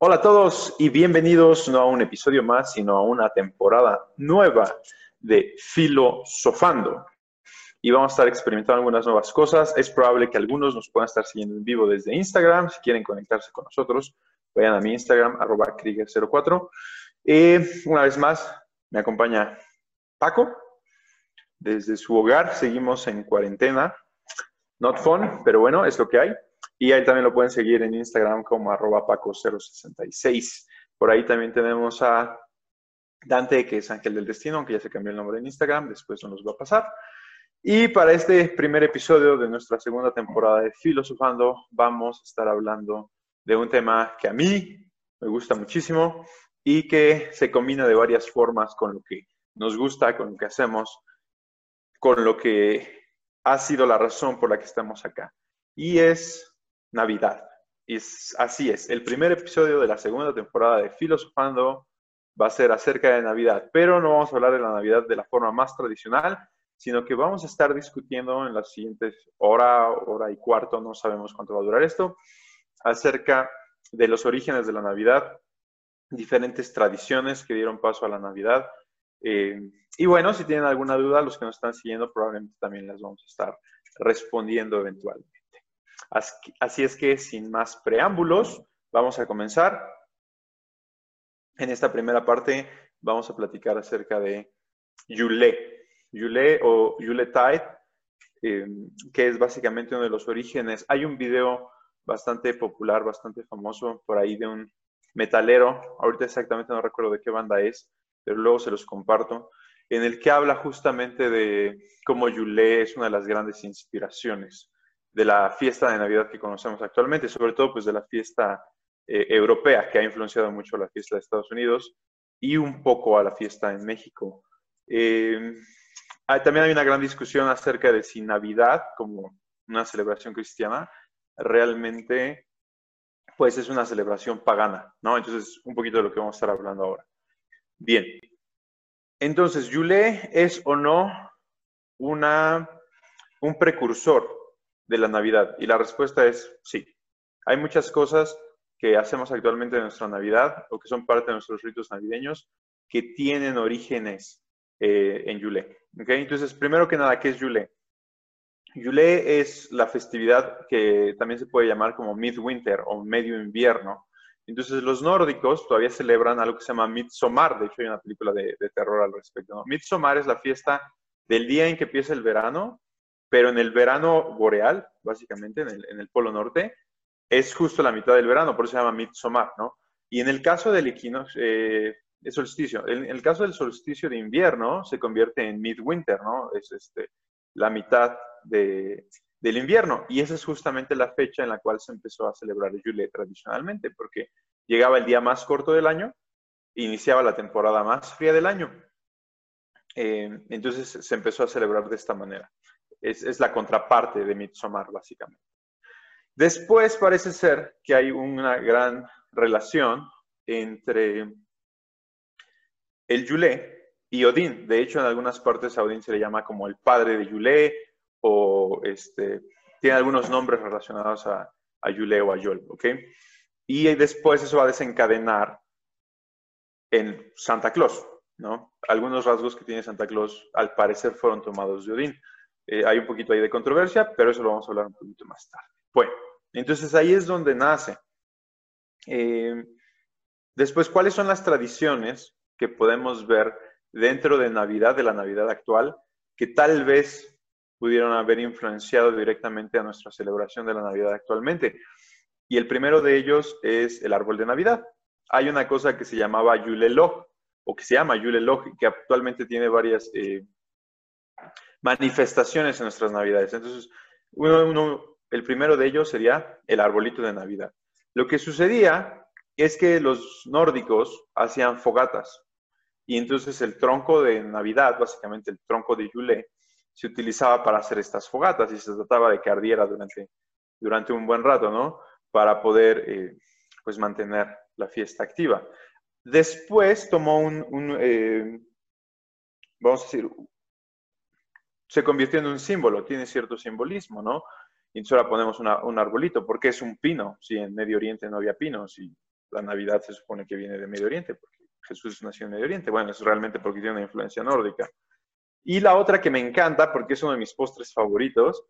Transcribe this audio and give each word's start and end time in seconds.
Hola 0.00 0.14
a 0.14 0.20
todos 0.20 0.76
y 0.78 0.90
bienvenidos 0.90 1.68
no 1.68 1.80
a 1.80 1.86
un 1.86 2.00
episodio 2.00 2.40
más, 2.44 2.72
sino 2.72 2.96
a 2.96 3.02
una 3.02 3.30
temporada 3.30 4.00
nueva 4.16 4.76
de 5.18 5.56
Filosofando. 5.58 7.04
Y 7.82 7.90
vamos 7.90 8.12
a 8.12 8.14
estar 8.14 8.28
experimentando 8.28 8.78
algunas 8.78 9.04
nuevas 9.06 9.32
cosas. 9.32 9.76
Es 9.76 9.90
probable 9.90 10.30
que 10.30 10.38
algunos 10.38 10.76
nos 10.76 10.88
puedan 10.88 11.06
estar 11.06 11.24
siguiendo 11.24 11.56
en 11.56 11.64
vivo 11.64 11.88
desde 11.88 12.14
Instagram. 12.14 12.70
Si 12.70 12.78
quieren 12.78 13.02
conectarse 13.02 13.50
con 13.50 13.64
nosotros, 13.64 14.14
vayan 14.54 14.74
a 14.74 14.80
mi 14.80 14.92
Instagram, 14.92 15.36
arroba 15.42 15.76
Krieger04. 15.76 16.70
Y 17.24 17.88
una 17.88 18.02
vez 18.02 18.16
más, 18.16 18.54
me 18.90 19.00
acompaña 19.00 19.58
Paco. 20.16 20.48
Desde 21.58 21.96
su 21.96 22.16
hogar 22.16 22.54
seguimos 22.54 23.08
en 23.08 23.24
cuarentena. 23.24 23.96
Not 24.78 24.98
fun, 24.98 25.42
pero 25.44 25.58
bueno, 25.58 25.84
es 25.84 25.98
lo 25.98 26.08
que 26.08 26.20
hay. 26.20 26.34
Y 26.78 26.92
ahí 26.92 27.04
también 27.04 27.24
lo 27.24 27.34
pueden 27.34 27.50
seguir 27.50 27.82
en 27.82 27.94
Instagram 27.94 28.42
como 28.44 28.70
arroba 28.70 29.04
paco066. 29.06 30.66
Por 30.96 31.10
ahí 31.10 31.24
también 31.24 31.52
tenemos 31.52 32.00
a 32.02 32.38
Dante, 33.24 33.66
que 33.66 33.78
es 33.78 33.90
Ángel 33.90 34.14
del 34.14 34.26
Destino, 34.26 34.58
aunque 34.58 34.74
ya 34.74 34.80
se 34.80 34.90
cambió 34.90 35.10
el 35.10 35.16
nombre 35.16 35.38
en 35.38 35.46
Instagram, 35.46 35.88
después 35.88 36.22
no 36.22 36.30
nos 36.30 36.44
va 36.46 36.52
a 36.52 36.56
pasar. 36.56 36.88
Y 37.62 37.88
para 37.88 38.12
este 38.12 38.48
primer 38.50 38.84
episodio 38.84 39.36
de 39.36 39.48
nuestra 39.48 39.80
segunda 39.80 40.12
temporada 40.12 40.60
de 40.60 40.72
Filosofando, 40.72 41.66
vamos 41.70 42.20
a 42.20 42.22
estar 42.22 42.46
hablando 42.46 43.10
de 43.44 43.56
un 43.56 43.68
tema 43.68 44.16
que 44.20 44.28
a 44.28 44.32
mí 44.32 44.78
me 45.20 45.28
gusta 45.28 45.56
muchísimo 45.56 46.24
y 46.62 46.86
que 46.86 47.30
se 47.32 47.50
combina 47.50 47.86
de 47.88 47.94
varias 47.94 48.30
formas 48.30 48.74
con 48.76 48.94
lo 48.94 49.00
que 49.00 49.26
nos 49.56 49.76
gusta, 49.76 50.16
con 50.16 50.32
lo 50.32 50.36
que 50.36 50.46
hacemos, 50.46 51.00
con 51.98 52.24
lo 52.24 52.36
que 52.36 53.02
ha 53.44 53.58
sido 53.58 53.86
la 53.86 53.98
razón 53.98 54.38
por 54.38 54.50
la 54.50 54.58
que 54.58 54.66
estamos 54.66 55.04
acá. 55.04 55.34
Y 55.74 55.98
es 55.98 56.57
Navidad. 56.92 57.44
Y 57.86 57.96
así 57.96 58.70
es, 58.70 58.90
el 58.90 59.02
primer 59.02 59.32
episodio 59.32 59.80
de 59.80 59.86
la 59.86 59.96
segunda 59.96 60.34
temporada 60.34 60.82
de 60.82 60.90
Filosofando 60.90 61.86
va 62.40 62.46
a 62.46 62.50
ser 62.50 62.70
acerca 62.70 63.14
de 63.14 63.22
Navidad, 63.22 63.70
pero 63.72 64.00
no 64.00 64.10
vamos 64.10 64.32
a 64.32 64.36
hablar 64.36 64.52
de 64.52 64.60
la 64.60 64.72
Navidad 64.72 65.06
de 65.08 65.16
la 65.16 65.24
forma 65.24 65.50
más 65.52 65.76
tradicional, 65.76 66.38
sino 66.76 67.04
que 67.04 67.14
vamos 67.14 67.42
a 67.42 67.46
estar 67.46 67.74
discutiendo 67.74 68.46
en 68.46 68.54
las 68.54 68.72
siguientes 68.72 69.28
hora, 69.38 69.90
hora 69.90 70.30
y 70.30 70.36
cuarto, 70.36 70.80
no 70.80 70.94
sabemos 70.94 71.34
cuánto 71.34 71.54
va 71.54 71.60
a 71.60 71.64
durar 71.64 71.82
esto, 71.82 72.16
acerca 72.84 73.50
de 73.90 74.06
los 74.06 74.24
orígenes 74.26 74.66
de 74.66 74.72
la 74.72 74.82
Navidad, 74.82 75.40
diferentes 76.10 76.72
tradiciones 76.72 77.44
que 77.44 77.54
dieron 77.54 77.80
paso 77.80 78.06
a 78.06 78.08
la 78.08 78.18
Navidad. 78.18 78.66
Eh, 79.22 79.60
y 79.96 80.06
bueno, 80.06 80.32
si 80.32 80.44
tienen 80.44 80.64
alguna 80.64 80.96
duda, 80.96 81.22
los 81.22 81.38
que 81.38 81.46
nos 81.46 81.56
están 81.56 81.74
siguiendo 81.74 82.12
probablemente 82.12 82.54
también 82.60 82.86
las 82.86 83.00
vamos 83.00 83.22
a 83.24 83.26
estar 83.26 83.58
respondiendo 83.98 84.78
eventualmente. 84.78 85.37
Así 86.10 86.84
es 86.84 86.96
que 86.96 87.18
sin 87.18 87.50
más 87.50 87.76
preámbulos, 87.84 88.62
vamos 88.92 89.18
a 89.18 89.26
comenzar. 89.26 89.80
En 91.56 91.70
esta 91.70 91.92
primera 91.92 92.24
parte 92.24 92.68
vamos 93.00 93.28
a 93.28 93.36
platicar 93.36 93.76
acerca 93.76 94.18
de 94.20 94.52
Yule. 95.08 95.86
Yule 96.12 96.60
o 96.62 96.96
Yuletide, 97.00 97.62
eh, 98.42 98.66
que 99.12 99.28
es 99.28 99.38
básicamente 99.38 99.94
uno 99.94 100.04
de 100.04 100.10
los 100.10 100.28
orígenes. 100.28 100.84
Hay 100.88 101.04
un 101.04 101.18
video 101.18 101.70
bastante 102.06 102.54
popular, 102.54 103.04
bastante 103.04 103.44
famoso 103.44 104.02
por 104.06 104.18
ahí 104.18 104.36
de 104.36 104.46
un 104.46 104.72
metalero, 105.14 105.96
ahorita 106.00 106.24
exactamente 106.24 106.72
no 106.72 106.80
recuerdo 106.80 107.10
de 107.10 107.20
qué 107.20 107.30
banda 107.30 107.60
es, 107.60 107.90
pero 108.24 108.38
luego 108.38 108.58
se 108.58 108.70
los 108.70 108.86
comparto, 108.86 109.50
en 109.90 110.04
el 110.04 110.20
que 110.20 110.30
habla 110.30 110.56
justamente 110.56 111.28
de 111.28 111.76
cómo 112.06 112.28
Yule 112.28 112.82
es 112.82 112.96
una 112.96 113.06
de 113.06 113.10
las 113.10 113.26
grandes 113.26 113.64
inspiraciones 113.64 114.70
de 115.18 115.24
la 115.24 115.50
fiesta 115.50 115.90
de 115.90 115.98
Navidad 115.98 116.30
que 116.30 116.38
conocemos 116.38 116.80
actualmente, 116.80 117.28
sobre 117.28 117.52
todo 117.52 117.72
pues 117.72 117.84
de 117.84 117.92
la 117.92 118.02
fiesta 118.02 118.64
eh, 119.04 119.26
europea 119.30 119.90
que 119.90 119.98
ha 119.98 120.02
influenciado 120.04 120.52
mucho 120.52 120.76
a 120.76 120.78
la 120.78 120.88
fiesta 120.90 121.16
de 121.16 121.20
Estados 121.20 121.50
Unidos 121.50 121.96
y 122.40 122.56
un 122.56 122.84
poco 122.84 123.18
a 123.18 123.24
la 123.24 123.34
fiesta 123.34 123.72
en 123.72 123.84
México. 123.84 124.44
Eh, 124.86 125.56
también 126.44 126.66
hay 126.66 126.70
una 126.70 126.84
gran 126.84 127.00
discusión 127.00 127.48
acerca 127.48 127.90
de 127.90 128.04
si 128.04 128.20
Navidad, 128.20 128.80
como 128.96 129.36
una 129.66 129.84
celebración 129.84 130.32
cristiana, 130.32 130.88
realmente 131.36 132.46
pues 133.36 133.58
es 133.58 133.68
una 133.68 133.84
celebración 133.84 134.44
pagana, 134.44 134.94
¿no? 135.02 135.16
Entonces, 135.16 135.60
un 135.64 135.74
poquito 135.74 135.96
de 135.96 136.04
lo 136.04 136.12
que 136.12 136.20
vamos 136.20 136.36
a 136.36 136.38
estar 136.38 136.50
hablando 136.50 136.84
ahora. 136.84 137.04
Bien. 137.76 138.04
Entonces, 139.18 139.66
Yule 139.66 140.30
es 140.32 140.62
o 140.64 140.76
no 140.76 141.10
una, 141.98 142.70
un 143.40 143.58
precursor 143.58 144.37
de 144.88 144.98
la 144.98 145.08
Navidad? 145.08 145.54
Y 145.58 145.66
la 145.66 145.78
respuesta 145.78 146.26
es 146.26 146.52
sí. 146.64 146.84
Hay 147.46 147.56
muchas 147.56 147.90
cosas 147.92 148.36
que 148.78 148.96
hacemos 148.96 149.30
actualmente 149.32 149.76
en 149.76 149.82
nuestra 149.82 150.08
Navidad 150.08 150.66
o 150.70 150.78
que 150.78 150.88
son 150.88 151.06
parte 151.06 151.26
de 151.26 151.34
nuestros 151.34 151.62
ritos 151.62 151.90
navideños 151.90 152.48
que 152.88 153.02
tienen 153.02 153.58
orígenes 153.58 154.42
eh, 154.80 155.24
en 155.26 155.38
Yule. 155.38 155.78
¿okay? 156.00 156.22
Entonces, 156.22 156.54
primero 156.54 156.86
que 156.86 156.96
nada, 156.96 157.18
¿qué 157.18 157.30
es 157.30 157.38
Yule? 157.38 157.72
Yule 158.74 159.40
es 159.40 159.72
la 159.72 159.86
festividad 159.86 160.66
que 160.68 161.14
también 161.18 161.38
se 161.38 161.46
puede 161.46 161.68
llamar 161.68 161.96
como 161.96 162.14
midwinter 162.14 162.82
o 162.86 163.04
medio 163.04 163.40
invierno. 163.40 164.06
Entonces, 164.46 164.82
los 164.82 165.02
nórdicos 165.02 165.66
todavía 165.66 165.90
celebran 165.90 166.40
algo 166.40 166.56
que 166.56 166.64
se 166.64 166.72
llama 166.72 166.88
Midsommar. 166.88 167.58
De 167.58 167.66
hecho, 167.66 167.74
hay 167.78 167.86
una 167.88 168.00
película 168.00 168.32
de, 168.32 168.56
terror 168.74 169.02
al 169.02 169.12
respecto. 169.12 169.54
¿no? 169.54 169.64
Es 170.14 170.26
la 170.26 170.38
fiesta 170.38 170.80
del 171.28 171.46
día 171.46 171.68
en 171.68 171.76
que 171.76 171.84
empieza 171.84 172.14
el 172.14 172.22
verano 172.22 172.80
pero 173.28 173.50
en 173.50 173.58
el 173.58 173.70
verano 173.70 174.34
boreal, 174.34 174.86
básicamente 175.02 175.62
en 175.62 176.00
el, 176.00 176.08
polo 176.08 176.32
norte, 176.32 176.74
es 177.28 177.54
justo 177.54 177.82
la 177.82 177.92
mitad 177.92 178.14
del 178.14 178.26
verano, 178.26 178.56
por 178.56 178.64
eso 178.64 178.72
se 178.72 178.78
llama 178.78 178.96
Midsommar, 178.96 179.52
¿no? 179.58 179.78
Y 180.10 180.20
en 180.20 180.28
el 180.28 180.40
caso 180.40 180.72
del 180.72 180.86
equinoccio, 180.86 181.42
eh, 181.44 181.96
solsticio, 182.30 182.88
en, 182.88 183.04
el 183.04 183.20
caso 183.20 183.42
del 183.42 183.52
solsticio 183.52 184.08
de 184.08 184.16
invierno, 184.16 184.82
se 184.84 184.98
convierte 184.98 185.46
en 185.46 185.60
midwinter, 185.60 186.22
¿no? 186.22 186.50
Es 186.54 186.72
este, 186.72 187.10
la 187.54 187.68
mitad 187.68 188.16
de, 188.44 189.06
del 189.40 189.58
invierno. 189.58 190.06
Y 190.08 190.20
esa 190.20 190.34
es 190.34 190.44
justamente 190.44 190.96
la 190.96 191.12
fecha 191.12 191.42
en 191.42 191.50
la 191.50 191.58
cual 191.58 191.78
se 191.80 191.92
empezó 191.92 192.26
a 192.26 192.34
celebrar 192.34 192.72
el 192.72 192.82
Yule 192.82 193.08
tradicionalmente, 193.08 193.90
porque 193.90 194.30
llegaba 194.66 194.96
el 194.96 195.04
día 195.04 195.20
más 195.20 195.44
corto 195.44 195.72
del 195.72 195.86
año, 195.86 196.14
iniciaba 196.74 197.22
la 197.22 197.36
temporada 197.36 197.84
más 197.84 198.14
fría 198.14 198.32
del 198.32 198.46
año. 198.46 198.72
Eh, 199.94 200.40
entonces 200.48 200.88
se 200.88 201.14
empezó 201.14 201.44
a 201.44 201.48
celebrar 201.48 201.88
de 201.90 201.96
esta 201.96 202.14
manera 202.14 202.50
es, 203.00 203.40
la 203.40 203.52
contraparte 203.52 204.24
de 204.24 204.34
Midsommar, 204.34 204.90
básicamente. 204.90 205.42
Después 206.34 206.96
parece 206.96 207.32
ser 207.32 207.78
que 207.82 207.94
hay 207.94 208.10
una 208.10 208.56
gran 208.56 209.06
relación 209.32 210.08
entre 210.46 211.32
el 213.08 213.26
Yule 213.26 213.92
y 214.10 214.24
Odín. 214.24 214.66
De 214.66 214.80
hecho, 214.80 215.00
en 215.00 215.06
algunas 215.06 215.40
partes 215.40 215.76
a 215.76 215.82
Odín 215.82 216.02
se 216.02 216.12
le 216.12 216.18
llama 216.18 216.44
como 216.44 216.66
el 216.66 216.76
padre 216.76 217.18
de 217.18 217.26
Yule 217.26 217.74
o 218.20 218.80
este, 218.84 219.42
tiene 219.80 219.96
algunos 219.96 220.30
nombres 220.30 220.60
relacionados 220.60 221.26
a, 221.26 221.52
a 221.82 221.90
Yule 221.90 222.20
o 222.20 222.32
a 222.32 222.36
Yol, 222.36 222.64
¿ok? 222.68 222.86
Y 223.66 223.94
después 223.94 224.42
eso 224.42 224.56
va 224.56 224.64
a 224.64 224.68
desencadenar 224.68 225.60
en 226.90 227.32
Santa 227.36 227.72
Claus, 227.72 228.06
¿no? 228.38 228.74
Algunos 228.88 229.24
rasgos 229.24 229.54
que 229.54 229.64
tiene 229.64 229.82
Santa 229.82 230.06
Claus 230.06 230.48
al 230.54 230.74
parecer 230.74 231.12
fueron 231.12 231.42
tomados 231.42 231.86
de 231.86 231.92
Odín. 231.92 232.20
Eh, 232.70 232.84
hay 232.84 232.98
un 232.98 233.06
poquito 233.06 233.32
ahí 233.32 233.40
de 233.40 233.48
controversia, 233.48 234.12
pero 234.14 234.30
eso 234.30 234.42
lo 234.42 234.50
vamos 234.50 234.68
a 234.68 234.72
hablar 234.72 234.86
un 234.86 234.92
poquito 234.92 235.24
más 235.24 235.48
tarde. 235.48 235.68
Bueno, 235.94 236.12
entonces 236.52 236.94
ahí 236.94 237.14
es 237.14 237.26
donde 237.26 237.54
nace. 237.54 237.96
Eh, 239.06 239.64
después, 240.54 240.90
¿cuáles 240.90 241.14
son 241.14 241.26
las 241.28 241.42
tradiciones 241.42 242.36
que 242.58 242.68
podemos 242.68 243.26
ver 243.26 243.54
dentro 243.90 244.36
de 244.36 244.50
Navidad, 244.50 244.94
de 244.94 245.02
la 245.02 245.14
Navidad 245.14 245.48
actual, 245.48 245.96
que 246.36 246.48
tal 246.48 246.84
vez 246.84 247.40
pudieron 247.78 248.12
haber 248.12 248.38
influenciado 248.38 249.12
directamente 249.12 249.78
a 249.78 249.82
nuestra 249.82 250.12
celebración 250.12 250.66
de 250.66 250.74
la 250.74 250.82
Navidad 250.82 251.14
actualmente? 251.14 251.80
Y 252.48 252.58
el 252.58 252.68
primero 252.68 253.00
de 253.00 253.16
ellos 253.16 253.58
es 253.62 254.02
el 254.02 254.12
árbol 254.12 254.36
de 254.36 254.44
Navidad. 254.44 254.84
Hay 255.30 255.48
una 255.48 255.66
cosa 255.66 255.96
que 255.96 256.04
se 256.04 256.16
llamaba 256.16 256.62
Yulelog, 256.62 257.26
o 257.64 257.74
que 257.74 257.84
se 257.84 257.94
llama 257.94 258.16
Yulelog, 258.16 258.76
que 258.78 258.86
actualmente 258.86 259.46
tiene 259.46 259.68
varias 259.68 260.10
eh, 260.12 260.44
manifestaciones 261.82 262.78
en 262.78 262.84
nuestras 262.84 263.12
Navidades. 263.12 263.52
Entonces, 263.54 263.90
uno, 264.32 265.18
el 265.30 265.44
primero 265.44 265.76
de 265.76 265.86
ellos 265.86 266.10
sería 266.10 266.60
el 266.66 266.80
arbolito 266.80 267.22
de 267.22 267.32
Navidad. 267.32 267.72
Lo 268.14 268.26
que 268.26 268.38
sucedía 268.38 269.26
es 269.56 269.76
que 269.76 270.00
los 270.00 270.42
nórdicos 270.46 271.26
hacían 271.34 271.78
fogatas 271.78 272.48
y 273.08 273.16
entonces 273.16 273.60
el 273.62 273.78
tronco 273.78 274.22
de 274.22 274.42
Navidad, 274.44 274.98
básicamente 274.98 275.50
el 275.50 275.58
tronco 275.66 275.96
de 275.96 276.10
Yule, 276.12 276.48
se 276.92 277.06
utilizaba 277.06 277.64
para 277.64 277.78
hacer 277.78 277.98
estas 277.98 278.28
fogatas 278.28 278.70
y 278.70 278.78
se 278.78 278.94
trataba 278.94 279.30
de 279.30 279.40
que 279.40 279.48
ardiera 279.48 279.86
durante, 279.86 280.28
durante 280.78 281.12
un 281.14 281.26
buen 281.26 281.42
rato, 281.42 281.70
¿no? 281.70 282.00
Para 282.30 282.60
poder, 282.60 283.04
eh, 283.08 283.38
pues, 283.82 283.98
mantener 283.98 284.46
la 284.76 284.88
fiesta 284.88 285.24
activa. 285.24 285.66
Después 286.22 287.08
tomó 287.08 287.38
un, 287.38 287.96
eh, 287.98 288.60
vamos 289.80 290.02
a 290.02 290.04
decir, 290.04 290.28
se 291.88 292.04
convirtió 292.04 292.38
en 292.38 292.46
un 292.46 292.58
símbolo, 292.58 293.04
tiene 293.04 293.26
cierto 293.26 293.56
simbolismo, 293.56 294.22
¿no? 294.22 294.44
Y 294.92 294.98
entonces 294.98 295.18
ahora 295.18 295.28
ponemos 295.28 295.60
un 295.60 295.98
arbolito, 295.98 296.46
porque 296.46 296.68
es 296.68 296.82
un 296.82 296.96
pino, 296.98 297.36
si 297.40 297.56
en 297.56 297.74
Medio 297.74 297.96
Oriente 297.96 298.28
no 298.28 298.36
había 298.36 298.54
pinos 298.54 298.98
y 298.98 299.14
la 299.50 299.62
Navidad 299.62 300.02
se 300.02 300.12
supone 300.12 300.46
que 300.46 300.56
viene 300.56 300.78
de 300.78 300.86
Medio 300.86 301.06
Oriente, 301.06 301.34
porque 301.34 301.64
Jesús 301.82 302.22
nació 302.22 302.46
en 302.46 302.52
Medio 302.52 302.64
Oriente. 302.66 302.90
Bueno, 302.90 303.10
es 303.10 303.20
realmente 303.20 303.58
porque 303.58 303.80
tiene 303.80 303.96
una 303.96 304.02
influencia 304.02 304.42
nórdica. 304.42 304.88
Y 305.64 305.80
la 305.80 305.96
otra 305.96 306.20
que 306.20 306.30
me 306.30 306.40
encanta, 306.40 306.92
porque 306.92 307.14
es 307.14 307.22
uno 307.22 307.32
de 307.32 307.38
mis 307.38 307.54
postres 307.54 307.92
favoritos, 307.92 308.64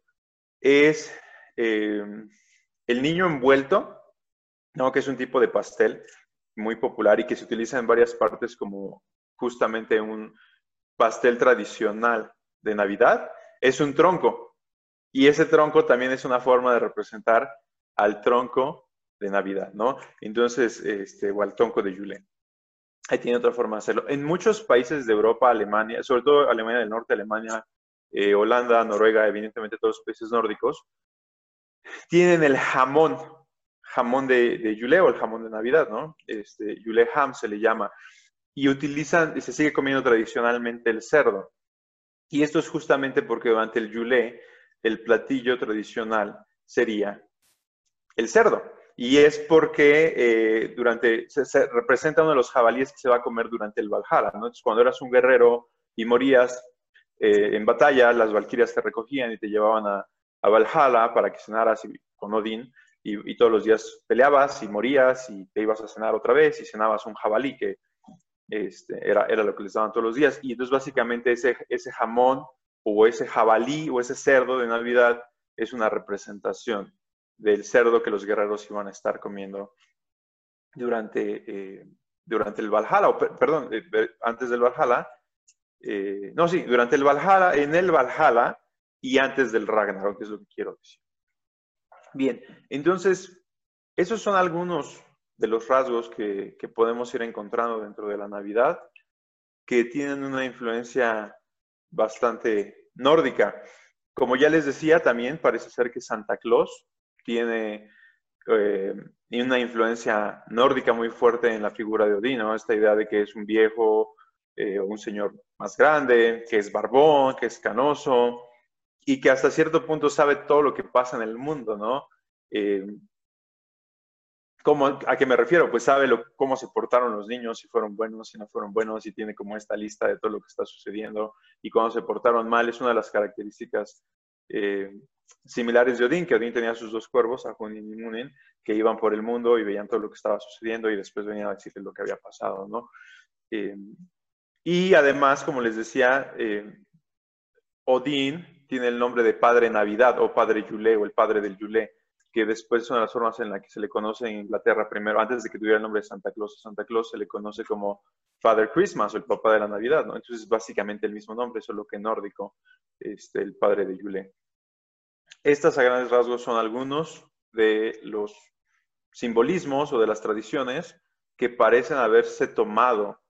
es 0.61 1.17
eh, 1.57 2.03
el 2.87 3.03
niño 3.03 3.27
envuelto, 3.27 4.01
¿no? 4.75 4.91
que 4.93 5.01
es 5.01 5.09
un 5.09 5.17
tipo 5.17 5.41
de 5.41 5.49
pastel 5.49 6.03
muy 6.57 6.77
popular 6.77 7.21
y 7.21 7.27
que 7.27 7.37
se 7.37 7.45
utiliza 7.45 7.79
en 7.79 7.87
varias 7.87 8.15
partes 8.15 8.57
como 8.57 9.05
justamente 9.37 10.01
un 10.01 10.35
pastel 10.97 11.39
tradicional 11.39 12.33
de 12.63 12.75
Navidad, 12.75 13.31
es 13.61 13.81
un 13.81 13.95
tronco. 13.95 14.57
Y 15.13 15.27
ese 15.27 15.47
tronco 15.47 15.85
también 15.85 16.13
es 16.13 16.25
una 16.25 16.41
forma 16.41 16.73
de 16.75 16.81
representar 16.81 17.51
al 17.97 18.21
tronco 18.21 18.89
de 19.21 19.31
Navidad, 19.31 19.73
¿no? 19.73 19.99
Entonces, 20.21 20.81
este, 20.81 21.31
o 21.31 21.43
al 21.43 21.55
tronco 21.55 21.83
de 21.83 21.95
Yule. 21.95 22.25
Ahí 23.09 23.19
tiene 23.19 23.39
otra 23.39 23.53
forma 23.53 23.77
de 23.77 23.79
hacerlo. 23.79 24.05
En 24.09 24.23
muchos 24.23 24.63
países 24.63 25.07
de 25.07 25.13
Europa, 25.13 25.51
Alemania, 25.51 26.03
sobre 26.03 26.23
todo 26.23 26.51
Alemania 26.51 26.81
del 26.81 26.91
Norte, 26.91 27.15
Alemania, 27.15 27.65
eh, 28.11 28.35
Holanda, 28.35 28.85
Noruega, 28.85 29.27
evidentemente 29.27 29.79
todos 29.79 29.97
los 29.97 30.05
países 30.05 30.31
nórdicos, 30.31 30.85
tienen 32.09 32.43
el 32.43 32.57
jamón, 32.57 33.19
jamón 33.83 34.27
de, 34.27 34.59
de 34.59 34.77
Yule 34.77 35.01
o 35.01 35.09
el 35.09 35.15
jamón 35.15 35.45
de 35.45 35.51
Navidad, 35.51 35.89
¿no? 35.89 36.17
Este, 36.27 36.77
Yule 36.85 37.09
ham 37.15 37.35
se 37.35 37.49
le 37.49 37.59
llama. 37.59 37.91
Y 38.55 38.69
utilizan, 38.69 39.37
y 39.37 39.41
se 39.41 39.53
sigue 39.53 39.73
comiendo 39.73 40.03
tradicionalmente 40.03 40.91
el 40.91 41.03
cerdo. 41.03 41.51
Y 42.29 42.43
esto 42.43 42.59
es 42.59 42.69
justamente 42.69 43.23
porque 43.23 43.49
durante 43.49 43.79
el 43.79 43.91
Yule, 43.91 44.41
el 44.83 45.03
platillo 45.03 45.59
tradicional 45.59 46.39
sería 46.65 47.23
el 48.17 48.29
cerdo. 48.29 48.63
Y 48.97 49.19
es 49.19 49.39
porque 49.39 50.13
eh, 50.17 50.75
durante, 50.77 51.27
se, 51.29 51.67
representa 51.69 52.23
uno 52.23 52.31
de 52.31 52.37
los 52.37 52.51
jabalíes 52.51 52.91
que 52.91 52.99
se 52.99 53.09
va 53.09 53.17
a 53.17 53.23
comer 53.23 53.49
durante 53.49 53.81
el 53.81 53.89
Valhalla. 53.89 54.33
Entonces, 54.35 54.61
cuando 54.63 54.83
eras 54.83 55.01
un 55.01 55.11
guerrero 55.11 55.71
y 55.95 56.05
morías 56.05 56.61
eh, 57.21 57.57
en 57.57 57.65
batalla, 57.65 58.13
las 58.13 58.33
valquirias 58.33 58.75
te 58.75 58.81
recogían 58.81 59.33
y 59.33 59.39
te 59.39 59.47
llevaban 59.47 59.87
a, 59.87 60.07
a 60.43 60.49
Valhalla 60.49 61.15
para 61.15 61.31
que 61.31 61.39
cenaras 61.39 61.83
con 62.17 62.35
Odín. 62.35 62.73
Y, 63.05 63.37
todos 63.39 63.51
los 63.51 63.65
días 63.65 64.05
peleabas 64.07 64.63
y 64.63 64.69
morías 64.69 65.31
y 65.31 65.47
te 65.53 65.63
ibas 65.63 65.81
a 65.81 65.89
cenar 65.89 66.15
otra 66.15 66.35
vez 66.35 66.61
y 66.61 66.67
cenabas 66.67 67.07
un 67.07 67.15
jabalí, 67.15 67.57
que 67.57 67.77
este, 68.49 68.99
era, 69.09 69.27
era 69.27 69.43
lo 69.43 69.55
que 69.55 69.63
les 69.63 69.75
daban 69.75 69.93
todos 69.93 70.05
los 70.05 70.15
días. 70.15 70.41
Y 70.43 70.53
entonces 70.53 70.73
básicamente 70.73 71.33
ese, 71.33 71.57
ese 71.69 71.93
jamón 71.93 72.45
o 72.83 73.07
ese 73.07 73.27
jabalí 73.27 73.89
o 73.91 74.01
ese 74.01 74.15
cerdo 74.15 74.59
de 74.59 74.67
Navidad 74.67 75.23
es 75.57 75.73
una 75.73 75.89
representación 75.89 76.95
del 77.37 77.65
cerdo 77.65 78.03
que 78.03 78.11
los 78.11 78.25
guerreros 78.25 78.69
iban 78.71 78.89
a 78.89 78.91
estar 78.91 79.21
comiendo 79.21 79.75
durante, 80.75 81.45
eh, 81.47 81.87
durante 82.25 82.63
el 82.63 82.71
Valhalla, 82.71 83.09
o 83.09 83.19
perdón, 83.19 83.71
eh, 83.73 83.83
antes 84.23 84.51
del 84.51 84.61
Valhalla. 84.61 85.09
Eh, 85.81 86.33
no, 86.35 86.49
sí, 86.49 86.63
durante 86.63 86.97
el 86.97 87.05
Valhalla, 87.05 87.55
en 87.55 87.75
el 87.75 87.91
Valhalla 87.91 88.59
y 89.01 89.19
antes 89.19 89.53
del 89.53 89.67
Ragnarok, 89.67 90.19
que 90.19 90.25
es 90.25 90.31
lo 90.31 90.39
que 90.39 90.47
quiero 90.47 90.77
decir. 90.77 91.01
Bien, 92.15 92.43
entonces, 92.69 93.45
esos 93.97 94.21
son 94.21 94.35
algunos 94.35 95.05
de 95.39 95.47
los 95.47 95.67
rasgos 95.69 96.11
que, 96.11 96.57
que 96.59 96.69
podemos 96.69 97.15
ir 97.15 97.23
encontrando 97.23 97.81
dentro 97.81 98.09
de 98.09 98.19
la 98.19 98.29
Navidad, 98.29 98.79
que 99.67 99.85
tienen 99.85 100.25
una 100.25 100.45
influencia 100.45 101.35
bastante 101.91 102.89
nórdica. 102.95 103.63
Como 104.13 104.37
ya 104.37 104.51
les 104.51 104.67
decía, 104.67 105.01
también 105.01 105.39
parece 105.39 105.71
ser 105.71 105.91
que 105.91 106.01
Santa 106.01 106.37
Claus 106.37 106.87
tiene 107.25 107.91
eh, 108.47 108.95
una 109.31 109.59
influencia 109.59 110.43
nórdica 110.49 110.93
muy 110.93 111.11
fuerte 111.11 111.55
en 111.55 111.63
la 111.63 111.71
figura 111.71 112.07
de 112.07 112.15
Odín, 112.15 112.41
Esta 112.55 112.75
idea 112.75 112.95
de 112.95 113.07
que 113.07 113.23
es 113.23 113.35
un 113.37 113.47
viejo 113.47 114.17
eh, 114.61 114.81
un 114.81 114.99
señor 114.99 115.41
más 115.57 115.77
grande, 115.77 116.45
que 116.51 116.59
es 116.59 116.73
barbón, 116.73 117.37
que 117.37 117.47
es 117.47 117.61
canoso 117.61 118.43
y 119.07 119.21
que 119.21 119.31
hasta 119.31 119.53
cierto 119.53 119.87
punto 119.87 120.11
sabe 120.11 120.35
todo 120.35 120.63
lo 120.63 120.75
que 120.75 120.83
pasa 120.83 121.17
en 121.17 121.23
el 121.23 121.37
mundo, 121.39 121.77
¿no? 121.77 122.09
Eh, 122.51 122.85
¿cómo, 124.69 124.87
¿A 124.87 125.17
qué 125.17 125.25
me 125.25 125.35
refiero? 125.35 125.71
Pues 125.71 125.85
sabe 125.85 126.11
cómo 126.37 126.55
se 126.55 126.69
portaron 126.69 127.17
los 127.17 127.27
niños, 127.27 127.59
si 127.59 127.67
fueron 127.69 127.97
buenos, 127.97 128.29
si 128.29 128.37
no 128.37 128.47
fueron 128.49 128.71
buenos, 128.71 129.07
y 129.07 129.13
tiene 129.13 129.35
como 129.35 129.57
esta 129.57 129.75
lista 129.75 130.07
de 130.07 130.19
todo 130.19 130.33
lo 130.33 130.41
que 130.41 130.49
está 130.49 130.67
sucediendo 130.67 131.37
y 131.63 131.71
cómo 131.71 131.91
se 131.91 132.03
portaron 132.03 132.47
mal. 132.51 132.69
Es 132.69 132.79
una 132.79 132.91
de 132.91 132.97
las 132.97 133.11
características 133.11 134.05
eh, 134.51 134.91
similares 135.43 135.97
de 135.97 136.05
Odín, 136.05 136.27
que 136.27 136.35
Odín 136.35 136.53
tenía 136.53 136.75
sus 136.75 136.93
dos 136.93 137.09
cuervos, 137.09 137.47
Ajunin 137.47 137.91
y 137.91 137.97
Munin, 137.97 138.31
que 138.63 138.75
iban 138.75 138.99
por 138.99 139.15
el 139.15 139.23
mundo 139.23 139.59
y 139.59 139.65
veían 139.65 139.89
todo 139.89 140.01
lo 140.01 140.11
que 140.11 140.17
estaba 140.17 140.39
sucediendo 140.39 140.91
y 140.91 140.97
después 140.97 141.25
venían 141.25 141.47
a 141.47 141.55
decirle 141.55 141.83
lo 141.83 141.95
que 141.95 142.03
había 142.03 142.19
pasado, 142.19 142.69
¿no? 142.69 142.91
Eh, 143.51 143.75
y 144.65 144.93
además, 144.93 145.45
como 145.45 145.63
les 145.63 145.77
decía, 145.77 146.35
eh, 146.37 146.77
Odín 147.87 148.67
tiene 148.69 148.89
el 148.89 148.99
nombre 148.99 149.23
de 149.23 149.33
Padre 149.33 149.71
Navidad 149.71 150.21
o 150.21 150.35
Padre 150.35 150.67
Yule 150.69 150.95
o 150.95 151.07
el 151.07 151.13
Padre 151.13 151.41
del 151.41 151.57
Yule, 151.57 151.91
que 152.33 152.45
después 152.45 152.87
son 152.87 153.01
las 153.01 153.13
formas 153.13 153.41
en 153.41 153.51
las 153.51 153.63
que 153.63 153.71
se 153.71 153.81
le 153.81 153.89
conoce 153.89 154.29
en 154.29 154.41
Inglaterra 154.41 154.89
primero, 154.89 155.21
antes 155.21 155.43
de 155.43 155.51
que 155.51 155.59
tuviera 155.59 155.77
el 155.77 155.83
nombre 155.83 156.01
de 156.01 156.07
Santa 156.07 156.31
Claus. 156.33 156.61
Santa 156.61 156.85
Claus 156.85 157.11
se 157.11 157.19
le 157.19 157.27
conoce 157.27 157.65
como 157.65 158.03
Father 158.41 158.71
Christmas 158.73 159.15
o 159.15 159.17
el 159.17 159.25
Papá 159.25 159.55
de 159.55 159.61
la 159.61 159.69
Navidad, 159.69 160.05
¿no? 160.05 160.15
Entonces 160.15 160.43
es 160.43 160.49
básicamente 160.49 161.07
el 161.07 161.15
mismo 161.15 161.35
nombre, 161.35 161.63
solo 161.63 161.87
que 161.87 161.99
nórdico, 161.99 162.57
este, 163.01 163.41
el 163.41 163.57
Padre 163.57 163.87
de 163.87 163.97
Yule. 163.97 164.35
Estas 165.43 165.79
a 165.79 165.83
grandes 165.83 166.11
rasgos 166.11 166.43
son 166.43 166.59
algunos 166.59 167.25
de 167.53 167.99
los 168.03 168.35
simbolismos 169.11 169.93
o 169.93 170.01
de 170.01 170.07
las 170.07 170.21
tradiciones 170.21 171.01
que 171.37 171.49
parecen 171.49 171.97
haberse 171.97 172.47
tomado 172.49 173.21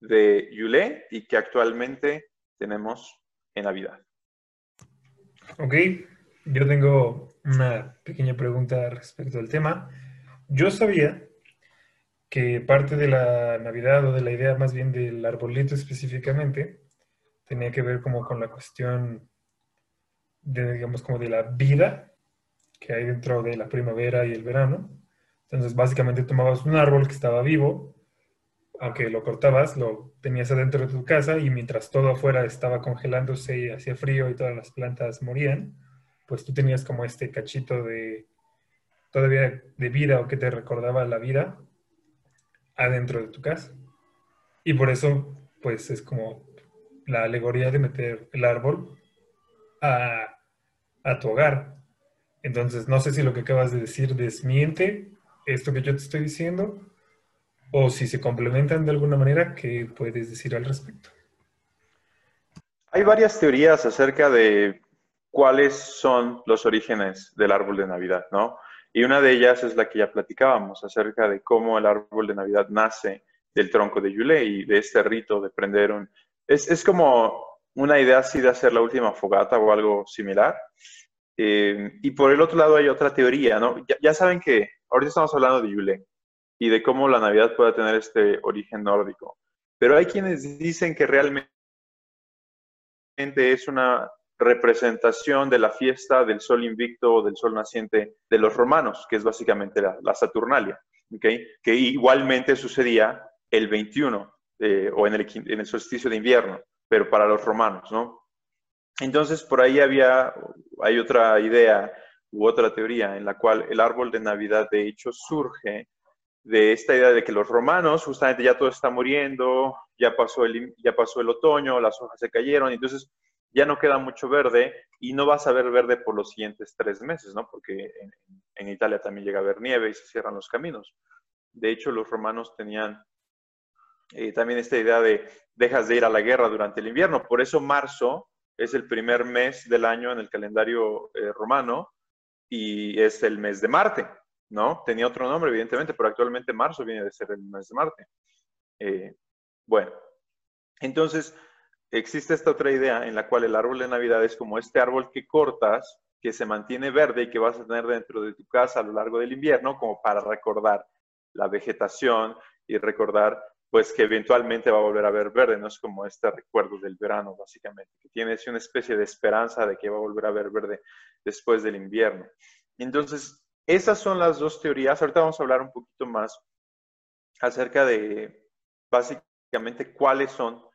de 0.00 0.50
Yule 0.52 1.06
y 1.10 1.26
que 1.26 1.36
actualmente 1.36 2.30
tenemos 2.58 3.18
en 3.54 3.64
Navidad. 3.64 4.00
Ok, 5.58 5.74
yo 6.46 6.66
tengo 6.66 7.34
una 7.44 7.98
pequeña 8.04 8.36
pregunta 8.36 8.88
respecto 8.90 9.38
al 9.38 9.48
tema. 9.48 9.90
Yo 10.48 10.70
sabía 10.70 11.22
que 12.28 12.60
parte 12.60 12.96
de 12.96 13.08
la 13.08 13.58
Navidad 13.58 14.04
o 14.06 14.12
de 14.12 14.20
la 14.20 14.30
idea 14.30 14.56
más 14.56 14.72
bien 14.72 14.92
del 14.92 15.24
arbolito 15.24 15.74
específicamente 15.74 16.82
tenía 17.46 17.70
que 17.70 17.82
ver 17.82 18.00
como 18.00 18.24
con 18.24 18.40
la 18.40 18.48
cuestión 18.48 19.28
de, 20.42 20.74
digamos, 20.74 21.02
como 21.02 21.18
de 21.18 21.28
la 21.28 21.42
vida 21.42 22.12
que 22.80 22.92
hay 22.92 23.04
dentro 23.04 23.42
de 23.42 23.56
la 23.56 23.68
primavera 23.68 24.24
y 24.26 24.32
el 24.32 24.42
verano. 24.42 24.90
Entonces, 25.44 25.74
básicamente 25.74 26.24
tomabas 26.24 26.64
un 26.64 26.76
árbol 26.76 27.06
que 27.06 27.14
estaba 27.14 27.42
vivo, 27.42 27.96
aunque 28.80 29.08
lo 29.10 29.22
cortabas, 29.22 29.76
lo 29.76 30.14
tenías 30.20 30.50
adentro 30.50 30.86
de 30.86 30.92
tu 30.92 31.04
casa 31.04 31.38
y 31.38 31.50
mientras 31.50 31.90
todo 31.90 32.10
afuera 32.10 32.44
estaba 32.44 32.80
congelándose 32.80 33.58
y 33.58 33.70
hacía 33.70 33.96
frío 33.96 34.28
y 34.28 34.34
todas 34.34 34.54
las 34.54 34.70
plantas 34.72 35.22
morían, 35.22 35.76
pues 36.26 36.44
tú 36.44 36.52
tenías 36.52 36.84
como 36.84 37.04
este 37.04 37.30
cachito 37.30 37.82
de 37.82 38.26
todavía 39.12 39.62
de 39.76 39.88
vida 39.88 40.20
o 40.20 40.28
que 40.28 40.36
te 40.36 40.50
recordaba 40.50 41.04
la 41.04 41.18
vida 41.18 41.58
adentro 42.76 43.20
de 43.20 43.28
tu 43.28 43.40
casa. 43.40 43.72
Y 44.64 44.74
por 44.74 44.90
eso, 44.90 45.50
pues 45.62 45.90
es 45.90 46.02
como 46.02 46.46
la 47.06 47.24
alegoría 47.24 47.70
de 47.70 47.78
meter 47.78 48.28
el 48.32 48.44
árbol 48.44 48.98
a 49.80 50.36
a 51.06 51.20
tu 51.20 51.30
hogar. 51.30 51.76
Entonces, 52.42 52.88
no 52.88 53.00
sé 53.00 53.12
si 53.12 53.22
lo 53.22 53.32
que 53.32 53.40
acabas 53.40 53.72
de 53.72 53.80
decir 53.80 54.14
desmiente 54.14 55.08
esto 55.46 55.72
que 55.72 55.82
yo 55.82 55.92
te 55.94 56.02
estoy 56.02 56.20
diciendo 56.20 56.80
o 57.70 57.90
si 57.90 58.08
se 58.08 58.20
complementan 58.20 58.84
de 58.84 58.90
alguna 58.90 59.16
manera, 59.16 59.54
¿qué 59.54 59.88
puedes 59.96 60.30
decir 60.30 60.54
al 60.56 60.64
respecto? 60.64 61.10
Hay 62.90 63.04
varias 63.04 63.38
teorías 63.38 63.86
acerca 63.86 64.28
de 64.28 64.80
cuáles 65.36 65.74
son 65.74 66.42
los 66.46 66.64
orígenes 66.64 67.34
del 67.36 67.52
árbol 67.52 67.76
de 67.76 67.86
Navidad, 67.86 68.24
¿no? 68.32 68.58
Y 68.90 69.04
una 69.04 69.20
de 69.20 69.32
ellas 69.32 69.62
es 69.64 69.76
la 69.76 69.86
que 69.86 69.98
ya 69.98 70.10
platicábamos, 70.10 70.82
acerca 70.82 71.28
de 71.28 71.42
cómo 71.42 71.76
el 71.76 71.84
árbol 71.84 72.26
de 72.26 72.34
Navidad 72.34 72.70
nace 72.70 73.26
del 73.54 73.70
tronco 73.70 74.00
de 74.00 74.14
Yule 74.14 74.42
y 74.44 74.64
de 74.64 74.78
este 74.78 75.02
rito 75.02 75.42
de 75.42 75.50
prender 75.50 75.92
un... 75.92 76.08
Es, 76.48 76.70
es 76.70 76.82
como 76.82 77.44
una 77.74 78.00
idea 78.00 78.20
así 78.20 78.40
de 78.40 78.48
hacer 78.48 78.72
la 78.72 78.80
última 78.80 79.12
fogata 79.12 79.58
o 79.58 79.70
algo 79.70 80.06
similar. 80.06 80.56
Eh, 81.36 81.98
y 82.00 82.12
por 82.12 82.32
el 82.32 82.40
otro 82.40 82.56
lado 82.56 82.76
hay 82.76 82.88
otra 82.88 83.12
teoría, 83.12 83.60
¿no? 83.60 83.84
Ya, 84.00 84.14
saben 84.14 84.40
que 84.40 84.70
ahorita 84.88 85.08
estamos 85.08 85.34
hablando 85.34 85.60
de 85.60 85.68
Yule 85.68 86.06
y 86.58 86.70
de 86.70 86.82
cómo 86.82 87.10
la 87.10 87.20
Navidad 87.20 87.54
puede 87.56 87.74
tener 87.74 87.94
este 87.96 88.38
origen 88.42 88.82
nórdico, 88.82 89.36
pero 89.78 89.98
hay 89.98 90.06
quienes 90.06 90.58
dicen 90.58 90.94
que 90.94 91.06
realmente 91.06 91.50
es 93.18 93.68
una 93.68 94.10
representación 94.38 95.48
de 95.48 95.58
la 95.58 95.70
fiesta 95.70 96.24
del 96.24 96.40
sol 96.40 96.64
invicto 96.64 97.14
o 97.14 97.22
del 97.22 97.36
sol 97.36 97.54
naciente 97.54 98.16
de 98.28 98.38
los 98.38 98.54
romanos, 98.54 99.06
que 99.08 99.16
es 99.16 99.24
básicamente 99.24 99.80
la, 99.80 100.14
Saturnalia, 100.14 100.78
que 101.20 101.74
igualmente 101.74 102.56
sucedía 102.56 103.22
el 103.50 103.68
21 103.68 104.36
eh, 104.58 104.90
o 104.94 105.06
en 105.06 105.14
el, 105.14 105.66
solsticio 105.66 106.08
de 106.08 106.16
invierno 106.16 106.60
pero 106.88 107.10
para 107.10 107.26
los 107.26 107.44
romanos, 107.44 107.90
¿no? 107.90 108.22
Entonces, 109.00 109.42
por 109.42 109.60
ahí 109.60 109.80
había, 109.80 110.32
hay 110.82 110.98
otra 111.00 111.40
idea 111.40 111.92
u 112.30 112.46
otra 112.46 112.72
teoría 112.72 113.16
en 113.16 113.24
la 113.24 113.36
cual 113.36 113.66
el 113.68 113.80
árbol 113.80 114.12
de 114.12 114.20
Navidad, 114.20 114.68
de 114.70 114.86
hecho, 114.86 115.10
surge 115.12 115.88
de 116.44 116.72
esta 116.72 116.94
idea 116.94 117.10
de 117.10 117.24
que 117.24 117.32
los 117.32 117.48
romanos 117.48 118.04
justamente 118.04 118.44
ya 118.44 118.56
todo 118.56 118.68
está 118.68 118.88
muriendo, 118.88 119.74
ya 119.98 120.14
pasó 120.16 120.44
ya 120.78 120.94
pasó 120.94 121.20
el 121.20 121.28
otoño, 121.28 121.80
las 121.80 122.00
hojas 122.00 122.20
se 122.20 122.30
cayeron, 122.30 122.72
entonces 122.72 123.10
ya 123.56 123.64
no 123.64 123.78
queda 123.78 123.96
mucho 123.96 124.28
verde 124.28 124.74
y 125.00 125.14
no 125.14 125.24
vas 125.24 125.46
a 125.46 125.52
ver 125.52 125.70
verde 125.70 125.96
por 125.96 126.14
los 126.14 126.30
siguientes 126.32 126.74
tres 126.76 127.00
meses, 127.00 127.34
¿no? 127.34 127.48
Porque 127.50 127.90
en, 128.54 128.68
Italia 128.68 129.00
también 129.00 129.24
llega 129.24 129.38
a 129.38 129.42
haber 129.42 129.62
nieve 129.62 129.88
y 129.88 129.94
se 129.94 130.04
cierran 130.04 130.34
los 130.34 130.46
caminos. 130.46 130.94
De 131.54 131.70
hecho, 131.70 131.90
los 131.90 132.06
romanos 132.10 132.54
tenían 132.54 133.02
eh, 134.12 134.30
también 134.34 134.58
esta 134.58 134.76
idea 134.76 135.00
de 135.00 135.26
dejas 135.54 135.88
de 135.88 135.96
ir 135.96 136.04
a 136.04 136.10
la 136.10 136.20
guerra 136.20 136.50
durante 136.50 136.82
el 136.82 136.88
invierno. 136.88 137.26
Por 137.26 137.40
eso 137.40 137.58
marzo 137.58 138.28
es 138.58 138.74
el 138.74 138.86
primer 138.86 139.24
mes 139.24 139.66
del 139.70 139.86
año 139.86 140.12
en 140.12 140.18
el 140.18 140.28
calendario 140.28 141.10
eh, 141.14 141.32
romano 141.32 141.94
y 142.50 143.00
es 143.00 143.22
el 143.22 143.38
mes 143.38 143.62
de 143.62 143.68
Marte, 143.68 144.06
¿no? 144.50 144.82
Tenía 144.84 145.06
otro 145.06 145.30
nombre, 145.30 145.48
evidentemente, 145.50 145.94
pero 145.94 146.10
actualmente 146.10 146.52
marzo 146.52 146.84
viene 146.84 147.04
de 147.04 147.10
ser 147.10 147.30
el 147.30 147.40
mes 147.40 147.68
de 147.68 147.74
Marte. 147.74 148.06
Eh, 148.80 149.14
bueno, 149.66 149.92
entonces 150.78 151.34
existe 151.90 152.34
esta 152.34 152.50
otra 152.50 152.70
idea 152.70 153.06
en 153.06 153.14
la 153.14 153.28
cual 153.28 153.44
el 153.44 153.56
árbol 153.56 153.78
de 153.78 153.88
Navidad 153.88 154.24
es 154.24 154.36
como 154.36 154.58
este 154.58 154.80
árbol 154.80 155.10
que 155.12 155.26
cortas, 155.26 155.98
que 156.20 156.32
se 156.32 156.46
mantiene 156.46 156.90
verde 156.90 157.24
y 157.24 157.30
que 157.30 157.38
vas 157.38 157.58
a 157.58 157.66
tener 157.66 157.86
dentro 157.86 158.22
de 158.22 158.34
tu 158.34 158.46
casa 158.46 158.80
a 158.80 158.82
lo 158.82 158.92
largo 158.92 159.18
del 159.18 159.32
invierno, 159.32 159.76
como 159.78 160.00
para 160.02 160.20
recordar 160.20 160.84
la 161.34 161.48
vegetación 161.48 162.36
y 162.66 162.78
recordar 162.78 163.40
pues 163.70 163.92
que 163.92 164.04
eventualmente 164.04 164.70
va 164.70 164.78
a 164.78 164.82
volver 164.82 165.04
a 165.04 165.10
ver 165.10 165.30
verde, 165.30 165.58
no 165.58 165.66
es 165.66 165.78
como 165.78 166.06
este 166.06 166.30
recuerdo 166.30 166.78
del 166.78 166.96
verano, 166.98 167.36
básicamente, 167.36 167.92
que 168.00 168.08
tiene 168.08 168.36
una 168.46 168.58
especie 168.58 168.96
de 168.96 169.04
esperanza 169.04 169.66
de 169.66 169.76
que 169.76 169.90
va 169.90 169.96
a 169.96 170.00
volver 170.00 170.26
a 170.26 170.30
ver 170.30 170.50
verde 170.50 170.80
después 171.24 171.62
del 171.62 171.76
invierno. 171.76 172.26
Entonces, 172.78 173.44
esas 173.66 173.98
son 173.98 174.18
las 174.18 174.38
dos 174.38 174.60
teorías. 174.60 175.00
Ahorita 175.02 175.20
vamos 175.20 175.38
a 175.38 175.42
hablar 175.42 175.60
un 175.60 175.72
poquito 175.72 176.06
más 176.06 176.38
acerca 177.40 177.84
de 177.84 178.48
básicamente 178.90 179.92
cuáles 179.92 180.30
son 180.30 180.65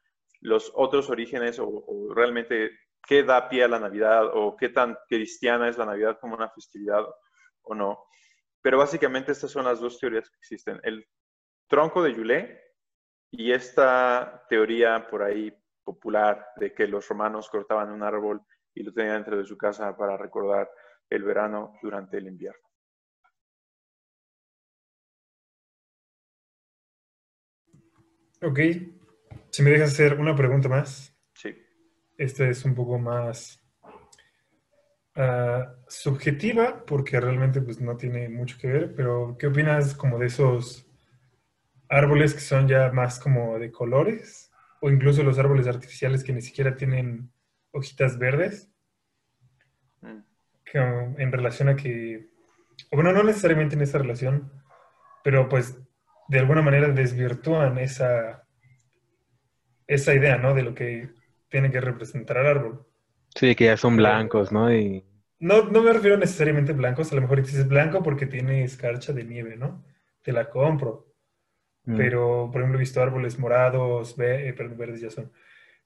los 0.42 0.72
otros 0.76 1.10
orígenes 1.10 1.60
o, 1.60 2.14
realmente 2.14 2.72
qué 3.08 3.24
da 3.24 3.50
pie 3.50 3.64
a 3.64 3.68
la 3.68 3.80
Navidad 3.80 4.26
o 4.34 4.56
qué 4.56 4.70
tan 4.70 4.98
cristiana 5.08 5.70
es 5.70 5.78
la 5.78 5.86
Navidad 5.86 6.20
como 6.20 6.36
una 6.36 6.50
festividad 6.50 7.04
o 7.64 7.76
no. 7.76 8.04
Pero 8.62 8.78
básicamente 8.78 9.32
estas 9.32 9.52
son 9.52 9.66
las 9.66 9.80
dos 9.80 10.00
teorías 10.00 10.30
que 10.30 10.38
existen. 10.38 10.80
El 10.84 11.08
tronco 11.68 12.04
de 12.04 12.14
Yulé 12.14 12.62
y 13.32 13.52
esta 13.52 14.46
teoría 14.50 15.08
por 15.08 15.24
ahí 15.24 15.52
popular 15.84 16.46
de 16.58 16.74
que 16.74 16.88
los 16.88 17.08
romanos 17.08 17.50
cortaban 17.50 17.92
un 17.92 18.04
árbol 18.04 18.42
y 18.74 18.84
lo 18.84 18.94
tenían 18.94 19.16
dentro 19.16 19.38
de 19.38 19.46
su 19.46 19.58
casa 19.58 19.96
para 19.96 20.18
recordar 20.18 20.70
el 21.10 21.24
verano 21.24 21.74
durante 21.82 22.18
el 22.18 22.28
invierno. 22.28 22.62
Ok, 28.44 28.60
si 29.52 29.64
me 29.64 29.70
dejas 29.70 29.92
hacer 29.92 30.20
una 30.20 30.36
pregunta 30.36 30.70
más. 30.70 31.16
Sí. 31.34 31.56
Esta 32.18 32.48
es 32.48 32.64
un 32.66 32.74
poco 32.74 32.98
más 32.98 33.62
ah, 35.16 35.76
subjetiva 35.88 36.86
porque 36.86 37.20
realmente 37.20 37.62
pues, 37.62 37.82
no 37.82 37.98
tiene 37.98 38.30
mucho 38.30 38.58
que 38.58 38.68
ver, 38.68 38.96
pero 38.96 39.36
¿qué 39.38 39.48
opinas 39.48 39.94
como 39.94 40.18
de 40.18 40.28
esos 40.28 40.88
árboles 41.90 42.34
que 42.34 42.40
son 42.40 42.68
ya 42.68 42.92
más 42.92 43.20
como 43.20 43.60
de 43.60 43.72
colores, 43.72 44.50
o 44.80 44.90
incluso 44.90 45.24
los 45.24 45.38
árboles 45.38 45.68
artificiales 45.68 46.24
que 46.24 46.34
ni 46.34 46.42
siquiera 46.42 46.76
tienen 46.76 47.32
hojitas 47.72 48.18
verdes, 48.18 48.72
mm. 50.00 50.20
en 50.74 51.32
relación 51.32 51.68
a 51.68 51.76
que, 51.76 52.30
bueno, 52.92 53.12
no 53.12 53.24
necesariamente 53.24 53.76
en 53.76 53.82
esa 53.82 53.98
relación, 53.98 54.52
pero 55.24 55.50
pues 55.50 55.78
de 56.30 56.40
alguna 56.40 56.62
manera 56.62 56.88
desvirtúan 56.88 57.78
esa, 57.78 58.41
esa 59.88 60.14
idea, 60.14 60.38
¿no? 60.38 60.54
De 60.54 60.64
lo 60.64 60.74
que 60.74 61.10
tiene 61.50 61.72
que 61.72 61.82
representar 61.82 62.38
el 62.38 62.48
árbol. 62.48 62.86
Sí, 63.36 63.56
que 63.56 63.66
ya 63.66 63.78
son 63.78 63.98
blancos, 63.98 64.52
¿no? 64.52 64.74
Y... 64.74 65.06
No, 65.40 65.64
no 65.64 65.82
me 65.82 65.94
refiero 65.94 66.18
necesariamente 66.18 66.74
blancos, 66.74 67.12
a 67.12 67.16
lo 67.16 67.22
mejor 67.22 67.42
dices 67.42 67.68
blanco 67.68 68.04
porque 68.04 68.26
tiene 68.26 68.64
escarcha 68.64 69.14
de 69.14 69.24
nieve, 69.24 69.56
¿no? 69.58 69.84
Te 70.22 70.32
la 70.32 70.50
compro. 70.50 71.08
Mm. 71.86 71.98
Pero, 71.98 72.50
por 72.52 72.62
ejemplo, 72.62 72.78
he 72.78 72.82
visto 72.82 73.02
árboles 73.02 73.40
morados, 73.40 74.16
eh, 74.20 74.54
perdón, 74.56 74.78
verdes 74.78 75.02
ya 75.02 75.10
son, 75.10 75.32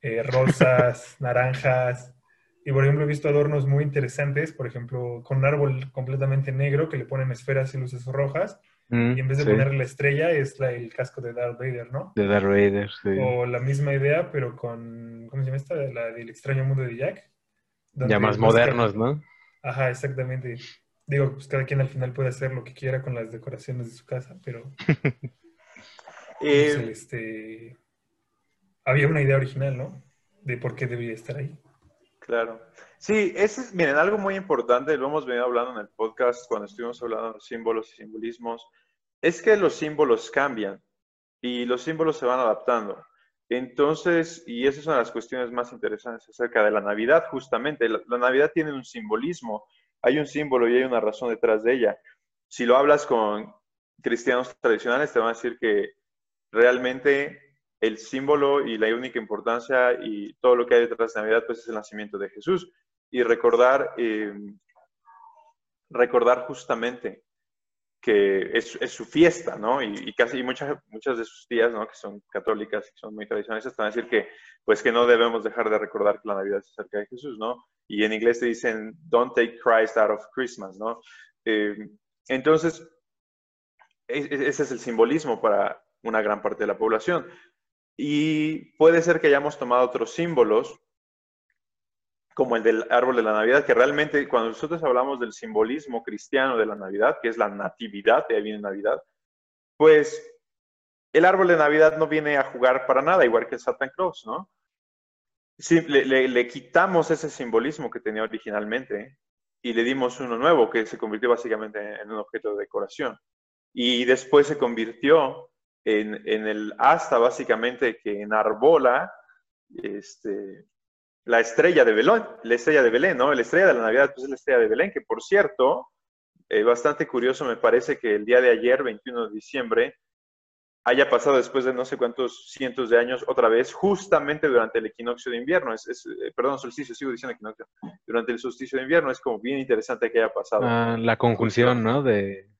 eh, 0.02 0.24
rosas, 0.24 1.18
naranjas. 1.20 2.14
Y, 2.66 2.72
por 2.72 2.84
ejemplo, 2.84 3.06
he 3.06 3.08
visto 3.08 3.30
adornos 3.30 3.68
muy 3.68 3.84
interesantes, 3.84 4.52
por 4.52 4.68
ejemplo, 4.68 5.22
con 5.24 5.38
un 5.38 5.46
árbol 5.46 5.92
completamente 5.92 6.52
negro 6.52 6.90
que 6.90 6.98
le 6.98 7.06
ponen 7.06 7.32
esferas 7.32 7.74
y 7.74 7.78
luces 7.78 8.06
rojas. 8.06 8.60
Mm, 8.90 9.18
y 9.18 9.20
en 9.20 9.28
vez 9.28 9.38
de 9.40 9.46
ponerle 9.46 9.78
la 9.78 9.84
estrella, 9.84 10.32
es 10.32 10.60
la, 10.60 10.72
el 10.72 10.94
casco 10.94 11.22
de 11.22 11.34
Darth 11.34 11.58
Vader, 11.58 11.92
¿no? 11.92 12.14
De 12.16 12.28
Darth 12.28 12.46
Vader, 12.46 12.90
sí. 13.02 13.10
O 13.20 13.46
la 13.46 13.60
misma 13.60 13.94
idea, 13.94 14.32
pero 14.32 14.56
con, 14.56 15.28
¿cómo 15.30 15.42
se 15.42 15.48
llama 15.48 15.58
esta? 15.58 15.76
La 15.76 16.12
del 16.12 16.30
extraño 16.30 16.64
mundo 16.66 16.84
de 16.84 16.96
Jack. 16.96 17.32
Ya 17.94 18.20
más 18.20 18.38
modernos, 18.38 18.96
¿no? 18.96 19.22
Ajá, 19.64 19.90
exactamente. 19.90 20.58
Digo, 21.08 21.34
pues 21.34 21.48
cada 21.48 21.66
quien 21.66 21.82
al 21.82 21.88
final 21.88 22.14
puede 22.14 22.30
hacer 22.30 22.52
lo 22.52 22.64
que 22.64 22.74
quiera 22.74 23.02
con 23.02 23.16
las 23.16 23.32
decoraciones 23.32 23.88
de 23.88 23.94
su 23.94 24.06
casa, 24.06 24.38
pero 24.44 24.72
Eh, 26.42 26.90
este, 26.92 27.78
había 28.84 29.08
una 29.08 29.22
idea 29.22 29.38
original, 29.38 29.78
¿no? 29.78 30.04
De 30.42 30.58
por 30.58 30.76
qué 30.76 30.88
debía 30.88 31.14
estar 31.14 31.38
ahí. 31.38 31.58
Claro. 32.20 32.62
Sí, 32.98 33.34
es, 33.36 33.74
miren, 33.74 33.98
algo 33.98 34.18
muy 34.18 34.36
importante, 34.36 34.98
lo 34.98 35.08
hemos 35.08 35.26
venido 35.26 35.46
hablando 35.46 35.72
en 35.72 35.80
el 35.80 35.90
podcast 35.90 36.48
cuando 36.48 36.66
estuvimos 36.66 37.02
hablando 37.04 37.34
de 37.34 37.40
símbolos 37.40 37.92
y 37.94 37.98
simbolismos, 37.98 38.66
es 39.22 39.42
que 39.42 39.58
los 39.58 39.76
símbolos 39.76 40.32
cambian 40.32 40.82
y 41.42 41.66
los 41.66 41.82
símbolos 41.82 42.18
se 42.18 42.26
van 42.26 42.40
adaptando. 42.40 43.04
Entonces, 43.50 44.44
y 44.48 44.66
esa 44.66 44.80
es 44.80 44.88
una 44.88 44.96
de 44.96 45.02
las 45.02 45.12
cuestiones 45.12 45.52
más 45.52 45.72
interesantes 45.72 46.28
acerca 46.30 46.64
de 46.64 46.72
la 46.72 46.82
Navidad, 46.82 47.26
justamente. 47.30 47.88
La, 47.88 48.02
la, 48.08 48.18
Navidad 48.18 48.52
tiene 48.54 48.74
un 48.74 48.84
simbolismo, 48.84 49.66
hay 50.02 50.18
un 50.18 50.26
símbolo 50.26 50.68
y 50.68 50.78
hay 50.78 50.84
una 50.84 51.00
razón 51.00 51.30
detrás 51.30 51.64
de 51.64 51.74
ella. 51.74 51.98
Si 52.48 52.66
lo 52.66 52.78
hablas 52.78 53.06
con 53.06 53.54
cristianos 54.02 54.56
tradicionales, 54.60 55.14
te 55.14 55.20
van 55.20 55.30
a 55.30 55.34
decir 55.34 55.58
que 55.60 55.92
realmente 56.52 57.40
el 57.82 57.98
símbolo 57.98 58.66
y 58.66 58.78
la 58.78 58.94
única 58.96 59.20
importancia 59.20 59.94
y 60.02 60.34
todo 60.36 60.56
lo 60.56 60.66
que 60.66 60.76
hay 60.76 60.88
detrás 60.88 61.14
de 61.14 61.22
Navidad, 61.22 61.44
pues 61.46 61.60
es 61.60 61.68
el 61.68 61.76
nacimiento 61.76 62.18
de 62.18 62.30
Jesús. 62.30 62.72
Y 63.16 63.24
recordar, 63.24 63.94
eh, 63.98 64.34
recordar 65.90 66.46
justamente 66.48 67.24
que 68.02 68.58
es, 68.58 68.78
es, 68.82 68.92
su 68.92 69.06
fiesta, 69.06 69.58
¿no? 69.58 69.82
Y, 69.82 70.14
casi 70.14 70.44
muchas, 70.44 70.78
muchas 70.88 71.18
de 71.18 71.24
sus 71.24 71.48
tías, 71.48 71.72
¿no? 71.72 71.88
Que 71.88 71.96
son 71.96 72.22
católicas 72.30 72.86
y 72.94 73.00
son 73.00 73.16
muy 73.16 73.26
tradicionales, 73.26 73.66
están 73.66 73.86
a 73.86 73.90
decir 73.90 74.10
que, 74.10 74.28
pues 74.66 74.84
que 74.84 74.92
no 74.92 75.08
debemos 75.08 75.46
dejar 75.46 75.70
de 75.70 75.80
recordar 75.80 76.22
que 76.22 76.28
la 76.28 76.36
Navidad 76.36 76.60
es 76.60 76.70
acerca 76.72 77.00
de 77.00 77.08
Jesús, 77.08 77.38
¿no? 77.40 77.66
Y 77.88 78.04
en 78.04 78.12
inglés 78.12 78.42
te 78.42 78.48
dicen, 78.48 78.94
don't 79.10 79.34
take 79.34 79.60
Christ 79.60 79.96
out 79.96 80.12
of 80.12 80.26
Christmas, 80.34 80.78
¿no? 80.78 81.00
Eh, 81.46 81.76
entonces, 82.28 82.86
ese 84.08 84.64
es 84.64 84.72
el 84.72 84.80
simbolismo 84.80 85.42
para, 85.42 85.82
una 86.04 86.22
gran 86.22 86.42
parte 86.42 86.64
de 86.64 86.68
la 86.68 86.78
población. 86.78 87.26
Y 87.98 88.76
puede 88.78 89.02
ser 89.02 89.22
que 89.22 89.28
hayamos 89.28 89.58
tomado 89.58 89.86
otros 89.86 90.12
símbolos, 90.12 90.80
como 92.36 92.58
el 92.58 92.64
del 92.64 92.86
árbol 92.92 93.16
de 93.16 93.24
la 93.24 93.32
Navidad, 93.32 93.66
que 93.66 93.74
realmente 93.74 94.28
cuando 94.28 94.50
nosotros 94.50 94.84
hablamos 94.84 95.20
del 95.20 95.32
simbolismo 95.32 96.04
cristiano 96.04 96.58
de 96.58 96.66
la 96.66 96.76
Navidad, 96.76 97.18
que 97.22 97.30
es 97.30 97.38
la 97.38 97.48
natividad, 97.48 98.28
de 98.28 98.36
ahí 98.36 98.44
viene 98.44 98.60
Navidad, 98.60 99.02
pues 99.78 100.32
el 101.14 101.24
árbol 101.24 101.48
de 101.48 101.56
Navidad 101.56 101.98
no 101.98 102.08
viene 102.08 102.38
a 102.38 102.44
jugar 102.44 102.86
para 102.86 103.02
nada, 103.02 103.24
igual 103.24 103.48
que 103.48 103.56
el 103.56 103.62
Santa 103.62 103.90
Claus, 103.90 104.26
¿no? 104.26 104.50
le, 105.88 106.28
le, 106.28 106.48
quitamos 106.48 107.10
ese 107.10 107.30
simbolismo 107.30 107.90
que 107.90 108.02
tenía 108.02 108.24
originalmente 108.24 109.18
y 109.62 109.72
le 109.72 109.86
dimos 109.86 110.20
uno 110.20 110.38
nuevo 110.38 110.70
que 110.70 110.86
se 110.86 110.98
convirtió 110.98 111.30
básicamente 111.30 112.02
en 112.02 112.12
un 112.12 112.18
objeto 112.18 112.52
de 112.54 112.64
decoración. 112.64 113.18
Y 113.74 114.04
después 114.04 114.48
se 114.48 114.58
convirtió 114.58 115.50
en, 115.86 116.16
el 116.26 116.74
asta 116.78 117.18
básicamente 117.18 117.98
que 117.98 118.22
enarbola 118.22 119.12
este, 119.82 120.66
la 121.26 121.40
estrella 121.40 121.84
de 121.84 121.94
Belén, 121.94 122.24
la 122.44 122.56
estrella 122.56 122.84
de 122.84 122.90
Belén, 122.90 123.18
¿no? 123.18 123.34
La 123.34 123.42
estrella 123.42 123.68
de 123.68 123.74
la 123.74 123.82
Navidad 123.82 124.12
pues 124.14 124.24
es 124.24 124.30
la 124.30 124.36
estrella 124.36 124.60
de 124.60 124.68
Belén, 124.68 124.92
que 124.92 125.02
por 125.02 125.22
cierto, 125.22 125.88
eh, 126.50 126.64
bastante 126.64 127.08
curioso 127.08 127.46
me 127.46 127.58
parece 127.58 127.98
que 127.98 128.16
el 128.16 128.26
día 128.26 128.42
de 128.42 128.52
ayer, 128.52 128.84
21 128.84 129.28
de 129.28 129.34
diciembre, 129.34 129.96
haya 130.84 131.10
pasado 131.10 131.38
después 131.38 131.66
de 131.66 131.74
no 131.74 131.84
sé 131.84 131.98
cuántos 131.98 132.52
cientos 132.52 132.92
de 132.92 133.00
años 133.00 133.26
otra 133.28 133.50
vez, 133.50 133.74
justamente 133.74 134.48
durante 134.48 134.78
el 134.78 134.86
equinoccio 134.86 135.32
de 135.32 135.40
invierno, 135.40 135.74
es, 135.74 135.88
eh, 135.88 136.32
perdón, 136.36 136.60
solsticio, 136.60 136.94
sigo 136.94 137.10
diciendo 137.10 137.34
equinoccio, 137.34 137.68
durante 138.06 138.32
el 138.32 138.38
solsticio 138.38 138.78
de 138.78 138.84
invierno, 138.84 139.10
es 139.10 139.20
como 139.20 139.40
bien 139.40 139.58
interesante 139.58 140.12
que 140.12 140.20
haya 140.20 140.32
pasado. 140.32 140.62
Ah, 140.64 140.96
la 141.00 141.18
conjunción, 141.18 141.84
¿no? 141.84 142.04
De, 142.04 142.52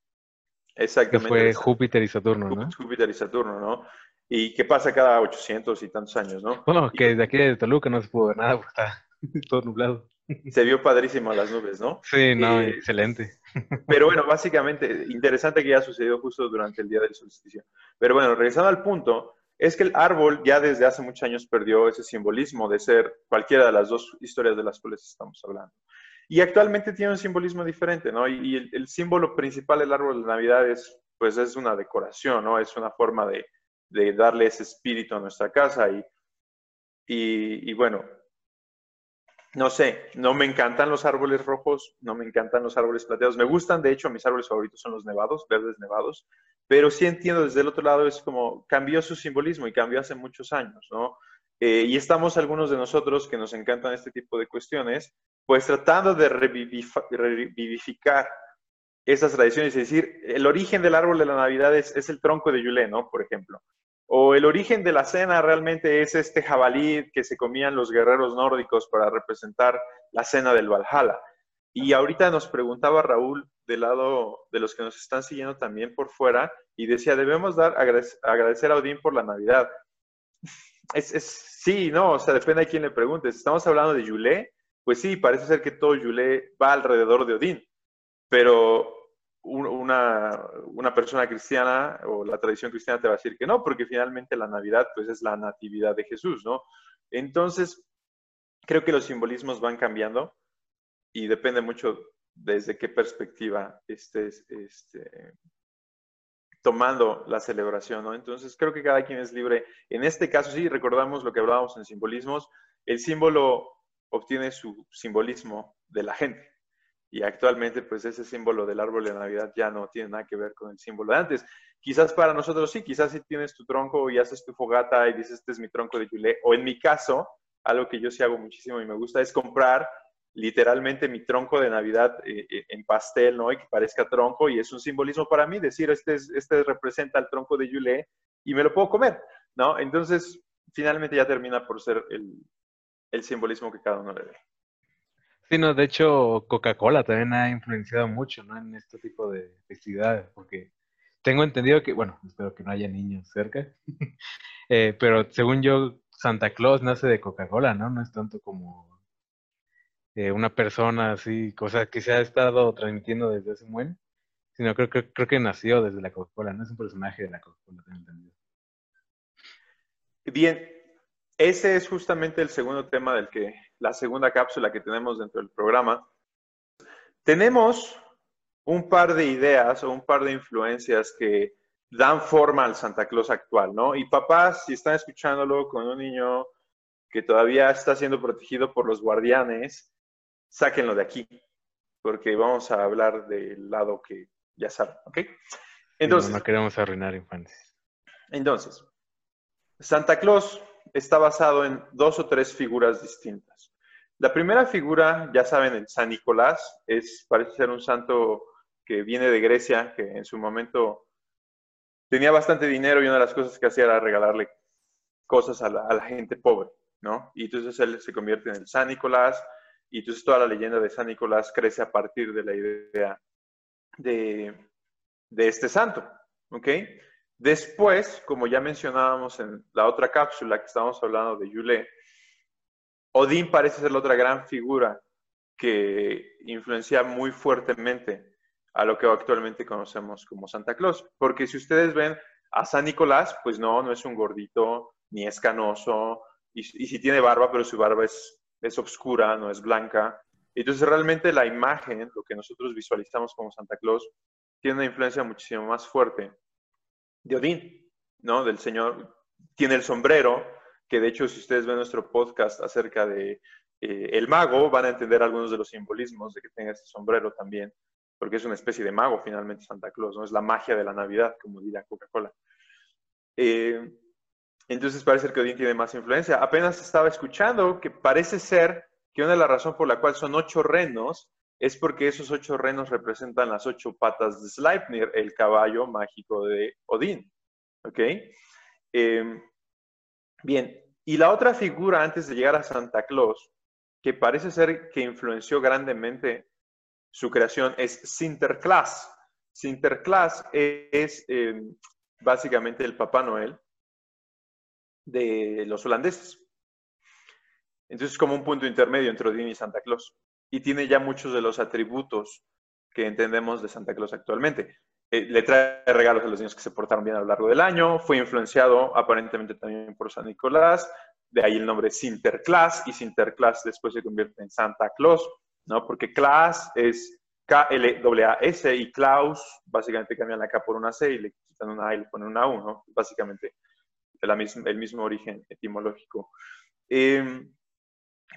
Exactamente. 0.76 1.24
Que 1.24 1.30
fue 1.30 1.54
Júpiter 1.54 2.04
y 2.04 2.08
Saturno, 2.08 2.50
¿no? 2.50 2.70
Júpiter 2.76 3.10
y 3.10 3.14
Saturno, 3.14 3.60
¿no? 3.60 3.86
Y 4.28 4.54
qué 4.54 4.66
pasa 4.66 4.94
cada 4.94 5.22
800 5.22 5.84
y 5.84 5.90
tantos 5.90 6.18
años, 6.18 6.44
¿no? 6.44 6.64
Bueno, 6.66 6.92
que 6.92 7.10
desde 7.10 7.24
aquí 7.24 7.38
de 7.38 7.58
Toluca 7.58 7.90
no 7.90 8.02
se 8.02 8.10
pudo 8.10 8.28
ver 8.28 8.38
nada 8.38 8.56
porque 8.58 8.70
está 8.70 9.06
todo 9.50 9.62
nublado. 9.62 10.10
Se 10.50 10.64
vio 10.64 10.82
padrísimo 10.82 11.34
las 11.34 11.52
nubes, 11.52 11.80
¿no? 11.80 12.02
Sí, 12.04 12.34
no, 12.34 12.60
eh, 12.60 12.70
excelente. 12.70 13.40
Pero 13.88 14.08
bueno, 14.08 14.26
básicamente, 14.26 15.06
interesante 15.10 15.62
que 15.62 15.70
ya 15.70 15.82
sucedió 15.82 16.20
justo 16.20 16.50
durante 16.50 16.82
el 16.82 16.90
día 16.90 17.00
del 17.00 17.14
solsticio. 17.14 17.64
Pero 18.00 18.16
bueno, 18.16 18.34
regresando 18.34 18.70
al 18.70 18.82
punto, 18.82 19.36
es 19.58 19.78
que 19.78 19.84
el 19.84 19.92
árbol 19.94 20.42
ya 20.44 20.60
desde 20.60 20.86
hace 20.86 21.04
muchos 21.04 21.24
años 21.24 21.46
perdió 21.46 21.88
ese 21.88 22.04
simbolismo 22.04 22.68
de 22.68 22.80
ser 22.80 23.14
cualquiera 23.30 23.68
de 23.68 23.72
las 23.72 23.90
dos 23.90 24.18
historias 24.20 24.58
de 24.58 24.64
las 24.64 24.80
cuales 24.80 25.04
estamos 25.04 25.40
hablando. 25.44 25.72
Y 26.28 26.42
actualmente 26.42 26.94
tiene 26.94 27.12
un 27.12 27.18
simbolismo 27.18 27.64
diferente, 27.64 28.12
¿no? 28.12 28.28
Y, 28.28 28.70
el, 28.72 28.88
símbolo 28.88 29.36
principal 29.36 29.80
del 29.80 29.94
árbol 29.94 30.22
de 30.22 30.28
Navidad 30.28 30.68
es, 30.68 31.00
pues, 31.20 31.38
es 31.38 31.56
una 31.56 31.76
decoración, 31.76 32.44
¿no? 32.44 32.58
Es 32.58 32.76
una 32.76 32.90
forma 32.90 33.28
de, 33.28 33.46
de 33.96 34.14
darle 34.14 34.48
ese 34.48 34.64
espíritu 34.64 35.16
a 35.16 35.20
nuestra 35.20 35.52
casa. 35.52 35.90
Y, 35.90 36.04
y, 37.08 37.74
bueno, 37.74 38.04
no 39.54 39.70
sé, 39.70 40.10
no 40.16 40.34
me 40.34 40.46
encantan 40.46 40.90
los 40.90 41.06
árboles 41.06 41.46
rojos, 41.46 41.96
no 42.02 42.14
me 42.14 42.26
encantan 42.26 42.62
los 42.62 42.78
árboles 42.78 43.06
plateados. 43.06 43.38
Me 43.38 43.46
gustan, 43.46 43.82
de 43.82 43.92
hecho, 43.92 44.10
mis 44.10 44.26
árboles 44.26 44.50
favoritos 44.50 44.82
son 44.82 44.92
los 44.92 45.06
nevados, 45.06 45.46
verdes 45.50 45.80
nevados, 45.80 46.28
pero 46.68 46.92
sí 46.92 47.06
entiendo 47.06 47.46
desde 47.46 47.62
el 47.62 47.68
otro 47.68 47.84
lado, 47.84 48.06
es 48.06 48.22
como 48.22 48.66
cambió 48.68 49.02
su 49.02 49.16
simbolismo 49.16 49.66
y 49.66 49.74
cambió 49.74 50.02
hace 50.02 50.14
muchos 50.14 50.52
años, 50.52 50.86
¿no? 50.92 51.18
Eh, 51.62 51.86
y 51.88 51.96
estamos 51.96 52.36
algunos 52.36 52.70
de 52.70 52.76
nosotros 52.76 53.30
que 53.30 53.38
nos 53.38 53.54
encantan 53.54 53.94
este 53.94 54.12
tipo 54.12 54.38
de 54.38 54.48
cuestiones, 54.48 55.16
pues 55.46 55.66
tratando 55.66 56.14
de 56.14 56.28
revivificar 56.28 58.28
esas 59.06 59.34
tradiciones, 59.34 59.76
es 59.76 59.90
decir, 59.90 60.22
el 60.26 60.46
origen 60.48 60.82
del 60.82 60.96
árbol 60.96 61.18
de 61.18 61.28
la 61.28 61.36
Navidad 61.36 61.78
es, 61.78 61.96
es 61.96 62.10
el 62.10 62.20
tronco 62.20 62.52
de 62.52 62.62
Yulé, 62.62 62.90
¿no? 62.90 63.10
Por 63.10 63.22
ejemplo. 63.22 63.62
O 64.08 64.36
el 64.36 64.46
origen 64.46 64.84
de 64.84 64.92
la 64.92 65.04
cena 65.04 65.42
realmente 65.42 66.02
es 66.02 66.16
este 66.16 66.44
jabalí 66.44 67.10
que 67.12 67.24
se 67.24 67.38
comían 67.38 67.76
los 67.76 67.92
guerreros 67.92 68.36
nórdicos 68.36 68.88
para 68.92 69.10
representar 69.10 69.80
la 70.12 70.24
cena 70.24 70.54
del 70.54 70.70
Valhalla. 70.70 71.20
Y 71.74 71.94
ahorita 71.94 72.30
nos 72.30 72.48
preguntaba 72.48 73.02
Raúl 73.02 73.50
del 73.68 73.82
lado 73.82 74.48
de 74.52 74.60
los 74.60 74.76
que 74.76 74.84
nos 74.84 74.96
están 74.96 75.24
siguiendo 75.24 75.58
también 75.58 75.94
por 75.96 76.10
fuera 76.10 76.52
y 76.78 76.86
decía, 76.88 77.16
debemos 77.16 77.56
dar 77.56 77.76
agradecer 77.78 78.72
a 78.72 78.76
Odín 78.76 79.00
por 79.02 79.14
la 79.14 79.24
Navidad. 79.24 79.68
Es, 80.94 81.14
es, 81.14 81.24
sí, 81.26 81.90
no, 81.92 82.14
o 82.14 82.20
sea, 82.20 82.34
depende 82.34 82.62
de 82.62 82.70
quién 82.70 82.84
le 82.84 82.92
preguntes. 82.92 83.36
Estamos 83.36 83.66
hablando 83.66 83.94
de 83.94 84.04
Yulé, 84.04 84.54
pues 84.84 85.02
sí, 85.02 85.18
parece 85.18 85.48
ser 85.48 85.62
que 85.62 85.72
todo 85.72 85.96
Yulé 85.96 86.54
va 86.62 86.74
alrededor 86.74 87.26
de 87.26 87.34
Odín, 87.34 87.68
pero 88.30 89.05
una, 89.46 90.42
una, 90.66 90.94
persona 90.94 91.28
cristiana 91.28 92.00
o 92.06 92.26
la 92.26 92.40
tradición 92.40 92.72
cristiana 92.72 93.00
te 93.00 93.08
va 93.08 93.14
a 93.14 93.18
decir 93.18 93.38
que 93.38 93.46
no, 93.46 93.64
porque 93.64 93.86
finalmente 93.86 94.36
la 94.36 94.48
Navidad 94.48 94.88
pues 94.96 95.08
es 95.08 95.22
la 95.22 95.38
natividad 95.38 95.96
de 95.96 96.04
Jesús, 96.04 96.44
¿no? 96.44 96.64
Entonces, 97.12 97.86
creo 98.66 98.84
que 98.84 98.92
los 98.92 99.06
simbolismos 99.06 99.60
van 99.62 99.78
cambiando 99.78 100.36
y 101.14 101.28
depende 101.28 101.62
mucho 101.62 102.00
desde 102.34 102.78
qué 102.78 102.90
perspectiva 102.90 103.80
estés 103.88 104.46
este, 104.50 105.10
tomando 106.62 107.24
la 107.28 107.40
celebración, 107.40 108.04
¿no? 108.04 108.14
Entonces, 108.16 108.58
creo 108.58 108.74
que 108.74 108.84
cada 108.84 109.06
quien 109.06 109.20
es 109.20 109.32
libre. 109.32 109.66
En 109.90 110.04
este 110.04 110.30
caso, 110.30 110.52
sí, 110.52 110.68
recordamos 110.68 111.24
lo 111.24 111.32
que 111.32 111.40
hablábamos 111.40 111.78
en 111.78 111.86
simbolismos, 111.86 112.50
el 112.86 113.00
símbolo 113.00 113.70
obtiene 114.10 114.52
su 114.52 114.86
simbolismo 114.92 115.76
de 115.88 116.04
la 116.04 116.14
gente. 116.14 116.55
Y 117.16 117.24
actualmente, 117.24 117.82
pues 117.82 118.04
ese 118.04 118.26
símbolo 118.26 118.66
del 118.66 118.82
árbol 118.82 119.06
de 119.06 119.14
Navidad 119.14 119.54
ya 119.56 119.72
no 119.72 119.88
tiene 119.88 120.10
nada 120.10 120.26
que 120.26 120.36
ver 120.36 120.54
con 120.54 120.72
el 120.72 120.78
símbolo 120.78 121.14
de 121.14 121.20
antes. 121.20 121.46
Quizás 121.80 122.12
para 122.12 122.34
nosotros 122.34 122.70
sí, 122.70 122.84
quizás 122.84 123.14
si 123.14 123.22
tienes 123.22 123.56
tu 123.56 123.66
tronco 123.66 124.10
y 124.10 124.18
haces 124.18 124.44
tu 124.44 124.54
fogata 124.54 125.08
y 125.08 125.14
dices, 125.14 125.36
este 125.40 125.54
es 125.54 125.60
mi 125.60 125.70
tronco 125.70 125.98
de 125.98 126.10
Yule. 126.12 126.40
O 126.44 126.54
en 126.54 126.66
mi 126.66 126.78
caso, 126.78 127.26
algo 127.64 127.88
que 127.88 128.02
yo 128.02 128.12
sí 128.12 128.22
hago 128.22 128.38
muchísimo 128.38 128.82
y 128.82 128.86
me 128.86 128.96
gusta 128.96 129.22
es 129.22 129.32
comprar 129.32 129.88
literalmente 130.34 131.08
mi 131.08 131.26
tronco 131.26 131.62
de 131.62 131.70
Navidad 131.70 132.18
eh, 132.26 132.48
eh, 132.50 132.66
en 132.68 132.84
pastel, 132.84 133.38
¿no? 133.38 133.50
Y 133.50 133.60
que 133.60 133.68
parezca 133.72 134.10
tronco 134.10 134.50
y 134.50 134.60
es 134.60 134.74
un 134.74 134.82
simbolismo 134.82 135.26
para 135.26 135.48
mí 135.48 135.58
decir, 135.60 135.90
este, 135.92 136.16
este 136.16 136.64
representa 136.64 137.18
el 137.18 137.30
tronco 137.30 137.56
de 137.56 137.72
Yule 137.72 138.10
y 138.44 138.54
me 138.54 138.62
lo 138.62 138.74
puedo 138.74 138.90
comer, 138.90 139.22
¿no? 139.56 139.80
Entonces, 139.80 140.38
finalmente 140.74 141.16
ya 141.16 141.26
termina 141.26 141.66
por 141.66 141.82
ser 141.82 142.04
el, 142.10 142.34
el 143.10 143.24
simbolismo 143.24 143.72
que 143.72 143.80
cada 143.80 144.02
uno 144.02 144.12
le 144.12 144.26
dé. 144.26 144.38
Sí, 145.50 145.60
no, 145.60 145.74
de 145.76 145.84
hecho, 145.84 146.46
Coca-Cola 146.48 147.04
también 147.04 147.34
ha 147.34 147.50
influenciado 147.50 148.08
mucho, 148.08 148.44
¿no? 148.44 148.58
En 148.58 148.76
este 148.76 148.98
tipo 148.98 149.30
de 149.30 149.56
festividades, 149.68 150.28
porque 150.34 150.72
tengo 151.22 151.44
entendido 151.44 151.84
que, 151.84 151.94
bueno, 151.94 152.20
espero 152.26 152.56
que 152.56 152.64
no 152.64 152.72
haya 152.72 152.88
niños 152.88 153.30
cerca, 153.32 153.68
eh, 154.70 154.96
pero 155.00 155.32
según 155.32 155.62
yo, 155.62 156.00
Santa 156.10 156.54
Claus 156.54 156.82
nace 156.82 157.08
de 157.08 157.20
Coca-Cola, 157.20 157.76
¿no? 157.76 157.90
No 157.92 158.02
es 158.02 158.12
tanto 158.12 158.40
como 158.40 159.02
eh, 160.16 160.32
una 160.32 160.54
persona 160.56 161.12
así, 161.12 161.54
cosa 161.54 161.88
que 161.88 162.02
se 162.02 162.14
ha 162.14 162.22
estado 162.22 162.74
transmitiendo 162.74 163.30
desde 163.30 163.52
hace 163.52 163.66
un 163.66 163.72
buen, 163.72 164.00
sino 164.54 164.74
creo, 164.74 164.90
que 164.90 165.12
creo 165.12 165.28
que 165.28 165.40
nació 165.40 165.84
desde 165.84 166.02
la 166.02 166.12
Coca-Cola, 166.12 166.54
no 166.54 166.64
es 166.64 166.72
un 166.72 166.78
personaje 166.78 167.24
de 167.24 167.30
la 167.30 167.42
Coca-Cola, 167.42 167.84
tengo 167.84 167.98
entendido. 167.98 168.34
Bien, 170.26 170.75
ese 171.38 171.76
es 171.76 171.88
justamente 171.88 172.42
el 172.42 172.50
segundo 172.50 172.88
tema 172.88 173.14
del 173.14 173.30
que, 173.30 173.54
la 173.80 173.94
segunda 173.94 174.32
cápsula 174.32 174.72
que 174.72 174.80
tenemos 174.80 175.20
dentro 175.20 175.42
del 175.42 175.50
programa. 175.50 176.08
Tenemos 177.24 178.00
un 178.66 178.90
par 178.90 179.14
de 179.14 179.26
ideas 179.26 179.84
o 179.84 179.92
un 179.92 180.06
par 180.06 180.24
de 180.24 180.32
influencias 180.32 181.14
que 181.18 181.56
dan 181.90 182.22
forma 182.22 182.66
al 182.66 182.76
Santa 182.76 183.08
Claus 183.08 183.30
actual, 183.30 183.74
¿no? 183.74 183.96
Y 183.96 184.08
papás, 184.10 184.66
si 184.66 184.74
están 184.74 184.96
escuchándolo 184.96 185.68
con 185.68 185.88
un 185.88 185.98
niño 185.98 186.46
que 187.10 187.22
todavía 187.22 187.70
está 187.70 187.96
siendo 187.96 188.22
protegido 188.22 188.74
por 188.74 188.88
los 188.88 189.02
guardianes, 189.02 189.94
sáquenlo 190.50 190.96
de 190.96 191.02
aquí, 191.02 191.28
porque 192.02 192.36
vamos 192.36 192.72
a 192.72 192.84
hablar 192.84 193.28
del 193.28 193.70
lado 193.70 194.02
que 194.02 194.30
ya 194.56 194.70
saben, 194.70 194.96
¿ok? 195.06 195.20
Entonces, 196.00 196.32
no, 196.32 196.38
no 196.38 196.44
queremos 196.44 196.78
arruinar 196.78 197.16
infancias. 197.16 197.76
Entonces, 198.32 198.84
Santa 199.80 200.20
Claus 200.20 200.62
está 200.96 201.18
basado 201.18 201.66
en 201.66 201.84
dos 201.92 202.20
o 202.20 202.28
tres 202.28 202.56
figuras 202.56 203.02
distintas. 203.02 203.74
La 204.18 204.34
primera 204.34 204.66
figura, 204.66 205.30
ya 205.34 205.44
saben, 205.44 205.74
el 205.74 205.90
San 205.90 206.08
Nicolás, 206.08 206.82
es, 206.88 207.26
parece 207.28 207.52
ser 207.52 207.70
un 207.70 207.82
santo 207.82 208.42
que 208.86 209.04
viene 209.04 209.30
de 209.30 209.42
Grecia, 209.42 209.94
que 209.94 210.04
en 210.04 210.24
su 210.24 210.38
momento 210.38 211.08
tenía 212.10 212.32
bastante 212.32 212.68
dinero 212.68 213.04
y 213.04 213.08
una 213.08 213.16
de 213.16 213.26
las 213.26 213.34
cosas 213.34 213.60
que 213.60 213.66
hacía 213.66 213.84
era 213.84 214.00
regalarle 214.00 214.48
cosas 215.28 215.62
a 215.62 215.70
la, 215.70 216.02
gente 216.02 216.38
pobre, 216.38 216.70
¿no? 217.02 217.30
Y 217.36 217.46
entonces 217.46 217.78
él 217.82 218.00
se 218.00 218.14
convierte 218.14 218.52
en 218.52 218.56
el 218.58 218.68
San 218.68 218.88
Nicolás 218.88 219.44
y 219.90 220.00
entonces 220.00 220.24
toda 220.24 220.40
la 220.40 220.48
leyenda 220.48 220.80
de 220.80 220.90
San 220.90 221.08
Nicolás 221.08 221.52
crece 221.54 221.82
a 221.82 221.92
partir 221.92 222.32
de 222.32 222.44
la 222.44 222.56
idea 222.56 223.22
de, 223.98 224.56
de 225.30 225.48
este 225.48 225.68
santo, 225.68 226.10
¿ok? 226.52 226.68
Después, 227.38 228.24
como 228.26 228.48
ya 228.48 228.62
mencionábamos 228.62 229.40
en 229.40 229.66
la 229.74 229.88
otra 229.88 230.10
cápsula 230.10 230.60
que 230.60 230.66
estábamos 230.66 231.02
hablando 231.04 231.38
de 231.38 231.50
Yule, 231.50 231.88
Odín 233.12 233.52
parece 233.52 233.82
ser 233.82 233.92
la 233.92 234.00
otra 234.00 234.16
gran 234.16 234.48
figura 234.48 235.00
que 235.58 236.38
influencia 236.46 237.04
muy 237.04 237.32
fuertemente 237.32 238.36
a 238.74 238.86
lo 238.86 238.98
que 238.98 239.08
actualmente 239.08 239.66
conocemos 239.66 240.26
como 240.26 240.48
Santa 240.48 240.76
Claus. 240.76 241.06
Porque 241.18 241.48
si 241.48 241.58
ustedes 241.58 241.94
ven 241.94 242.18
a 242.52 242.66
San 242.66 242.86
Nicolás, 242.86 243.38
pues 243.44 243.60
no, 243.60 243.82
no 243.84 243.92
es 243.92 244.06
un 244.06 244.16
gordito, 244.16 244.96
ni 245.12 245.28
es 245.28 245.40
canoso, 245.40 246.22
y, 246.54 246.64
si 246.64 247.00
tiene 247.00 247.20
barba, 247.20 247.52
pero 247.52 247.66
su 247.66 247.78
barba 247.78 248.06
es, 248.06 248.42
es 248.62 248.80
oscura, 248.80 249.36
no 249.36 249.52
es 249.52 249.62
blanca. 249.62 250.22
Entonces 250.54 250.88
realmente 250.88 251.34
la 251.34 251.46
imagen, 251.46 252.10
lo 252.16 252.24
que 252.24 252.36
nosotros 252.36 252.74
visualizamos 252.74 253.34
como 253.36 253.52
Santa 253.52 253.76
Claus, 253.76 254.08
tiene 254.62 254.76
una 254.76 254.86
influencia 254.86 255.24
muchísimo 255.24 255.66
más 255.68 255.86
fuerte 255.86 256.32
de 257.26 257.36
Odín, 257.36 257.92
¿no? 258.20 258.46
Del 258.46 258.60
Señor. 258.60 259.14
Tiene 259.56 259.76
el 259.76 259.84
sombrero, 259.84 260.46
que 260.88 261.00
de 261.00 261.08
hecho 261.08 261.28
si 261.28 261.40
ustedes 261.40 261.66
ven 261.66 261.76
nuestro 261.76 262.10
podcast 262.10 262.62
acerca 262.62 263.06
de 263.06 263.42
eh, 263.82 264.10
el 264.14 264.28
mago, 264.28 264.70
van 264.70 264.86
a 264.86 264.90
entender 264.90 265.22
algunos 265.22 265.52
de 265.52 265.58
los 265.58 265.70
simbolismos 265.70 266.34
de 266.34 266.42
que 266.42 266.50
tenga 266.56 266.72
ese 266.72 266.86
sombrero 266.86 267.34
también, 267.34 267.74
porque 268.18 268.38
es 268.38 268.46
una 268.46 268.54
especie 268.54 268.86
de 268.86 268.92
mago 268.92 269.22
finalmente 269.24 269.66
Santa 269.66 269.92
Claus, 269.92 270.16
¿no? 270.16 270.24
Es 270.24 270.32
la 270.32 270.42
magia 270.42 270.76
de 270.76 270.84
la 270.84 270.94
Navidad, 270.94 271.36
como 271.42 271.62
diría 271.62 271.84
Coca-Cola. 271.84 272.32
Eh, 273.38 273.92
entonces 274.68 275.04
parece 275.04 275.32
que 275.34 275.42
Odín 275.42 275.58
tiene 275.58 275.74
más 275.74 275.94
influencia. 275.96 276.38
Apenas 276.38 276.80
estaba 276.82 277.08
escuchando 277.08 277.80
que 277.80 277.92
parece 277.92 278.40
ser 278.40 278.86
que 279.14 279.24
una 279.24 279.32
de 279.32 279.38
las 279.38 279.50
razones 279.50 279.78
por 279.78 279.88
la 279.88 280.00
cual 280.00 280.16
son 280.16 280.36
ocho 280.36 280.62
renos 280.62 281.30
es 281.60 281.78
porque 281.78 282.08
esos 282.08 282.32
ocho 282.32 282.58
renos 282.58 282.90
representan 282.90 283.50
las 283.50 283.66
ocho 283.66 283.94
patas 283.94 284.42
de 284.42 284.50
Sleipnir, 284.50 285.12
el 285.14 285.34
caballo 285.34 285.88
mágico 285.88 286.46
de 286.46 286.74
Odín. 286.86 287.32
¿Ok? 287.84 288.00
Em, 288.92 289.42
bien, 290.44 290.82
y 291.06 291.18
la 291.18 291.32
otra 291.32 291.54
figura 291.54 292.04
antes 292.04 292.28
de 292.28 292.36
llegar 292.36 292.56
a 292.56 292.64
Santa 292.64 293.06
Claus, 293.06 293.50
que 294.02 294.14
parece 294.14 294.52
ser 294.52 294.90
que 294.90 295.02
influenció 295.02 295.62
grandemente 295.62 296.50
su 297.12 297.30
creación, 297.30 297.74
es 297.78 298.02
Sinterklaas. 298.04 299.12
Sinterklaas 299.54 300.46
es 300.52 301.24
em, 301.30 301.76
básicamente 302.22 302.84
el 302.84 302.98
Papá 302.98 303.24
Noel 303.24 303.58
de 305.06 305.64
los 305.66 305.86
holandeses. 305.86 306.42
Entonces 307.88 308.14
es 308.14 308.18
como 308.18 308.34
un 308.34 308.44
punto 308.44 308.66
intermedio 308.66 309.10
entre 309.10 309.30
Odín 309.30 309.48
y 309.48 309.56
Santa 309.56 309.80
Claus 309.82 310.14
y 310.52 310.60
tiene 310.62 310.88
ya 310.88 311.00
muchos 311.00 311.34
de 311.34 311.42
los 311.42 311.60
atributos 311.60 312.44
que 312.92 313.08
entendemos 313.08 313.62
de 313.62 313.68
Santa 313.68 313.94
Claus 313.94 314.14
actualmente. 314.14 314.78
Eh, 315.12 315.28
le 315.30 315.44
trae 315.44 315.84
regalos 315.86 316.24
a 316.24 316.28
los 316.28 316.40
niños 316.40 316.56
que 316.56 316.62
se 316.62 316.72
portaron 316.72 317.04
bien 317.04 317.16
a 317.16 317.20
lo 317.20 317.26
largo 317.26 317.48
del 317.48 317.62
año, 317.62 318.00
fue 318.00 318.18
influenciado 318.18 318.96
aparentemente 318.98 319.56
también 319.56 319.96
por 319.96 320.12
San 320.12 320.26
Nicolás, 320.26 320.92
de 321.30 321.44
ahí 321.44 321.58
el 321.58 321.66
nombre 321.66 321.92
Sinterklaas, 321.92 322.88
y 322.88 322.94
Sinterklaas 322.94 323.64
después 323.64 323.94
se 323.94 324.04
convierte 324.04 324.42
en 324.42 324.50
Santa 324.50 324.92
Claus, 324.96 325.28
¿no? 325.68 325.86
Porque 325.86 326.14
Klaas 326.14 326.72
es 326.76 327.20
K-L-A-S 327.46 328.76
y 328.76 328.92
Klaus, 328.92 329.44
básicamente 329.66 330.18
cambian 330.18 330.40
la 330.40 330.48
K 330.48 330.64
por 330.66 330.76
una 330.76 330.92
C 330.92 331.12
y 331.12 331.20
le 331.20 331.34
quitan 331.48 331.70
una 331.70 331.90
A 331.90 331.94
y 331.96 332.00
le 332.00 332.06
ponen 332.06 332.30
una 332.30 332.48
U, 332.48 332.58
¿no? 332.58 332.84
Básicamente 332.88 333.56
el 334.22 334.78
mismo 334.78 335.04
origen 335.04 335.46
etimológico. 335.50 336.32
Em, 336.90 337.55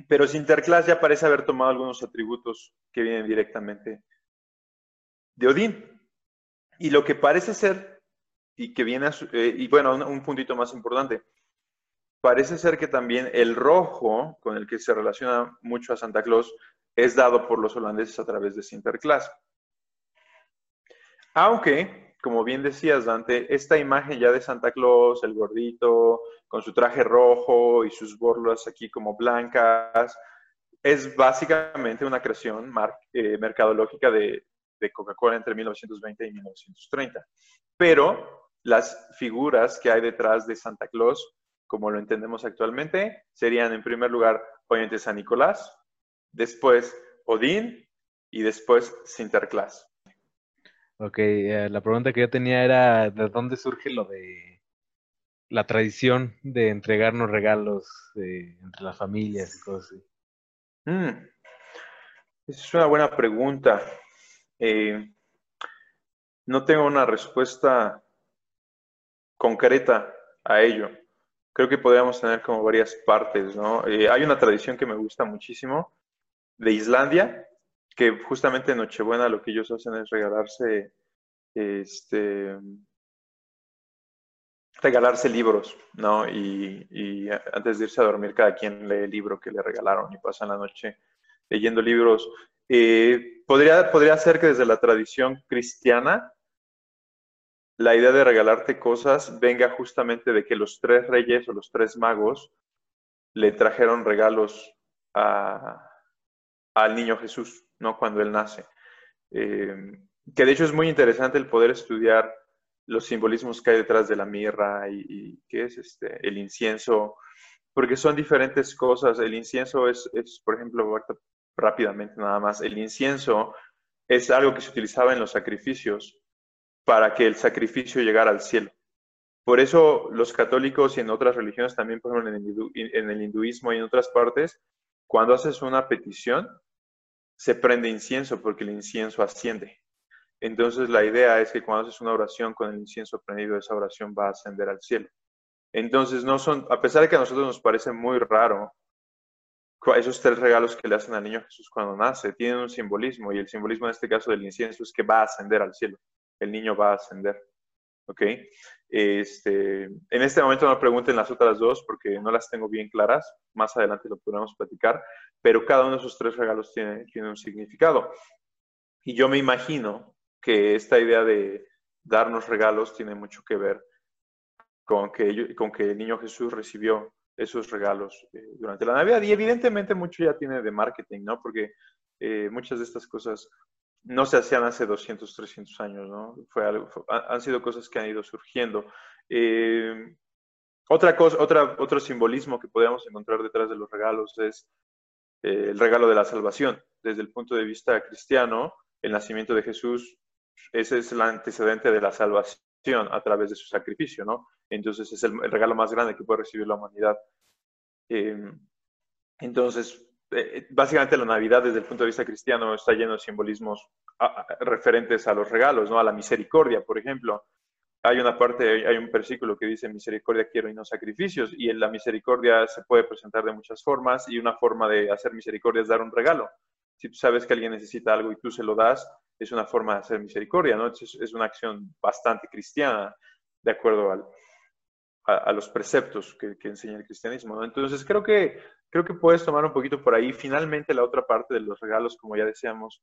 pero 0.06 0.26
Sinterklaas 0.26 0.86
ya 0.86 1.00
parece 1.00 1.26
haber 1.26 1.44
tomado 1.44 1.70
algunos 1.70 2.02
atributos 2.02 2.74
que 2.92 3.02
vienen 3.02 3.26
directamente 3.26 4.02
de 5.34 5.46
Odín. 5.46 6.00
Y 6.78 6.90
lo 6.90 7.04
que 7.04 7.14
parece 7.14 7.54
ser, 7.54 8.02
y 8.56 8.74
que 8.74 8.84
viene 8.84 9.06
a 9.06 9.14
eh, 9.32 9.54
y 9.56 9.68
bueno, 9.68 9.94
un, 9.94 10.22
puntito 10.22 10.54
más 10.54 10.72
importante, 10.74 11.22
parece 12.20 12.58
ser 12.58 12.78
que 12.78 12.86
también 12.86 13.30
el 13.32 13.56
rojo, 13.56 14.38
con 14.40 14.56
el 14.56 14.66
que 14.66 14.78
se 14.78 14.94
relaciona 14.94 15.58
mucho 15.62 15.92
a 15.92 15.96
Santa 15.96 16.22
Claus, 16.22 16.54
es 16.94 17.16
dado 17.16 17.46
por 17.46 17.58
los 17.58 17.74
holandeses 17.76 18.18
a 18.18 18.24
través 18.24 18.54
de 18.54 18.62
Sinterklaas. 18.62 19.30
Aunque, 21.34 22.07
como 22.22 22.44
bien 22.44 22.62
decías, 22.62 23.04
Dante, 23.04 23.52
esta 23.54 23.78
imagen 23.78 24.18
ya 24.18 24.32
de 24.32 24.40
Santa 24.40 24.72
Claus, 24.72 25.22
el 25.22 25.34
gordito, 25.34 26.20
con 26.48 26.62
su 26.62 26.72
traje 26.72 27.04
rojo 27.04 27.84
y 27.84 27.90
sus 27.90 28.18
borlas 28.18 28.66
aquí 28.66 28.90
como 28.90 29.16
blancas, 29.16 30.16
es 30.82 31.14
básicamente 31.16 32.04
una 32.04 32.22
creación 32.22 32.72
eh, 33.12 33.38
mercadológica 33.38 34.10
de, 34.10 34.44
Coca-Cola 34.92 35.36
entre 35.36 35.56
1920 35.56 36.26
y 36.26 36.32
1930. 36.32 37.24
Pero 37.76 38.50
las 38.62 39.08
figuras 39.18 39.80
que 39.80 39.90
hay 39.90 40.00
detrás 40.00 40.46
de 40.46 40.54
Santa 40.54 40.86
Claus, 40.86 41.36
como 41.66 41.90
lo 41.90 41.98
entendemos 41.98 42.44
actualmente, 42.44 43.24
serían 43.32 43.72
en 43.72 43.82
primer 43.82 44.10
lugar, 44.10 44.40
obviamente, 44.68 44.98
San 44.98 45.16
Nicolás, 45.16 45.76
después 46.32 46.96
Odín 47.26 47.88
y 48.30 48.42
después 48.42 48.94
Sinterklaas. 49.04 49.88
Ok, 51.00 51.18
eh, 51.18 51.68
la 51.70 51.80
pregunta 51.80 52.12
que 52.12 52.20
yo 52.20 52.30
tenía 52.30 52.64
era, 52.64 53.10
¿de 53.10 53.28
dónde 53.28 53.56
surge 53.56 53.90
lo 53.90 54.04
de 54.04 54.60
la 55.48 55.66
tradición 55.66 56.34
de 56.42 56.70
entregarnos 56.70 57.30
regalos 57.30 57.86
eh, 58.16 58.56
entre 58.62 58.84
las 58.84 58.96
familias 58.96 59.56
y 59.56 59.60
cosas 59.60 59.92
así? 59.92 60.04
Mm, 60.86 61.28
esa 62.48 62.60
es 62.60 62.74
una 62.74 62.86
buena 62.86 63.16
pregunta. 63.16 63.80
Eh, 64.58 65.08
no 66.46 66.64
tengo 66.64 66.86
una 66.86 67.06
respuesta 67.06 68.02
concreta 69.36 70.12
a 70.44 70.62
ello. 70.62 70.90
Creo 71.52 71.68
que 71.68 71.78
podríamos 71.78 72.20
tener 72.20 72.42
como 72.42 72.62
varias 72.62 72.94
partes, 73.06 73.54
¿no? 73.54 73.86
Eh, 73.86 74.08
hay 74.08 74.22
una 74.22 74.38
tradición 74.38 74.76
que 74.76 74.86
me 74.86 74.96
gusta 74.96 75.24
muchísimo 75.24 75.92
de 76.56 76.72
Islandia, 76.72 77.47
que 77.98 78.16
justamente 78.22 78.70
en 78.70 78.78
Nochebuena 78.78 79.28
lo 79.28 79.42
que 79.42 79.50
ellos 79.50 79.72
hacen 79.72 79.92
es 79.96 80.08
regalarse, 80.08 80.92
este, 81.52 82.56
regalarse 84.80 85.28
libros, 85.28 85.76
¿no? 85.94 86.28
Y, 86.28 87.28
antes 87.52 87.80
de 87.80 87.86
irse 87.86 88.00
a 88.00 88.04
dormir, 88.04 88.34
cada 88.34 88.54
quien 88.54 88.88
lee 88.88 89.02
el 89.02 89.10
libro 89.10 89.40
que 89.40 89.50
le 89.50 89.60
regalaron 89.60 90.12
y 90.12 90.18
pasan 90.18 90.50
la 90.50 90.56
noche 90.56 90.98
leyendo 91.50 91.82
libros 91.82 92.30
eh, 92.68 93.42
podría, 93.44 93.90
podría 93.90 94.16
ser 94.16 94.38
que 94.38 94.46
desde 94.46 94.64
la 94.64 94.76
tradición 94.76 95.42
cristiana 95.48 96.32
la 97.78 97.96
idea 97.96 98.12
de 98.12 98.22
regalarte 98.22 98.78
cosas 98.78 99.40
venga 99.40 99.70
justamente 99.70 100.32
de 100.32 100.44
que 100.44 100.54
los 100.54 100.78
tres 100.80 101.08
reyes 101.08 101.48
o 101.48 101.52
los 101.52 101.72
tres 101.72 101.96
magos 101.96 102.52
le 103.34 103.50
trajeron 103.50 104.04
regalos 104.04 104.72
al 105.14 106.94
niño 106.94 107.16
Jesús, 107.16 107.67
¿no? 107.80 107.98
Cuando 107.98 108.20
él 108.20 108.32
nace. 108.32 108.66
Eh, 109.30 109.74
que 110.34 110.44
de 110.44 110.52
hecho 110.52 110.64
es 110.64 110.72
muy 110.72 110.88
interesante 110.88 111.38
el 111.38 111.48
poder 111.48 111.70
estudiar 111.70 112.34
los 112.86 113.06
simbolismos 113.06 113.62
que 113.62 113.70
hay 113.70 113.76
detrás 113.78 114.08
de 114.08 114.16
la 114.16 114.24
mirra 114.24 114.88
y, 114.88 115.40
qué 115.48 115.64
es 115.64 115.78
este, 115.78 116.26
el 116.26 116.38
incienso, 116.38 117.16
porque 117.74 117.96
son 117.96 118.16
diferentes 118.16 118.74
cosas. 118.74 119.18
El 119.18 119.34
incienso 119.34 119.88
es, 119.88 120.08
es 120.14 120.40
por 120.44 120.54
ejemplo, 120.54 120.96
rápidamente 121.56 122.14
nada 122.16 122.40
más, 122.40 122.60
el 122.62 122.78
incienso 122.78 123.54
es 124.08 124.30
algo 124.30 124.54
que 124.54 124.62
se 124.62 124.70
utilizaba 124.70 125.12
en 125.12 125.20
los 125.20 125.32
sacrificios 125.32 126.18
para 126.84 127.14
que 127.14 127.26
el 127.26 127.34
sacrificio 127.34 128.00
llegara 128.00 128.30
al 128.30 128.40
cielo. 128.40 128.70
Por 129.44 129.60
eso 129.60 130.08
los 130.10 130.32
católicos 130.32 130.96
y 130.96 131.00
en 131.00 131.10
otras 131.10 131.36
religiones 131.36 131.74
también, 131.74 132.00
por 132.00 132.12
ejemplo 132.12 132.30
en 132.30 133.10
el, 133.10 133.22
hinduismo 133.22 133.72
y 133.72 133.76
en 133.76 133.82
otras 133.82 134.08
partes, 134.08 134.60
cuando 135.06 135.34
haces 135.34 135.62
una 135.62 135.88
petición, 135.88 136.48
se 137.38 137.54
prende 137.54 137.88
incienso 137.88 138.42
porque 138.42 138.64
el 138.64 138.70
incienso 138.70 139.22
asciende. 139.22 139.80
Entonces 140.40 140.88
la 140.88 141.04
idea 141.04 141.40
es 141.40 141.52
que 141.52 141.62
cuando 141.62 141.88
haces 141.88 142.00
una 142.00 142.12
oración 142.12 142.52
con 142.52 142.72
el 142.72 142.80
incienso 142.80 143.22
prendido, 143.24 143.56
esa 143.56 143.74
oración 143.74 144.14
va 144.16 144.26
a 144.26 144.30
ascender 144.30 144.68
al 144.68 144.80
cielo. 144.80 145.08
Entonces 145.72 146.24
no 146.24 146.38
son, 146.38 146.66
a 146.70 146.80
pesar 146.80 147.02
de 147.02 147.08
que 147.08 147.16
a 147.16 147.20
nosotros 147.20 147.46
nos 147.46 147.60
parece 147.60 147.92
muy 147.92 148.18
raro 148.18 148.72
esos 149.96 150.20
tres 150.20 150.38
regalos 150.38 150.76
que 150.76 150.88
le 150.88 150.96
hacen 150.96 151.14
al 151.14 151.24
niño 151.24 151.42
Jesús 151.44 151.70
cuando 151.70 151.96
nace 151.96 152.32
tienen 152.32 152.58
un 152.58 152.68
simbolismo 152.68 153.32
y 153.32 153.38
el 153.38 153.48
simbolismo 153.48 153.86
en 153.86 153.92
este 153.92 154.08
caso 154.08 154.30
del 154.30 154.44
incienso 154.44 154.82
es 154.82 154.92
que 154.92 155.02
va 155.02 155.20
a 155.20 155.24
ascender 155.24 155.62
al 155.62 155.72
cielo. 155.72 155.98
El 156.40 156.52
niño 156.52 156.76
va 156.76 156.92
a 156.92 156.94
ascender. 156.96 157.47
¿Ok? 158.08 158.22
Este, 158.88 159.84
en 159.84 160.22
este 160.22 160.42
momento 160.42 160.66
no 160.66 160.80
pregunten 160.80 161.14
las 161.14 161.30
otras 161.30 161.58
dos 161.58 161.84
porque 161.86 162.18
no 162.20 162.30
las 162.30 162.48
tengo 162.48 162.68
bien 162.68 162.88
claras. 162.88 163.30
Más 163.54 163.76
adelante 163.76 164.08
lo 164.08 164.16
podremos 164.16 164.54
platicar. 164.56 165.02
Pero 165.42 165.64
cada 165.64 165.82
uno 165.82 165.92
de 165.92 165.98
esos 165.98 166.16
tres 166.16 166.36
regalos 166.36 166.72
tiene, 166.72 167.04
tiene 167.12 167.28
un 167.28 167.36
significado. 167.36 168.10
Y 169.04 169.14
yo 169.14 169.28
me 169.28 169.38
imagino 169.38 170.16
que 170.40 170.74
esta 170.74 170.98
idea 170.98 171.22
de 171.22 171.66
darnos 172.02 172.48
regalos 172.48 172.94
tiene 172.96 173.14
mucho 173.14 173.42
que 173.46 173.56
ver 173.56 173.84
con 174.84 175.12
que, 175.12 175.54
con 175.54 175.70
que 175.70 175.90
el 175.90 175.98
niño 175.98 176.18
Jesús 176.18 176.52
recibió 176.52 177.14
esos 177.36 177.70
regalos 177.70 178.26
eh, 178.32 178.42
durante 178.58 178.86
la 178.86 178.94
Navidad. 178.94 179.20
Y 179.20 179.32
evidentemente 179.32 179.94
mucho 179.94 180.24
ya 180.24 180.36
tiene 180.36 180.62
de 180.62 180.70
marketing, 180.70 181.20
¿no? 181.24 181.40
Porque 181.42 181.72
eh, 182.20 182.48
muchas 182.50 182.78
de 182.78 182.84
estas 182.84 183.06
cosas 183.06 183.48
no 184.04 184.26
se 184.26 184.38
hacían 184.38 184.64
hace 184.64 184.86
200, 184.86 185.34
300 185.34 185.80
años, 185.80 186.08
¿no? 186.08 186.36
Fue 186.50 186.64
algo, 186.64 186.88
han 187.08 187.40
sido 187.40 187.60
cosas 187.60 187.88
que 187.88 187.98
han 187.98 188.08
ido 188.08 188.22
surgiendo. 188.22 188.86
Eh, 189.28 190.16
otra 190.88 191.16
cosa, 191.16 191.36
otra, 191.40 191.76
otro 191.78 192.00
simbolismo 192.00 192.58
que 192.58 192.68
podemos 192.68 193.06
encontrar 193.06 193.42
detrás 193.42 193.68
de 193.68 193.76
los 193.76 193.90
regalos 193.90 194.36
es 194.38 194.66
el 195.42 195.78
regalo 195.78 196.08
de 196.08 196.14
la 196.14 196.24
salvación. 196.24 196.82
Desde 197.02 197.22
el 197.22 197.30
punto 197.30 197.54
de 197.54 197.64
vista 197.64 198.02
cristiano, 198.04 198.74
el 199.02 199.12
nacimiento 199.12 199.54
de 199.54 199.62
Jesús, 199.62 200.18
ese 200.72 200.98
es 200.98 201.12
el 201.12 201.20
antecedente 201.20 201.92
de 201.92 202.00
la 202.00 202.10
salvación 202.10 203.08
a 203.10 203.22
través 203.22 203.50
de 203.50 203.56
su 203.56 203.66
sacrificio, 203.66 204.24
¿no? 204.24 204.48
Entonces 204.70 205.12
es 205.12 205.22
el, 205.22 205.38
regalo 205.50 205.74
más 205.74 205.92
grande 205.92 206.16
que 206.16 206.24
puede 206.24 206.40
recibir 206.40 206.66
la 206.66 206.74
humanidad. 206.74 207.16
Em, 208.08 208.58
entonces, 209.40 210.07
eh, 210.30 210.66
básicamente 210.70 211.16
la 211.16 211.24
Navidad 211.24 211.62
desde 211.62 211.78
el 211.78 211.84
punto 211.84 212.04
de 212.04 212.08
vista 212.08 212.24
cristiano 212.24 212.74
está 212.74 212.92
lleno 212.92 213.12
de 213.12 213.18
simbolismos 213.18 213.88
referentes 214.60 215.26
a 215.26 215.34
los 215.34 215.50
regalos, 215.50 215.90
¿no? 215.90 215.98
A 215.98 216.04
la 216.04 216.12
misericordia, 216.12 216.82
por 216.82 216.98
ejemplo. 216.98 217.44
Hay 218.02 218.20
una 218.20 218.38
parte, 218.38 218.86
hay 218.86 218.96
un 218.96 219.10
versículo 219.10 219.56
que 219.56 219.66
dice 219.66 219.88
misericordia 219.88 220.48
quiero 220.50 220.68
y 220.68 220.74
no 220.74 220.84
sacrificios, 220.84 221.52
y 221.56 221.68
en 221.68 221.80
la 221.80 221.88
misericordia 221.88 222.66
se 222.66 222.82
puede 222.82 223.04
presentar 223.04 223.44
de 223.44 223.52
muchas 223.52 223.82
formas, 223.82 224.28
y 224.28 224.38
una 224.38 224.56
forma 224.56 224.88
de 224.88 225.10
hacer 225.10 225.32
misericordia 225.32 225.82
es 225.82 225.88
dar 225.88 226.00
un 226.00 226.12
regalo. 226.12 226.48
Si 226.96 227.08
tú 227.08 227.14
sabes 227.14 227.46
que 227.46 227.54
alguien 227.54 227.72
necesita 227.72 228.12
algo 228.12 228.30
y 228.30 228.36
tú 228.36 228.50
se 228.50 228.62
lo 228.62 228.74
das, 228.74 229.08
es 229.38 229.52
una 229.52 229.64
forma 229.64 229.94
de 229.94 230.00
hacer 230.00 230.20
misericordia, 230.20 230.76
¿no? 230.76 230.88
Es, 230.88 231.18
es 231.20 231.34
una 231.34 231.46
acción 231.46 231.94
bastante 232.00 232.48
cristiana, 232.48 233.14
de 233.62 233.70
acuerdo 233.72 234.12
al, 234.12 234.24
a, 235.28 235.52
los 235.52 235.68
preceptos 235.68 236.34
que, 236.34 236.56
enseña 236.68 236.96
el 236.96 237.04
cristianismo. 237.04 237.62
Entonces 237.62 238.04
creo 238.04 238.22
que, 238.22 238.58
creo 238.90 239.04
que 239.04 239.14
puedes 239.14 239.44
tomar 239.44 239.64
un 239.64 239.72
poquito 239.72 240.02
por 240.02 240.14
ahí. 240.14 240.32
Finalmente 240.32 240.94
la 240.94 241.04
otra 241.04 241.26
parte 241.26 241.54
de 241.54 241.60
los 241.60 241.78
regalos, 241.80 242.16
como 242.16 242.36
ya 242.36 242.44
decíamos 242.44 243.02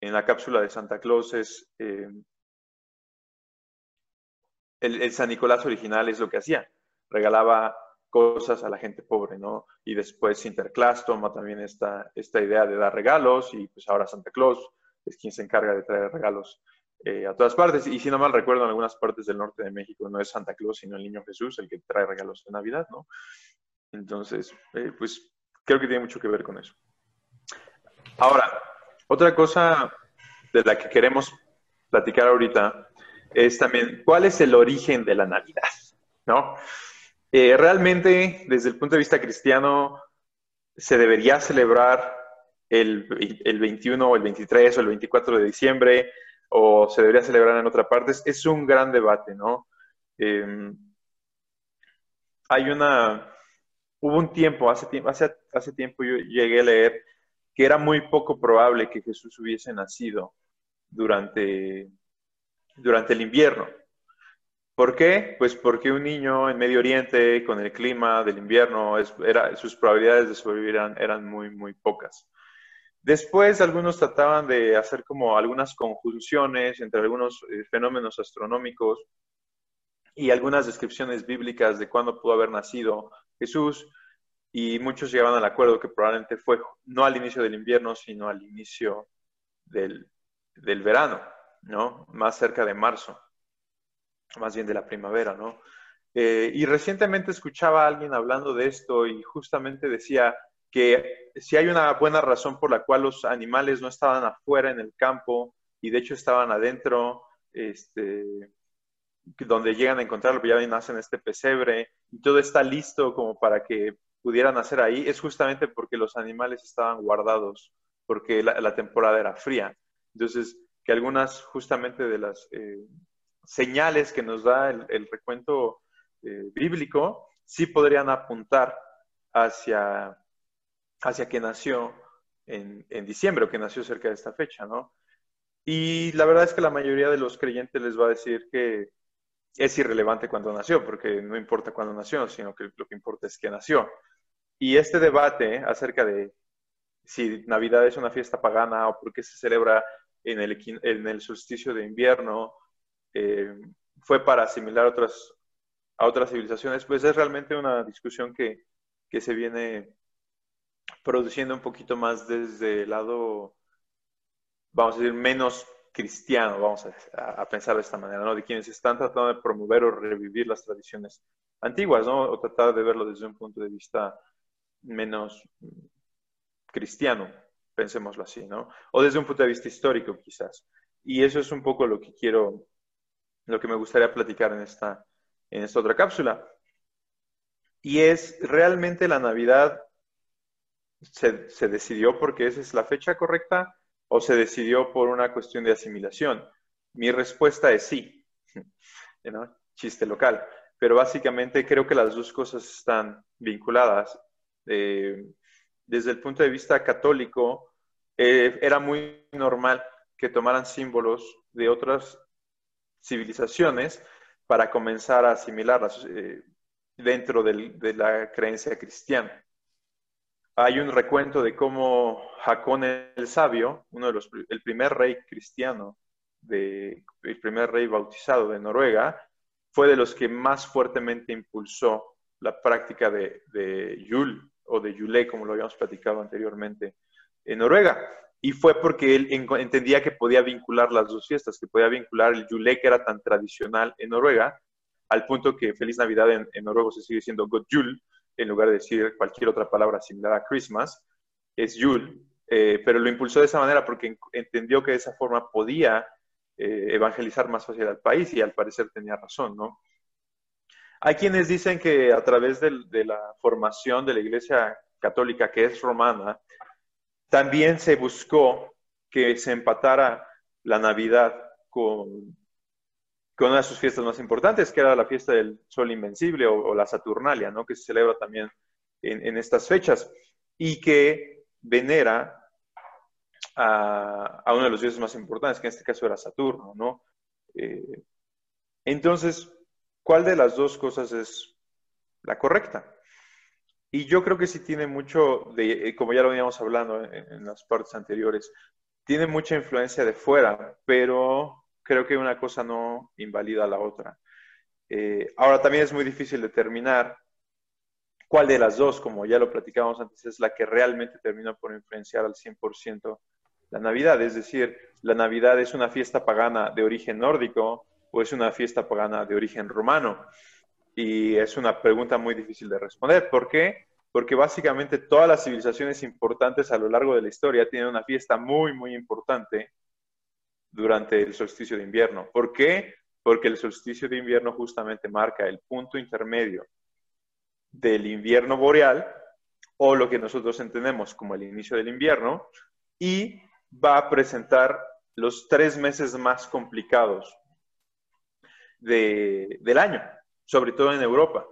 en 0.00 0.12
la 0.12 0.24
cápsula 0.24 0.60
de 0.60 0.70
Santa 0.70 0.98
Claus, 0.98 1.34
es 1.34 1.70
eh, 1.78 2.08
el, 4.80 5.12
San 5.12 5.28
Nicolás 5.28 5.64
original 5.64 6.08
es 6.08 6.20
lo 6.20 6.28
que 6.28 6.38
hacía. 6.38 6.68
Regalaba 7.10 7.76
cosas 8.08 8.62
a 8.64 8.68
la 8.68 8.78
gente 8.78 9.02
pobre, 9.02 9.38
¿no? 9.38 9.66
Y 9.84 9.94
después 9.94 10.38
Sinterklaas 10.38 11.04
toma 11.04 11.32
también 11.32 11.60
esta, 11.60 12.10
esta 12.14 12.40
idea 12.40 12.66
de 12.66 12.76
dar 12.76 12.94
regalos 12.94 13.52
y 13.54 13.66
pues 13.68 13.88
ahora 13.88 14.06
Santa 14.06 14.30
Claus 14.30 14.70
es 15.04 15.16
quien 15.16 15.32
se 15.32 15.42
encarga 15.42 15.74
de 15.74 15.82
traer 15.82 16.10
regalos 16.12 16.60
eh, 17.04 17.26
a 17.26 17.34
todas 17.34 17.54
partes. 17.54 17.86
Y 17.86 17.98
si 17.98 18.10
no 18.10 18.18
mal 18.18 18.32
recuerdo, 18.32 18.64
en 18.64 18.70
algunas 18.70 18.96
partes 18.96 19.26
del 19.26 19.38
norte 19.38 19.64
de 19.64 19.70
México 19.70 20.08
no 20.08 20.20
es 20.20 20.30
Santa 20.30 20.54
Claus, 20.54 20.78
sino 20.78 20.96
el 20.96 21.02
Niño 21.02 21.24
Jesús 21.24 21.58
el 21.58 21.68
que 21.68 21.80
trae 21.86 22.06
regalos 22.06 22.42
de 22.44 22.52
Navidad, 22.52 22.86
¿no? 22.90 23.06
Entonces, 23.92 24.54
eh, 24.74 24.92
pues 24.96 25.32
creo 25.64 25.80
que 25.80 25.86
tiene 25.86 26.02
mucho 26.02 26.20
que 26.20 26.28
ver 26.28 26.42
con 26.42 26.58
eso. 26.58 26.74
Ahora, 28.18 28.62
otra 29.08 29.34
cosa 29.34 29.92
de 30.52 30.62
la 30.62 30.76
que 30.76 30.88
queremos 30.88 31.32
platicar 31.90 32.28
ahorita 32.28 32.88
es 33.34 33.58
también 33.58 34.02
cuál 34.04 34.24
es 34.24 34.40
el 34.40 34.54
origen 34.54 35.04
de 35.04 35.14
la 35.14 35.26
Navidad, 35.26 35.62
¿no? 36.26 36.56
Eh, 37.32 37.56
realmente, 37.56 38.46
desde 38.48 38.70
el 38.70 38.78
punto 38.78 38.94
de 38.94 39.00
vista 39.00 39.20
cristiano, 39.20 40.00
se 40.76 40.96
debería 40.96 41.40
celebrar 41.40 42.16
el, 42.68 43.04
21 43.04 44.08
o 44.08 44.16
el 44.16 44.22
23 44.22 44.78
o 44.78 44.80
el 44.80 44.86
24 44.88 45.38
de 45.38 45.44
diciembre 45.44 46.12
o 46.48 46.88
se 46.88 47.02
debería 47.02 47.22
celebrar 47.22 47.58
en 47.58 47.66
otra 47.66 47.88
parte. 47.88 48.12
Es 48.24 48.46
un 48.46 48.66
gran 48.66 48.92
debate, 48.92 49.34
¿no? 49.34 49.68
Em, 50.18 50.76
hay 52.48 52.70
una, 52.70 53.35
hubo 54.00 54.16
un 54.16 54.32
tiempo, 54.32 54.70
hace, 54.70 54.86
hace, 55.06 55.34
hace 55.52 55.72
tiempo 55.72 56.04
yo 56.04 56.16
llegué 56.16 56.60
a 56.60 56.64
leer 56.64 57.04
que 57.54 57.64
era 57.64 57.78
muy 57.78 58.08
poco 58.08 58.38
probable 58.38 58.90
que 58.90 59.00
Jesús 59.00 59.38
hubiese 59.38 59.72
nacido 59.72 60.34
durante, 60.90 61.90
durante 62.76 63.14
el 63.14 63.22
invierno. 63.22 63.66
¿Por 64.74 64.94
qué? 64.94 65.36
Pues 65.38 65.56
porque 65.56 65.90
un 65.90 66.02
niño 66.02 66.50
en 66.50 66.58
Medio 66.58 66.80
Oriente, 66.80 67.42
con 67.44 67.58
el 67.60 67.72
clima 67.72 68.22
del 68.22 68.36
invierno, 68.36 68.98
era, 68.98 69.56
sus 69.56 69.74
probabilidades 69.74 70.28
de 70.28 70.34
sobrevivir 70.34 70.76
eran, 70.76 71.24
muy, 71.24 71.48
muy 71.48 71.72
pocas. 71.72 72.28
Después 73.00 73.62
algunos 73.62 73.98
trataban 73.98 74.46
de 74.46 74.76
hacer 74.76 75.02
como 75.02 75.38
algunas 75.38 75.74
conjunciones 75.74 76.78
entre 76.80 77.00
algunos 77.00 77.42
eh, 77.50 77.64
fenómenos 77.70 78.18
astronómicos 78.18 78.98
y 80.14 80.30
algunas 80.30 80.66
descripciones 80.66 81.24
bíblicas 81.24 81.78
de 81.78 81.88
cuándo 81.88 82.20
pudo 82.20 82.34
haber 82.34 82.50
nacido 82.50 83.10
Jesús 83.38 83.86
y 84.52 84.78
muchos 84.78 85.12
llegaban 85.12 85.34
al 85.34 85.44
acuerdo 85.44 85.78
que 85.78 85.88
probablemente 85.88 86.36
fue 86.36 86.60
no 86.86 87.04
al 87.04 87.16
inicio 87.16 87.42
del 87.42 87.54
invierno, 87.54 87.94
sino 87.94 88.28
al 88.28 88.42
inicio 88.42 89.08
del, 89.64 90.08
del 90.54 90.82
verano, 90.82 91.20
¿no? 91.62 92.06
Más 92.12 92.38
cerca 92.38 92.64
de 92.64 92.74
marzo, 92.74 93.18
más 94.38 94.54
bien 94.54 94.66
de 94.66 94.74
la 94.74 94.86
primavera, 94.86 95.34
¿no? 95.34 95.60
Eh, 96.14 96.50
y 96.54 96.64
recientemente 96.64 97.30
escuchaba 97.30 97.84
a 97.84 97.88
alguien 97.88 98.14
hablando 98.14 98.54
de 98.54 98.66
esto 98.66 99.06
y 99.06 99.22
justamente 99.22 99.88
decía 99.88 100.34
que 100.70 101.30
si 101.36 101.56
hay 101.56 101.68
una 101.68 101.92
buena 101.92 102.22
razón 102.22 102.58
por 102.58 102.70
la 102.70 102.84
cual 102.84 103.02
los 103.02 103.26
animales 103.26 103.82
no 103.82 103.88
estaban 103.88 104.24
afuera 104.24 104.70
en 104.70 104.80
el 104.80 104.94
campo 104.96 105.54
y 105.82 105.90
de 105.90 105.98
hecho 105.98 106.14
estaban 106.14 106.50
adentro, 106.50 107.22
este, 107.52 108.24
donde 109.38 109.74
llegan 109.74 109.98
a 109.98 110.02
encontrarlo, 110.02 110.42
ya 110.44 110.64
nacen 110.66 110.98
este 110.98 111.18
pesebre 111.18 111.90
y 112.10 112.20
todo 112.20 112.38
está 112.38 112.62
listo 112.62 113.14
como 113.14 113.38
para 113.38 113.64
que 113.64 113.96
pudieran 114.22 114.56
hacer 114.56 114.80
ahí, 114.80 115.08
es 115.08 115.20
justamente 115.20 115.68
porque 115.68 115.96
los 115.96 116.16
animales 116.16 116.62
estaban 116.64 117.02
guardados, 117.02 117.72
porque 118.06 118.42
la 118.42 118.74
temporada 118.74 119.20
era 119.20 119.34
fría. 119.34 119.76
Entonces, 120.14 120.56
que 120.86 120.92
algunas 120.92 121.42
justamente 121.42 122.04
de 122.04 122.18
las 122.18 122.48
eh, 122.52 122.78
señales 123.44 124.12
que 124.12 124.22
nos 124.22 124.44
da 124.44 124.70
el, 124.70 125.08
recuento 125.10 125.80
eh, 126.22 126.44
bíblico 126.54 127.28
sí 127.44 127.66
podrían 127.66 128.08
apuntar 128.08 128.78
hacia, 129.32 130.16
hacia 131.02 131.28
que 131.28 131.40
nació 131.40 131.92
en, 132.46 132.86
en, 132.88 133.04
diciembre 133.04 133.44
o 133.44 133.50
que 133.50 133.58
nació 133.58 133.82
cerca 133.82 134.08
de 134.08 134.14
esta 134.14 134.32
fecha, 134.32 134.64
¿no? 134.64 134.94
Y 135.64 136.12
la 136.12 136.24
verdad 136.24 136.44
es 136.44 136.54
que 136.54 136.60
la 136.60 136.70
mayoría 136.70 137.10
de 137.10 137.18
los 137.18 137.36
creyentes 137.36 137.82
les 137.82 137.98
va 137.98 138.06
a 138.06 138.10
decir 138.10 138.48
que 138.52 138.90
es 139.56 139.78
irrelevante 139.78 140.28
cuando 140.28 140.52
nació, 140.52 140.84
porque 140.84 141.22
no 141.22 141.36
importa 141.36 141.72
cuándo 141.72 141.94
nació, 141.94 142.28
sino 142.28 142.54
que 142.54 142.70
lo 142.76 142.86
que 142.86 142.94
importa 142.94 143.26
es 143.26 143.38
que 143.38 143.50
nació. 143.50 143.88
Y 144.58 144.76
este 144.76 144.98
debate 144.98 145.58
acerca 145.58 146.04
de 146.04 146.32
si 147.04 147.44
Navidad 147.46 147.86
es 147.86 147.96
una 147.96 148.10
fiesta 148.10 148.40
pagana 148.40 148.88
o 148.88 148.98
por 149.00 149.12
qué 149.12 149.22
se 149.22 149.36
celebra 149.36 149.84
en 150.24 150.40
el, 150.40 150.58
en 150.82 151.06
el 151.06 151.20
solsticio 151.20 151.72
de 151.72 151.84
invierno, 151.84 152.52
eh, 153.14 153.54
fue 154.02 154.24
para 154.24 154.42
asimilar 154.42 154.86
otras, 154.86 155.32
a 155.98 156.06
otras 156.06 156.30
civilizaciones, 156.30 156.84
pues 156.84 157.04
es 157.04 157.14
realmente 157.14 157.56
una 157.56 157.84
discusión 157.84 158.34
que, 158.34 158.64
que 159.08 159.20
se 159.20 159.34
viene 159.34 159.94
produciendo 161.02 161.54
un 161.54 161.60
poquito 161.60 161.96
más 161.96 162.26
desde 162.26 162.82
el 162.82 162.90
lado, 162.90 163.54
vamos 164.72 164.96
a 164.96 164.98
decir, 164.98 165.14
menos 165.14 165.66
cristiano, 165.96 166.60
vamos 166.60 166.86
a, 167.14 167.48
pensar 167.48 167.74
de 167.74 167.80
esta 167.80 167.96
manera, 167.96 168.22
¿no? 168.22 168.34
De 168.34 168.44
quienes 168.44 168.68
están 168.68 168.98
tratando 168.98 169.28
de 169.28 169.40
promover 169.40 169.82
o 169.82 169.90
revivir 169.90 170.46
las 170.46 170.62
tradiciones 170.62 171.22
antiguas, 171.62 172.04
¿no? 172.04 172.30
O 172.30 172.38
tratar 172.38 172.74
de 172.74 172.82
verlo 172.82 173.06
desde 173.06 173.24
un 173.24 173.34
punto 173.34 173.62
de 173.62 173.70
vista 173.70 174.14
menos 174.82 175.42
cristiano 176.66 177.32
pensémoslo 177.74 178.24
así, 178.24 178.46
¿no? 178.46 178.68
O 178.92 179.02
desde 179.02 179.18
un 179.18 179.26
punto 179.26 179.42
de 179.42 179.50
vista 179.50 179.68
histórico, 179.68 180.18
quizás. 180.22 180.66
Y 181.04 181.22
eso 181.22 181.40
es 181.40 181.52
un 181.52 181.62
poco 181.62 181.86
lo 181.86 182.00
que 182.00 182.12
quiero, 182.14 182.66
lo 183.46 183.60
que 183.60 183.68
me 183.68 183.74
gustaría 183.76 184.12
platicar 184.12 184.52
en 184.52 184.62
esta, 184.62 185.04
en 185.50 185.62
esta 185.62 185.80
otra 185.80 185.94
cápsula. 185.94 186.46
Y 187.82 188.00
es, 188.00 188.38
¿realmente 188.40 189.08
la 189.08 189.18
Navidad 189.18 189.82
se 191.00 191.68
decidió 191.68 192.18
porque 192.18 192.46
esa 192.46 192.60
es 192.60 192.74
la 192.74 192.84
fecha 192.84 193.16
correcta 193.16 193.75
o 194.08 194.20
se 194.20 194.36
decidió 194.36 194.92
por 194.92 195.08
una 195.08 195.32
cuestión 195.32 195.64
de 195.64 195.72
asimilación? 195.72 196.44
Mi 196.94 197.10
respuesta 197.10 197.72
es 197.72 197.84
sí, 197.84 198.24
chiste 199.74 200.06
local. 200.06 200.44
Pero 200.78 200.96
básicamente 200.96 201.66
creo 201.66 201.86
que 201.86 201.94
las 201.94 202.14
dos 202.14 202.32
cosas 202.32 202.64
están 202.64 203.24
vinculadas. 203.38 204.18
Eh, 204.66 205.24
desde 205.86 206.10
el 206.10 206.20
punto 206.20 206.42
de 206.42 206.50
vista 206.50 206.82
católico, 206.82 207.74
eh, 208.16 208.58
era 208.60 208.78
muy 208.78 209.26
normal 209.32 209.82
que 210.16 210.28
tomaran 210.28 210.66
símbolos 210.66 211.38
de 211.52 211.68
otras 211.68 212.18
civilizaciones 213.02 214.02
para 214.46 214.70
comenzar 214.70 215.24
a 215.24 215.32
asimilarlas 215.32 216.06
eh, 216.08 216.42
dentro 216.96 217.42
de 217.42 217.94
la 217.94 218.30
creencia 218.32 218.78
cristiana. 218.78 219.45
Hay 220.56 220.78
un 220.78 220.90
recuento 220.90 221.42
de 221.42 221.54
cómo 221.54 222.30
Jacón 222.40 222.82
el 222.82 223.28
Sabio, 223.28 223.86
uno 223.90 224.06
de 224.06 224.12
los, 224.14 224.30
el 224.48 224.62
primer 224.62 224.94
rey 224.94 225.18
cristiano, 225.28 225.98
el 226.48 227.40
primer 227.42 227.70
rey 227.70 227.86
bautizado 227.86 228.48
de 228.48 228.58
Noruega, 228.58 229.20
fue 229.70 229.86
de 229.86 229.96
los 229.96 230.14
que 230.14 230.28
más 230.28 230.66
fuertemente 230.66 231.34
impulsó 231.34 232.16
la 232.40 232.62
práctica 232.62 233.10
de, 233.10 233.42
de 233.52 234.02
Yule, 234.08 234.40
o 234.64 234.80
de 234.80 234.94
Yule, 234.94 235.26
como 235.26 235.44
lo 235.44 235.52
habíamos 235.52 235.74
platicado 235.74 236.22
anteriormente, 236.22 236.94
en 237.44 237.58
Noruega. 237.58 237.98
Y 238.40 238.52
fue 238.52 238.80
porque 238.80 239.14
él 239.14 239.28
entendía 239.30 240.02
que 240.02 240.12
podía 240.12 240.40
vincular 240.40 240.90
las 240.90 241.08
dos 241.08 241.26
fiestas, 241.26 241.58
que 241.58 241.66
podía 241.66 241.88
vincular 241.88 242.32
el 242.32 242.46
Yule, 242.48 242.80
que 242.80 242.86
era 242.86 243.04
tan 243.04 243.20
tradicional 243.20 243.94
en 243.98 244.08
Noruega, 244.08 244.58
al 245.08 245.26
punto 245.26 245.56
que 245.56 245.74
Feliz 245.74 245.98
Navidad 245.98 246.30
en, 246.32 246.64
noruego 246.64 246.90
se 246.90 247.02
sigue 247.02 247.18
diciendo 247.18 247.46
God 247.46 247.66
Jul, 247.70 248.00
en 248.36 248.48
lugar 248.48 248.68
de 248.68 248.74
decir 248.74 249.16
cualquier 249.16 249.48
otra 249.48 249.70
palabra 249.70 250.00
similar 250.00 250.32
a 250.32 250.44
Christmas, 250.44 251.04
es 251.56 251.74
Yule. 251.76 252.20
Eh, 252.48 252.80
pero 252.84 252.98
lo 252.98 253.08
impulsó 253.08 253.40
de 253.40 253.46
esa 253.46 253.58
manera 253.58 253.84
porque 253.84 254.16
entendió 254.32 254.82
que 254.82 254.92
de 254.92 254.98
esa 254.98 255.14
forma 255.14 255.50
podía 255.50 256.06
eh, 256.56 256.88
evangelizar 256.90 257.48
más 257.48 257.66
fácil 257.66 257.86
al 257.86 257.98
país 257.98 258.32
y 258.32 258.40
al 258.40 258.52
parecer 258.52 258.88
tenía 258.90 259.16
razón, 259.16 259.56
¿no? 259.56 259.80
Hay 261.00 261.16
quienes 261.16 261.48
dicen 261.48 261.78
que 261.78 262.12
a 262.12 262.24
través 262.24 262.60
de, 262.60 263.04
la 263.04 263.20
formación 263.40 264.06
de 264.06 264.14
la 264.14 264.20
Iglesia 264.20 264.78
Católica, 264.98 265.50
que 265.50 265.66
es 265.66 265.80
romana, 265.80 266.40
también 267.28 267.78
se 267.78 267.96
buscó 267.96 268.74
que 269.10 269.36
se 269.36 269.52
empatara 269.52 270.26
la 270.62 270.78
Navidad 270.78 271.34
con, 271.68 272.36
con 273.36 273.48
una 273.48 273.58
de 273.58 273.62
sus 273.62 273.78
fiestas 273.78 274.04
más 274.04 274.18
importantes, 274.18 274.72
que 274.72 274.80
era 274.80 274.96
la 274.96 275.06
fiesta 275.06 275.32
del 275.32 275.60
Sol 275.68 275.90
Invencible 275.92 276.46
o, 276.46 276.74
la 276.74 276.86
Saturnalia, 276.86 277.50
¿no? 277.50 277.66
que 277.66 277.76
se 277.76 277.84
celebra 277.84 278.16
también 278.18 278.50
en, 279.02 279.36
estas 279.36 279.68
fechas 279.68 280.10
y 280.56 280.80
que 280.80 281.44
venera 281.60 282.34
a, 283.54 284.42
uno 284.54 284.64
de 284.64 284.70
los 284.70 284.80
dioses 284.80 284.98
más 284.98 285.14
importantes, 285.14 285.60
que 285.60 285.66
en 285.66 285.72
este 285.72 285.84
caso 285.84 286.06
era 286.06 286.16
Saturno. 286.16 286.72
¿no? 286.74 287.02
Eh, 287.54 288.02
entonces, 288.84 289.52
¿Cuál 290.06 290.24
de 290.24 290.36
las 290.36 290.54
dos 290.54 290.78
cosas 290.78 291.10
es 291.10 291.58
la 292.22 292.38
correcta? 292.38 292.94
Y 293.90 294.04
yo 294.04 294.22
creo 294.22 294.38
que 294.38 294.46
sí 294.46 294.60
tiene 294.60 294.86
mucho, 294.86 295.52
de, 295.56 295.88
eh, 295.88 295.96
como 295.96 296.12
ya 296.12 296.22
lo 296.22 296.28
veníamos 296.28 296.60
hablando 296.60 297.02
en, 297.02 297.44
las 297.44 297.64
partes 297.64 297.92
anteriores, 297.96 298.52
tiene 299.02 299.26
mucha 299.26 299.56
influencia 299.56 300.04
de 300.04 300.12
fuera, 300.12 300.78
pero 300.84 301.65
creo 301.86 302.06
que 302.06 302.16
una 302.16 302.38
cosa 302.38 302.64
no 302.64 303.12
invalida 303.16 303.66
la 303.66 303.78
otra. 303.78 304.18
Eh, 304.88 305.32
ahora 305.36 305.62
también 305.62 305.84
es 305.84 305.92
muy 305.92 306.04
difícil 306.04 306.40
determinar 306.42 307.16
cuál 308.28 308.48
de 308.48 308.58
las 308.58 308.76
dos, 308.76 309.00
como 309.00 309.24
ya 309.24 309.38
lo 309.38 309.50
platicábamos 309.50 310.00
antes, 310.00 310.24
es 310.26 310.40
la 310.40 310.52
que 310.54 310.66
realmente 310.66 311.18
termina 311.22 311.54
por 311.54 311.72
influenciar 311.72 312.24
al 312.24 312.34
100% 312.34 313.20
la 313.70 313.78
Navidad. 313.78 314.20
Es 314.20 314.34
decir, 314.34 314.76
la 315.02 315.14
Navidad 315.14 315.58
es 315.60 315.74
una 315.74 315.88
fiesta 315.88 316.24
pagana 316.24 316.70
de 316.70 316.82
origen 316.82 317.18
nórdico 317.18 317.86
o 318.10 318.22
es 318.22 318.32
una 318.32 318.50
fiesta 318.50 318.88
pagana 318.88 319.24
de 319.24 319.34
origen 319.34 319.68
romano? 319.68 320.26
Y 320.94 321.36
es 321.36 321.56
una 321.56 321.80
pregunta 321.80 322.18
muy 322.18 322.34
difícil 322.34 322.68
de 322.68 322.78
responder. 322.78 323.28
¿Por 323.30 323.48
qué? 323.48 323.86
Porque 324.10 324.34
básicamente 324.34 324.98
todas 324.98 325.28
las 325.28 325.44
civilizaciones 325.44 326.02
importantes 326.02 326.72
a 326.72 326.78
lo 326.78 326.88
largo 326.88 327.14
de 327.14 327.22
la 327.22 327.28
historia 327.28 327.68
tienen 327.68 327.88
una 327.88 328.02
fiesta 328.02 328.36
muy, 328.36 328.72
muy 328.72 328.94
importante 328.94 329.72
durante 330.70 331.22
el 331.22 331.34
solsticio 331.34 331.76
de 331.76 331.84
invierno. 331.84 332.28
¿Por 332.32 332.52
qué? 332.52 332.94
Porque 333.22 333.48
el 333.48 333.56
solsticio 333.56 334.08
de 334.08 334.18
invierno 334.18 334.52
justamente 334.52 335.08
marca 335.08 335.46
el 335.46 335.60
punto 335.66 335.98
intermedio 335.98 336.66
del 337.70 338.06
invierno 338.06 338.56
boreal 338.56 339.06
o 339.78 339.94
lo 339.94 340.08
que 340.08 340.18
nosotros 340.18 340.58
entendemos 340.60 341.14
como 341.14 341.34
el 341.34 341.42
inicio 341.42 341.76
del 341.76 341.88
invierno 341.88 342.48
y 342.98 343.40
va 343.72 343.98
a 343.98 344.08
presentar 344.08 344.78
los 345.14 345.48
tres 345.48 345.76
meses 345.76 346.14
más 346.16 346.46
complicados 346.46 347.34
del 348.78 349.78
año, 349.78 350.02
sobre 350.44 350.72
todo 350.72 350.92
en 350.92 351.02
Europa. 351.02 351.46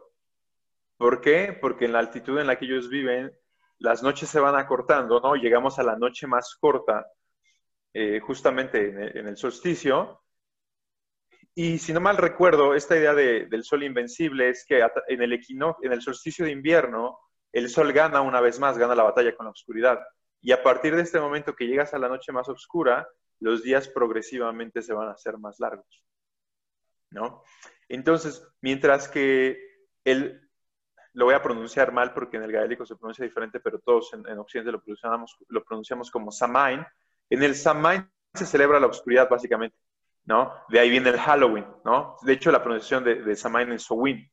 ¿Por 0.97 1.21
qué? 1.21 1.57
Porque 1.61 1.87
en 1.87 1.93
la 1.93 1.99
altitud 1.99 2.39
en 2.39 2.47
la 2.47 2.57
que 2.57 2.67
ellos 2.67 2.89
viven, 2.89 3.33
las 3.79 4.03
noches 4.03 4.29
se 4.29 4.41
van 4.41 4.55
acortando, 4.57 5.21
¿no? 5.21 5.35
Llegamos 5.35 5.79
a 5.79 5.83
la 5.83 5.97
noche 5.97 6.27
más 6.27 6.55
corta, 6.61 7.07
eh, 7.95 8.21
justamente 8.21 9.19
en 9.19 9.27
el, 9.27 9.37
solsticio. 9.37 10.21
Y 11.55 11.79
si 11.79 11.93
no 11.93 12.01
mal 12.01 12.17
recuerdo, 12.17 12.75
esta 12.75 12.97
idea 12.97 13.15
del 13.15 13.65
sol 13.65 13.85
invencible 13.85 14.51
es 14.51 14.67
que 14.67 14.81
en 15.09 15.23
el, 15.23 15.33
en 15.33 15.93
el 15.93 16.03
solsticio 16.03 16.45
de 16.45 16.51
invierno, 16.51 17.19
el 17.53 17.69
sol 17.71 17.93
gana 17.93 18.21
una 18.21 18.41
vez 18.41 18.59
más, 18.59 18.77
gana 18.77 18.97
la 18.97 19.05
batalla 19.05 19.37
con 19.37 19.47
la 19.47 19.53
oscuridad. 19.53 20.01
Y 20.41 20.53
a 20.53 20.63
partir 20.63 20.97
de 20.97 21.03
este 21.03 21.21
momento 21.21 21.55
que 21.55 21.67
llegas 21.67 21.95
a 21.95 21.99
la 21.99 22.09
noche 22.09 22.33
más 22.33 22.49
oscura, 22.49 23.09
los 23.41 23.63
días 23.63 23.89
progresivamente 23.89 24.83
se 24.83 24.93
van 24.93 25.09
a 25.09 25.13
hacer 25.13 25.39
más 25.39 25.61
largos. 25.61 26.05
¿No? 27.11 27.43
Entonces, 27.89 28.45
mientras 28.61 29.09
que 29.09 29.57
el, 30.05 30.51
lo 31.13 31.27
voy 31.27 31.35
a 31.35 31.43
pronunciar 31.43 31.93
mal 31.93 32.13
porque 32.13 32.37
en 32.37 32.43
el 32.43 32.53
gaélico 32.53 32.85
se 32.85 32.97
pronuncia 32.97 33.25
diferente, 33.25 33.61
pero 33.61 33.79
todos 33.79 34.13
en, 34.15 34.39
Occidente 34.39 34.73
lo 34.73 34.83
pronunciamos, 34.83 35.37
lo 35.49 35.65
pronunciamos 35.65 36.11
como 36.11 36.33
Samain. 36.33 36.85
En 37.31 37.43
el 37.43 37.55
Samain 37.55 38.09
se 38.35 38.47
celebra 38.47 38.81
la 38.81 38.87
oscuridad 38.87 39.29
básicamente, 39.29 39.77
¿no? 40.25 40.53
De 40.69 40.81
ahí 40.81 40.91
viene 40.91 41.11
el 41.11 41.19
Halloween, 41.19 41.67
¿no? 41.85 42.17
De 42.23 42.33
hecho, 42.33 42.51
la 42.51 42.63
pronunciación 42.63 43.05
de, 43.05 43.23
de 43.23 43.37
Samain 43.37 43.71
es 43.73 43.83
Sowin, 43.83 44.31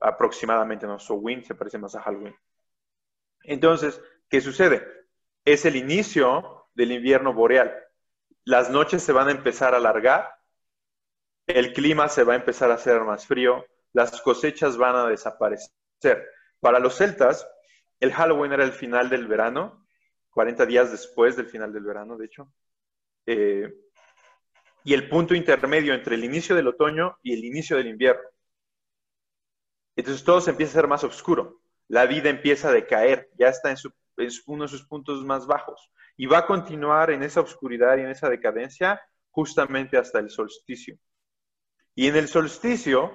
aproximadamente, 0.00 0.86
¿no? 0.86 0.98
Sowin 0.98 1.44
se 1.44 1.54
parece 1.54 1.78
más 1.78 1.94
a 1.94 2.02
Halloween. 2.02 2.36
Entonces, 3.42 4.00
¿qué 4.28 4.40
sucede? 4.40 4.86
Es 5.44 5.64
el 5.64 5.76
inicio 5.76 6.68
del 6.74 6.92
invierno 6.92 7.32
boreal. 7.32 7.74
Las 8.44 8.70
noches 8.70 9.02
se 9.02 9.12
van 9.12 9.28
a 9.28 9.32
empezar 9.32 9.74
a 9.74 9.78
alargar, 9.78 10.34
el 11.46 11.72
clima 11.72 12.08
se 12.08 12.24
va 12.24 12.34
a 12.34 12.36
empezar 12.36 12.70
a 12.70 12.74
hacer 12.74 13.00
más 13.02 13.26
frío, 13.26 13.64
las 13.92 14.20
cosechas 14.22 14.76
van 14.76 14.96
a 14.96 15.06
desaparecer 15.06 15.70
para 16.60 16.78
los 16.78 16.96
celtas, 16.96 17.46
el 17.98 18.12
Halloween 18.12 18.52
era 18.52 18.64
el 18.64 18.72
final 18.72 19.10
del 19.10 19.26
verano, 19.26 19.79
40 20.30 20.66
días 20.66 20.90
después 20.90 21.36
del 21.36 21.46
final 21.46 21.72
del 21.72 21.84
verano, 21.84 22.16
de 22.16 22.26
hecho. 22.26 22.52
Eh, 23.26 23.72
y 24.84 24.94
el 24.94 25.08
punto 25.08 25.34
intermedio 25.34 25.94
entre 25.94 26.14
el 26.14 26.24
inicio 26.24 26.56
del 26.56 26.68
otoño 26.68 27.18
y 27.22 27.34
el 27.34 27.44
inicio 27.44 27.76
del 27.76 27.88
invierno. 27.88 28.22
Entonces 29.96 30.24
todo 30.24 30.40
se 30.40 30.50
empieza 30.50 30.72
a 30.72 30.80
ser 30.82 30.88
más 30.88 31.04
oscuro. 31.04 31.60
La 31.88 32.06
vida 32.06 32.30
empieza 32.30 32.68
a 32.68 32.72
decaer, 32.72 33.28
ya 33.36 33.48
está 33.48 33.70
en, 33.70 33.76
en 34.16 34.30
uno 34.46 34.62
de 34.64 34.68
sus 34.68 34.86
puntos 34.86 35.24
más 35.24 35.46
bajos. 35.46 35.90
Y 36.16 36.26
va 36.26 36.38
a 36.38 36.46
continuar 36.46 37.10
en 37.10 37.22
esa 37.22 37.40
oscuridad 37.40 37.98
y 37.98 38.02
en 38.02 38.10
esa 38.10 38.28
decadencia 38.28 39.00
justamente 39.30 39.98
hasta 39.98 40.18
el 40.18 40.30
solsticio. 40.30 40.98
Y 41.94 42.06
en 42.06 42.16
el 42.16 42.28
solsticio, 42.28 43.14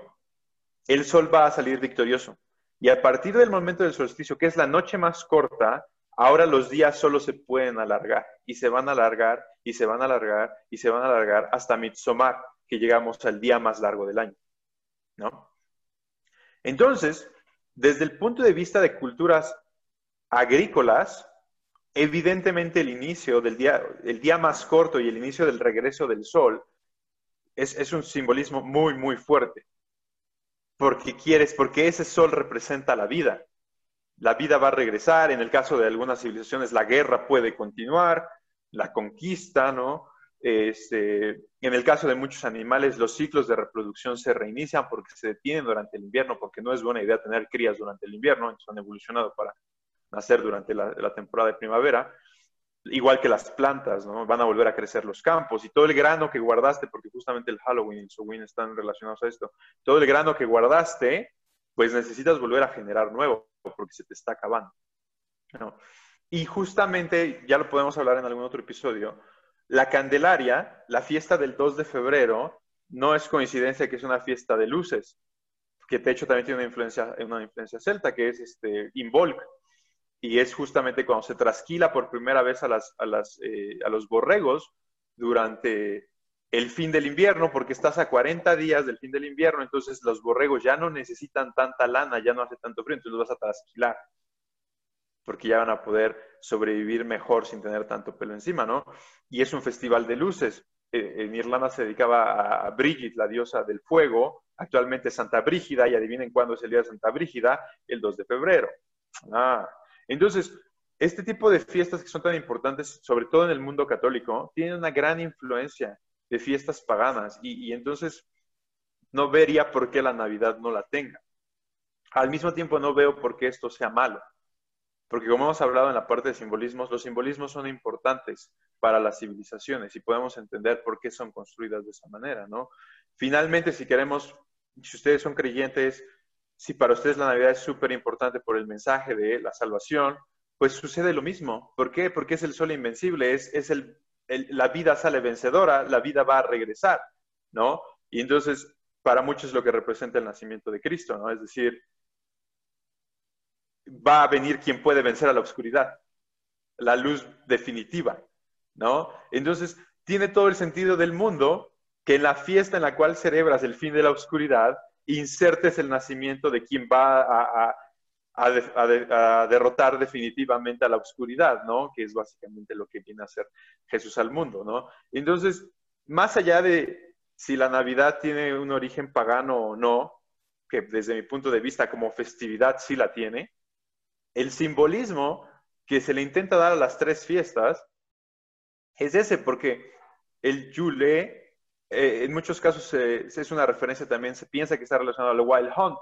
el 0.88 1.06
sol 1.06 1.34
va 1.34 1.46
a 1.46 1.52
salir 1.52 1.80
victorioso. 1.80 2.38
Y 2.80 2.90
a 2.90 3.02
partir 3.02 3.36
del 3.36 3.50
momento 3.50 3.84
del 3.84 3.94
solsticio, 3.94 4.38
que 4.38 4.46
es 4.48 4.58
la 4.58 4.68
noche 4.68 4.98
más 4.98 5.24
corta, 5.26 5.86
ahora 6.18 6.46
los 6.46 6.70
días 6.70 6.98
solo 6.98 7.20
se 7.20 7.34
pueden 7.34 7.80
alargar 7.80 8.26
y 8.46 8.56
se 8.56 8.70
van 8.70 8.90
a 8.90 8.94
alargar 8.94 9.46
y 9.64 9.74
se 9.74 9.86
van 9.86 10.02
a 10.02 10.06
alargar 10.06 10.56
y 10.70 10.78
se 10.78 10.90
van 10.90 11.04
a 11.04 11.08
alargar 11.08 11.50
hasta 11.52 11.78
Midsommar, 11.78 12.38
que 12.68 12.80
llegamos 12.80 13.24
al 13.26 13.40
día 13.40 13.60
más 13.60 13.80
largo 13.80 14.06
del 14.06 14.20
año. 14.20 14.36
¿no? 15.18 15.50
Entonces, 16.64 17.30
desde 17.74 18.04
el 18.04 18.18
punto 18.18 18.44
de 18.44 18.54
vista 18.54 18.82
de 18.82 18.96
culturas 18.96 19.56
agrícolas, 20.30 21.28
evidentemente 21.94 22.82
el 22.82 22.90
inicio 22.90 23.42
del 23.42 23.58
día, 23.58 23.82
el 24.04 24.20
día 24.20 24.38
más 24.38 24.66
corto 24.66 25.00
y 25.00 25.08
el 25.08 25.18
inicio 25.18 25.46
del 25.46 25.60
regreso 25.60 26.08
del 26.08 26.26
sol 26.26 26.64
es, 27.56 27.76
es 27.78 27.94
un 27.94 28.04
simbolismo 28.04 28.62
muy, 28.62 28.96
muy 28.96 29.18
fuerte 29.18 29.66
porque 30.78 31.16
quieres, 31.16 31.54
porque 31.54 31.88
ese 31.88 32.04
sol 32.04 32.32
representa 32.32 32.96
la 32.96 33.08
vida. 33.08 33.46
La 34.18 34.36
vida 34.36 34.58
va 34.58 34.70
a 34.70 34.72
regresar, 34.72 35.32
en 35.32 35.42
el 35.42 35.50
caso 35.50 35.78
de 35.78 35.88
algunas 35.88 36.22
civilizaciones 36.22 36.72
la 36.72 36.86
guerra 36.86 37.28
puede 37.28 37.56
continuar, 37.56 38.28
la 38.72 38.92
conquista, 38.94 39.72
¿no? 39.72 40.10
Este, 40.40 41.30
en 41.62 41.74
el 41.74 41.84
caso 41.84 42.08
de 42.08 42.16
muchos 42.16 42.46
animales, 42.46 42.98
los 42.98 43.16
ciclos 43.16 43.48
de 43.48 43.56
reproducción 43.56 44.18
se 44.18 44.34
reinician 44.34 44.88
porque 44.90 45.12
se 45.16 45.30
detienen 45.30 45.66
durante 45.66 45.98
el 45.98 46.04
invierno, 46.04 46.38
porque 46.40 46.62
no 46.62 46.74
es 46.74 46.84
buena 46.84 47.02
idea 47.02 47.22
tener 47.22 47.48
crías 47.50 47.78
durante 47.78 48.06
el 48.06 48.14
invierno, 48.14 48.46
entonces 48.46 48.70
han 48.70 48.78
evolucionado 48.78 49.34
para 49.36 49.54
nacer 50.12 50.42
durante 50.42 50.74
la 50.74 51.14
temporada 51.14 51.52
de 51.52 51.58
primavera 51.58 52.14
igual 52.86 53.20
que 53.20 53.30
las 53.30 53.52
plantas, 53.52 54.06
¿no? 54.06 54.26
Van 54.26 54.42
a 54.42 54.46
volver 54.46 54.68
a 54.68 54.76
crecer 54.76 55.06
los 55.06 55.22
campos 55.22 55.66
y 55.66 55.70
todo 55.70 55.86
el 55.86 55.94
grano 55.94 56.30
que 56.30 56.40
guardaste, 56.40 56.88
porque 56.88 57.10
justamente 57.10 57.52
el 57.52 57.60
Halloween 57.60 58.00
y 58.00 58.02
el 58.04 58.10
Halloween 58.10 58.44
están 58.44 58.76
relacionados 58.76 59.22
a 59.24 59.28
esto, 59.28 59.52
todo 59.84 59.98
el 59.98 60.06
grano 60.06 60.36
que 60.36 60.46
guardaste, 60.46 61.35
pues 61.76 61.94
necesitas 61.94 62.40
volver 62.40 62.64
a 62.64 62.70
generar 62.70 63.12
nuevo, 63.12 63.50
porque 63.62 63.94
se 63.94 64.04
te 64.04 64.14
está 64.14 64.32
acabando. 64.32 64.74
Y 66.30 66.46
justamente, 66.46 67.44
ya 67.48 67.58
lo 67.58 67.70
podemos 67.70 67.98
hablar 67.98 68.18
en 68.18 68.26
algún 68.26 68.44
otro 68.44 68.62
episodio, 68.62 69.20
la 69.68 69.90
Candelaria, 69.90 70.84
la 70.88 71.02
fiesta 71.02 71.38
del 71.38 71.56
2 71.56 71.78
de 71.78 71.86
febrero, 71.86 72.62
no 72.90 73.16
es 73.16 73.28
coincidencia 73.28 73.90
que 73.90 73.96
es 73.96 74.04
una 74.04 74.20
fiesta 74.20 74.58
de 74.58 74.68
luces, 74.68 75.18
que 75.88 76.00
de 76.00 76.12
hecho 76.12 76.28
también 76.28 76.46
tiene 76.46 76.60
una 76.60 76.68
influencia, 76.68 77.16
una 77.20 77.44
influencia 77.44 77.80
celta, 77.80 78.14
que 78.14 78.30
es 78.30 78.40
este, 78.40 78.92
Involk, 78.94 79.42
y 80.22 80.40
es 80.40 80.54
justamente 80.54 81.06
cuando 81.06 81.24
se 81.24 81.36
trasquila 81.36 81.92
por 81.92 82.10
primera 82.10 82.42
vez 82.42 82.64
a, 82.64 82.68
las, 82.68 82.96
a, 82.98 83.06
eh, 83.44 83.80
a 83.86 83.90
los 83.90 84.08
borregos 84.08 84.72
durante 85.16 86.10
el 86.52 86.70
fin 86.70 86.92
del 86.92 87.08
invierno, 87.08 87.52
porque 87.52 87.74
estás 87.74 87.98
a 87.98 88.10
40 88.10 88.56
días 88.56 88.86
del 88.86 88.98
fin 88.98 89.12
del 89.12 89.26
invierno, 89.26 89.62
entonces 89.62 90.02
los 90.04 90.22
borregos 90.22 90.64
ya 90.64 90.78
no 90.78 90.90
necesitan 90.90 91.54
tanta 91.54 91.88
lana, 91.88 92.24
ya 92.24 92.34
no 92.34 92.42
hace 92.42 92.56
tanto 92.58 92.84
frío, 92.84 92.96
entonces 92.96 93.18
los 93.18 93.28
vas 93.28 93.36
a 93.36 93.40
trasquilar, 93.40 93.98
porque 95.24 95.50
ya 95.50 95.60
van 95.60 95.70
a 95.70 95.82
poder 95.82 96.16
sobrevivir 96.42 97.04
mejor 97.04 97.46
sin 97.46 97.62
tener 97.62 97.88
tanto 97.88 98.18
pelo 98.18 98.34
encima, 98.34 98.66
¿no? 98.66 98.86
Y 99.30 99.42
es 99.42 99.54
un 99.54 99.62
festival 99.62 100.08
de 100.08 100.16
luces. 100.16 100.66
Eh, 100.92 101.24
en 101.24 101.36
Irlanda 101.36 101.70
se 101.70 101.84
dedicaba 101.84 102.66
a 102.66 102.70
Brigid, 102.70 103.16
la 103.16 103.28
diosa 103.28 103.64
del 103.64 103.82
fuego, 103.82 104.46
actualmente 104.58 105.10
Santa 105.10 105.42
Brígida, 105.42 105.88
y 105.88 105.96
adivinen 105.96 106.32
cuándo 106.32 106.54
es 106.54 106.64
el 106.64 106.70
día 106.70 106.80
de 106.80 106.86
Santa 106.86 107.10
Brígida, 107.10 107.60
el 107.88 108.00
2 108.00 108.18
de 108.18 108.26
febrero. 108.26 108.70
Ah, 109.34 109.68
entonces, 110.08 110.58
este 111.00 111.24
tipo 111.24 111.50
de 111.50 111.60
fiestas 111.60 112.02
que 112.02 112.08
son 112.08 112.22
tan 112.22 112.36
importantes, 112.36 113.00
sobre 113.04 113.26
todo 113.26 113.46
en 113.46 113.52
el 113.52 113.60
mundo 113.60 113.86
católico, 113.88 114.52
tienen 114.56 114.76
una 114.76 114.92
gran 114.92 115.20
influencia 115.20 116.00
de 116.30 116.40
fiestas 116.40 116.82
paganas 116.82 117.40
y, 117.42 117.72
entonces 117.74 118.28
no 119.12 119.30
vería 119.30 119.72
por 119.72 119.92
qué 119.92 120.02
la 120.02 120.14
Navidad 120.14 120.58
no 120.60 120.72
la 120.72 120.84
tenga. 120.84 121.20
Al 122.12 122.30
mismo 122.30 122.54
tiempo 122.54 122.80
no 122.80 122.94
veo 122.94 123.20
por 123.20 123.38
qué 123.38 123.48
esto 123.48 123.70
sea 123.70 123.90
malo, 123.90 124.22
porque 125.08 125.28
como 125.28 125.46
hemos 125.46 125.62
hablado 125.62 125.90
en 125.90 125.96
la 125.96 126.08
parte 126.08 126.30
de 126.30 126.36
simbolismos, 126.36 126.90
los 126.92 127.04
simbolismos 127.04 127.52
son 127.52 127.68
importantes 127.68 128.52
para 128.80 129.00
las 129.00 129.20
civilizaciones 129.20 129.96
y 129.96 130.02
podemos 130.02 130.38
entender 130.38 130.84
por 130.84 131.00
qué 131.00 131.12
son 131.12 131.32
construidas 131.32 131.86
de 131.86 131.92
esa 131.92 132.08
manera, 132.10 132.48
¿no? 132.48 132.70
Finalmente, 133.16 133.72
si 133.72 133.86
queremos, 133.86 134.36
si 134.82 134.98
ustedes 134.98 135.22
son 135.22 135.34
creyentes, 135.34 136.04
si 136.56 136.74
para 136.74 136.94
ustedes 136.94 137.18
la 137.18 137.28
Navidad 137.28 137.52
es 137.52 137.60
súper 137.60 137.92
importante 137.92 138.40
por 138.40 138.58
el 138.58 138.68
mensaje 138.68 139.16
de 139.16 139.40
la 139.40 139.54
salvación, 139.54 140.18
pues 140.58 140.74
sucede 140.74 141.14
lo 141.14 141.22
mismo. 141.22 141.74
¿Por 141.76 141.92
qué? 141.92 142.10
Porque 142.10 142.36
es 142.36 142.44
el 142.44 142.54
sol 142.54 142.72
invencible, 142.72 143.34
es, 143.34 143.54
es 143.54 143.70
el, 143.70 143.98
la 144.28 144.68
vida 144.70 144.96
sale 144.96 145.20
vencedora, 145.20 145.84
la 145.84 146.00
vida 146.00 146.24
va 146.24 146.40
a 146.40 146.48
regresar, 146.48 147.02
¿no? 147.52 147.82
Y 148.10 148.22
entonces, 148.22 148.76
para 149.02 149.22
muchos 149.22 149.46
es 149.46 149.54
lo 149.54 149.64
que 149.64 149.72
representa 149.72 150.20
el 150.20 150.26
nacimiento 150.26 150.72
de 150.72 150.82
Cristo, 150.82 151.18
¿no? 151.18 151.30
Es 151.30 151.42
decir, 151.42 151.82
va 153.88 154.24
a 154.24 154.28
venir 154.28 154.60
quien 154.60 154.82
puede 154.82 155.02
vencer 155.02 155.30
a 155.30 155.34
la 155.34 155.42
oscuridad, 155.42 156.00
la 156.78 156.96
luz 156.96 157.26
definitiva, 157.46 158.20
¿no? 158.74 159.12
Entonces, 159.32 159.78
tiene 160.04 160.28
todo 160.28 160.48
el 160.48 160.56
sentido 160.56 160.98
del 160.98 161.14
mundo 161.14 161.76
que 162.04 162.16
en 162.16 162.24
la 162.24 162.36
fiesta 162.36 162.78
en 162.78 162.84
la 162.84 162.96
cual 162.96 163.16
celebras 163.16 163.64
el 163.64 163.76
fin 163.76 163.94
de 163.94 164.04
la 164.04 164.12
oscuridad, 164.12 164.78
insertes 165.08 165.80
el 165.80 165.90
nacimiento 165.90 166.50
de 166.50 166.64
quien 166.64 166.88
va 166.92 167.22
a, 167.22 167.76
derrotar 169.50 169.98
definitivamente 169.98 170.86
a 170.86 170.90
la 170.90 170.98
oscuridad, 170.98 171.64
¿no? 171.64 171.92
Que 171.96 172.04
es 172.04 172.14
básicamente 172.14 172.76
lo 172.76 172.88
que 172.88 173.00
viene 173.00 173.22
a 173.22 173.26
hacer 173.26 173.48
Jesús 173.88 174.18
al 174.18 174.32
mundo, 174.32 174.64
¿no? 174.64 174.90
Entonces, 175.12 175.66
más 176.08 176.36
allá 176.38 176.62
de 176.62 177.16
si 177.36 177.56
la 177.56 177.70
Navidad 177.70 178.20
tiene 178.22 178.58
un 178.58 178.72
origen 178.72 179.12
pagano 179.12 179.58
o 179.58 179.76
no, 179.76 180.14
que 180.70 180.82
desde 180.82 181.16
mi 181.16 181.22
punto 181.22 181.52
de 181.52 181.60
vista 181.60 181.90
como 181.90 182.12
festividad 182.12 182.78
sí 182.80 182.96
la 182.96 183.14
tiene, 183.14 183.54
el 184.34 184.52
simbolismo 184.52 185.48
que 185.86 186.02
se 186.02 186.14
le 186.14 186.22
intenta 186.22 186.58
dar 186.58 186.74
a 186.74 186.76
las 186.76 186.98
tres 186.98 187.26
fiestas 187.26 187.84
es 188.98 189.16
ese, 189.16 189.38
porque 189.38 189.94
el 190.42 190.72
Yule, 190.72 191.56
eh, 191.90 192.24
en 192.24 192.34
muchos 192.34 192.62
casos 192.62 192.94
es 192.94 193.52
una 193.52 193.66
referencia 193.66 194.08
también, 194.08 194.36
se 194.36 194.46
piensa 194.46 194.78
que 194.78 194.84
está 194.84 194.98
relacionado 194.98 195.34
al 195.34 195.42
Wild 195.42 195.72
Hunt. 195.76 195.98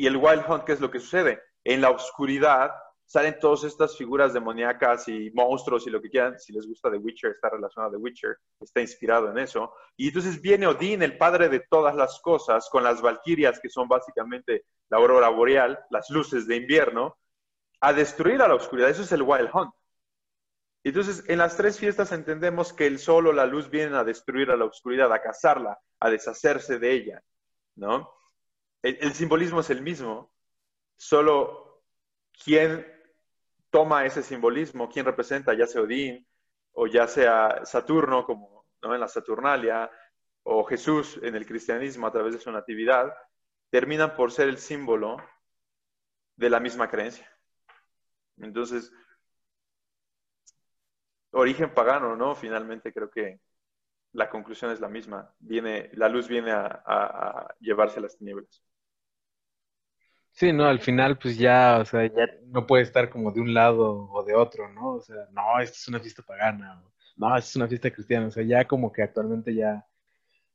Y 0.00 0.06
el 0.06 0.16
Wild 0.16 0.44
Hunt, 0.48 0.64
¿qué 0.64 0.72
es 0.72 0.80
lo 0.80 0.90
que 0.90 0.98
sucede? 0.98 1.42
En 1.62 1.82
la 1.82 1.90
oscuridad 1.90 2.70
salen 3.04 3.38
todas 3.38 3.64
estas 3.64 3.98
figuras 3.98 4.32
demoníacas 4.32 5.06
y 5.08 5.30
monstruos 5.32 5.86
y 5.86 5.90
lo 5.90 6.00
que 6.00 6.08
quieran. 6.08 6.40
Si 6.40 6.54
les 6.54 6.66
gusta 6.66 6.90
The 6.90 6.96
Witcher, 6.96 7.32
está 7.32 7.50
relacionado 7.50 7.90
a 7.90 7.92
The 7.98 8.02
Witcher, 8.02 8.38
está 8.62 8.80
inspirado 8.80 9.30
en 9.30 9.36
eso. 9.36 9.74
Y 9.98 10.08
entonces 10.08 10.40
viene 10.40 10.66
Odín, 10.66 11.02
el 11.02 11.18
padre 11.18 11.50
de 11.50 11.60
todas 11.68 11.94
las 11.94 12.18
cosas, 12.22 12.70
con 12.70 12.82
las 12.82 13.02
valquirias, 13.02 13.60
que 13.60 13.68
son 13.68 13.88
básicamente 13.88 14.64
la 14.88 14.96
aurora 14.96 15.28
boreal, 15.28 15.78
las 15.90 16.08
luces 16.08 16.46
de 16.46 16.56
invierno, 16.56 17.18
a 17.82 17.92
destruir 17.92 18.40
a 18.40 18.48
la 18.48 18.54
oscuridad. 18.54 18.88
Eso 18.88 19.02
es 19.02 19.12
el 19.12 19.20
Wild 19.20 19.50
Hunt. 19.52 19.74
Entonces, 20.82 21.24
en 21.28 21.36
las 21.36 21.58
tres 21.58 21.78
fiestas 21.78 22.10
entendemos 22.12 22.72
que 22.72 22.86
el 22.86 22.98
sol 22.98 23.26
o 23.26 23.34
la 23.34 23.44
luz 23.44 23.68
vienen 23.68 23.96
a 23.96 24.04
destruir 24.04 24.50
a 24.50 24.56
la 24.56 24.64
oscuridad, 24.64 25.12
a 25.12 25.20
cazarla, 25.20 25.78
a 26.00 26.08
deshacerse 26.08 26.78
de 26.78 26.90
ella, 26.90 27.22
¿no? 27.76 28.10
El, 28.82 29.12
simbolismo 29.12 29.60
es 29.60 29.70
el 29.70 29.82
mismo, 29.82 30.32
solo 30.96 31.82
quien 32.44 32.86
toma 33.70 34.06
ese 34.06 34.22
simbolismo, 34.22 34.88
quién 34.88 35.04
representa, 35.04 35.54
ya 35.54 35.66
sea 35.66 35.82
Odín 35.82 36.26
o 36.72 36.86
ya 36.86 37.06
sea 37.06 37.64
Saturno, 37.64 38.24
como 38.24 38.66
en 38.82 39.00
la 39.00 39.08
Saturnalia, 39.08 39.90
o 40.42 40.64
Jesús 40.64 41.20
en 41.22 41.34
el 41.34 41.46
cristianismo 41.46 42.06
a 42.06 42.12
través 42.12 42.32
de 42.34 42.40
su 42.40 42.50
natividad, 42.50 43.12
terminan 43.68 44.14
por 44.16 44.32
ser 44.32 44.48
el 44.48 44.58
símbolo 44.58 45.18
de 46.36 46.48
la 46.48 46.60
misma 46.60 46.88
creencia. 46.88 47.30
Entonces, 48.38 48.90
origen 51.32 51.74
pagano, 51.74 52.16
¿no? 52.16 52.34
Finalmente 52.34 52.92
creo 52.92 53.10
que 53.10 53.40
la 54.12 54.30
conclusión 54.30 54.70
es 54.70 54.80
la 54.80 54.88
misma. 54.88 55.34
Viene, 55.38 55.90
la 55.94 56.08
luz 56.08 56.28
viene 56.28 56.52
a, 56.52 56.82
a 56.84 57.54
llevarse 57.60 58.00
las 58.00 58.16
tinieblas. 58.16 58.62
Sí, 60.40 60.54
no, 60.54 60.64
al 60.64 60.80
final 60.80 61.18
pues 61.18 61.36
ya, 61.36 61.78
o 61.82 61.84
sea, 61.84 62.06
ya 62.06 62.26
no 62.46 62.66
puede 62.66 62.82
estar 62.84 63.10
como 63.10 63.30
de 63.30 63.42
un 63.42 63.52
lado 63.52 64.08
o 64.10 64.24
de 64.24 64.34
otro, 64.34 64.70
¿no? 64.72 64.94
O 64.94 65.00
sea, 65.02 65.28
no, 65.32 65.60
esta 65.60 65.76
es 65.76 65.88
una 65.88 66.00
fiesta 66.00 66.22
pagana, 66.22 66.82
no, 67.16 67.36
esta 67.36 67.48
es 67.50 67.56
una 67.56 67.68
fiesta 67.68 67.90
cristiana, 67.90 68.28
o 68.28 68.30
sea, 68.30 68.42
ya 68.42 68.66
como 68.66 68.90
que 68.90 69.02
actualmente 69.02 69.54
ya 69.54 69.86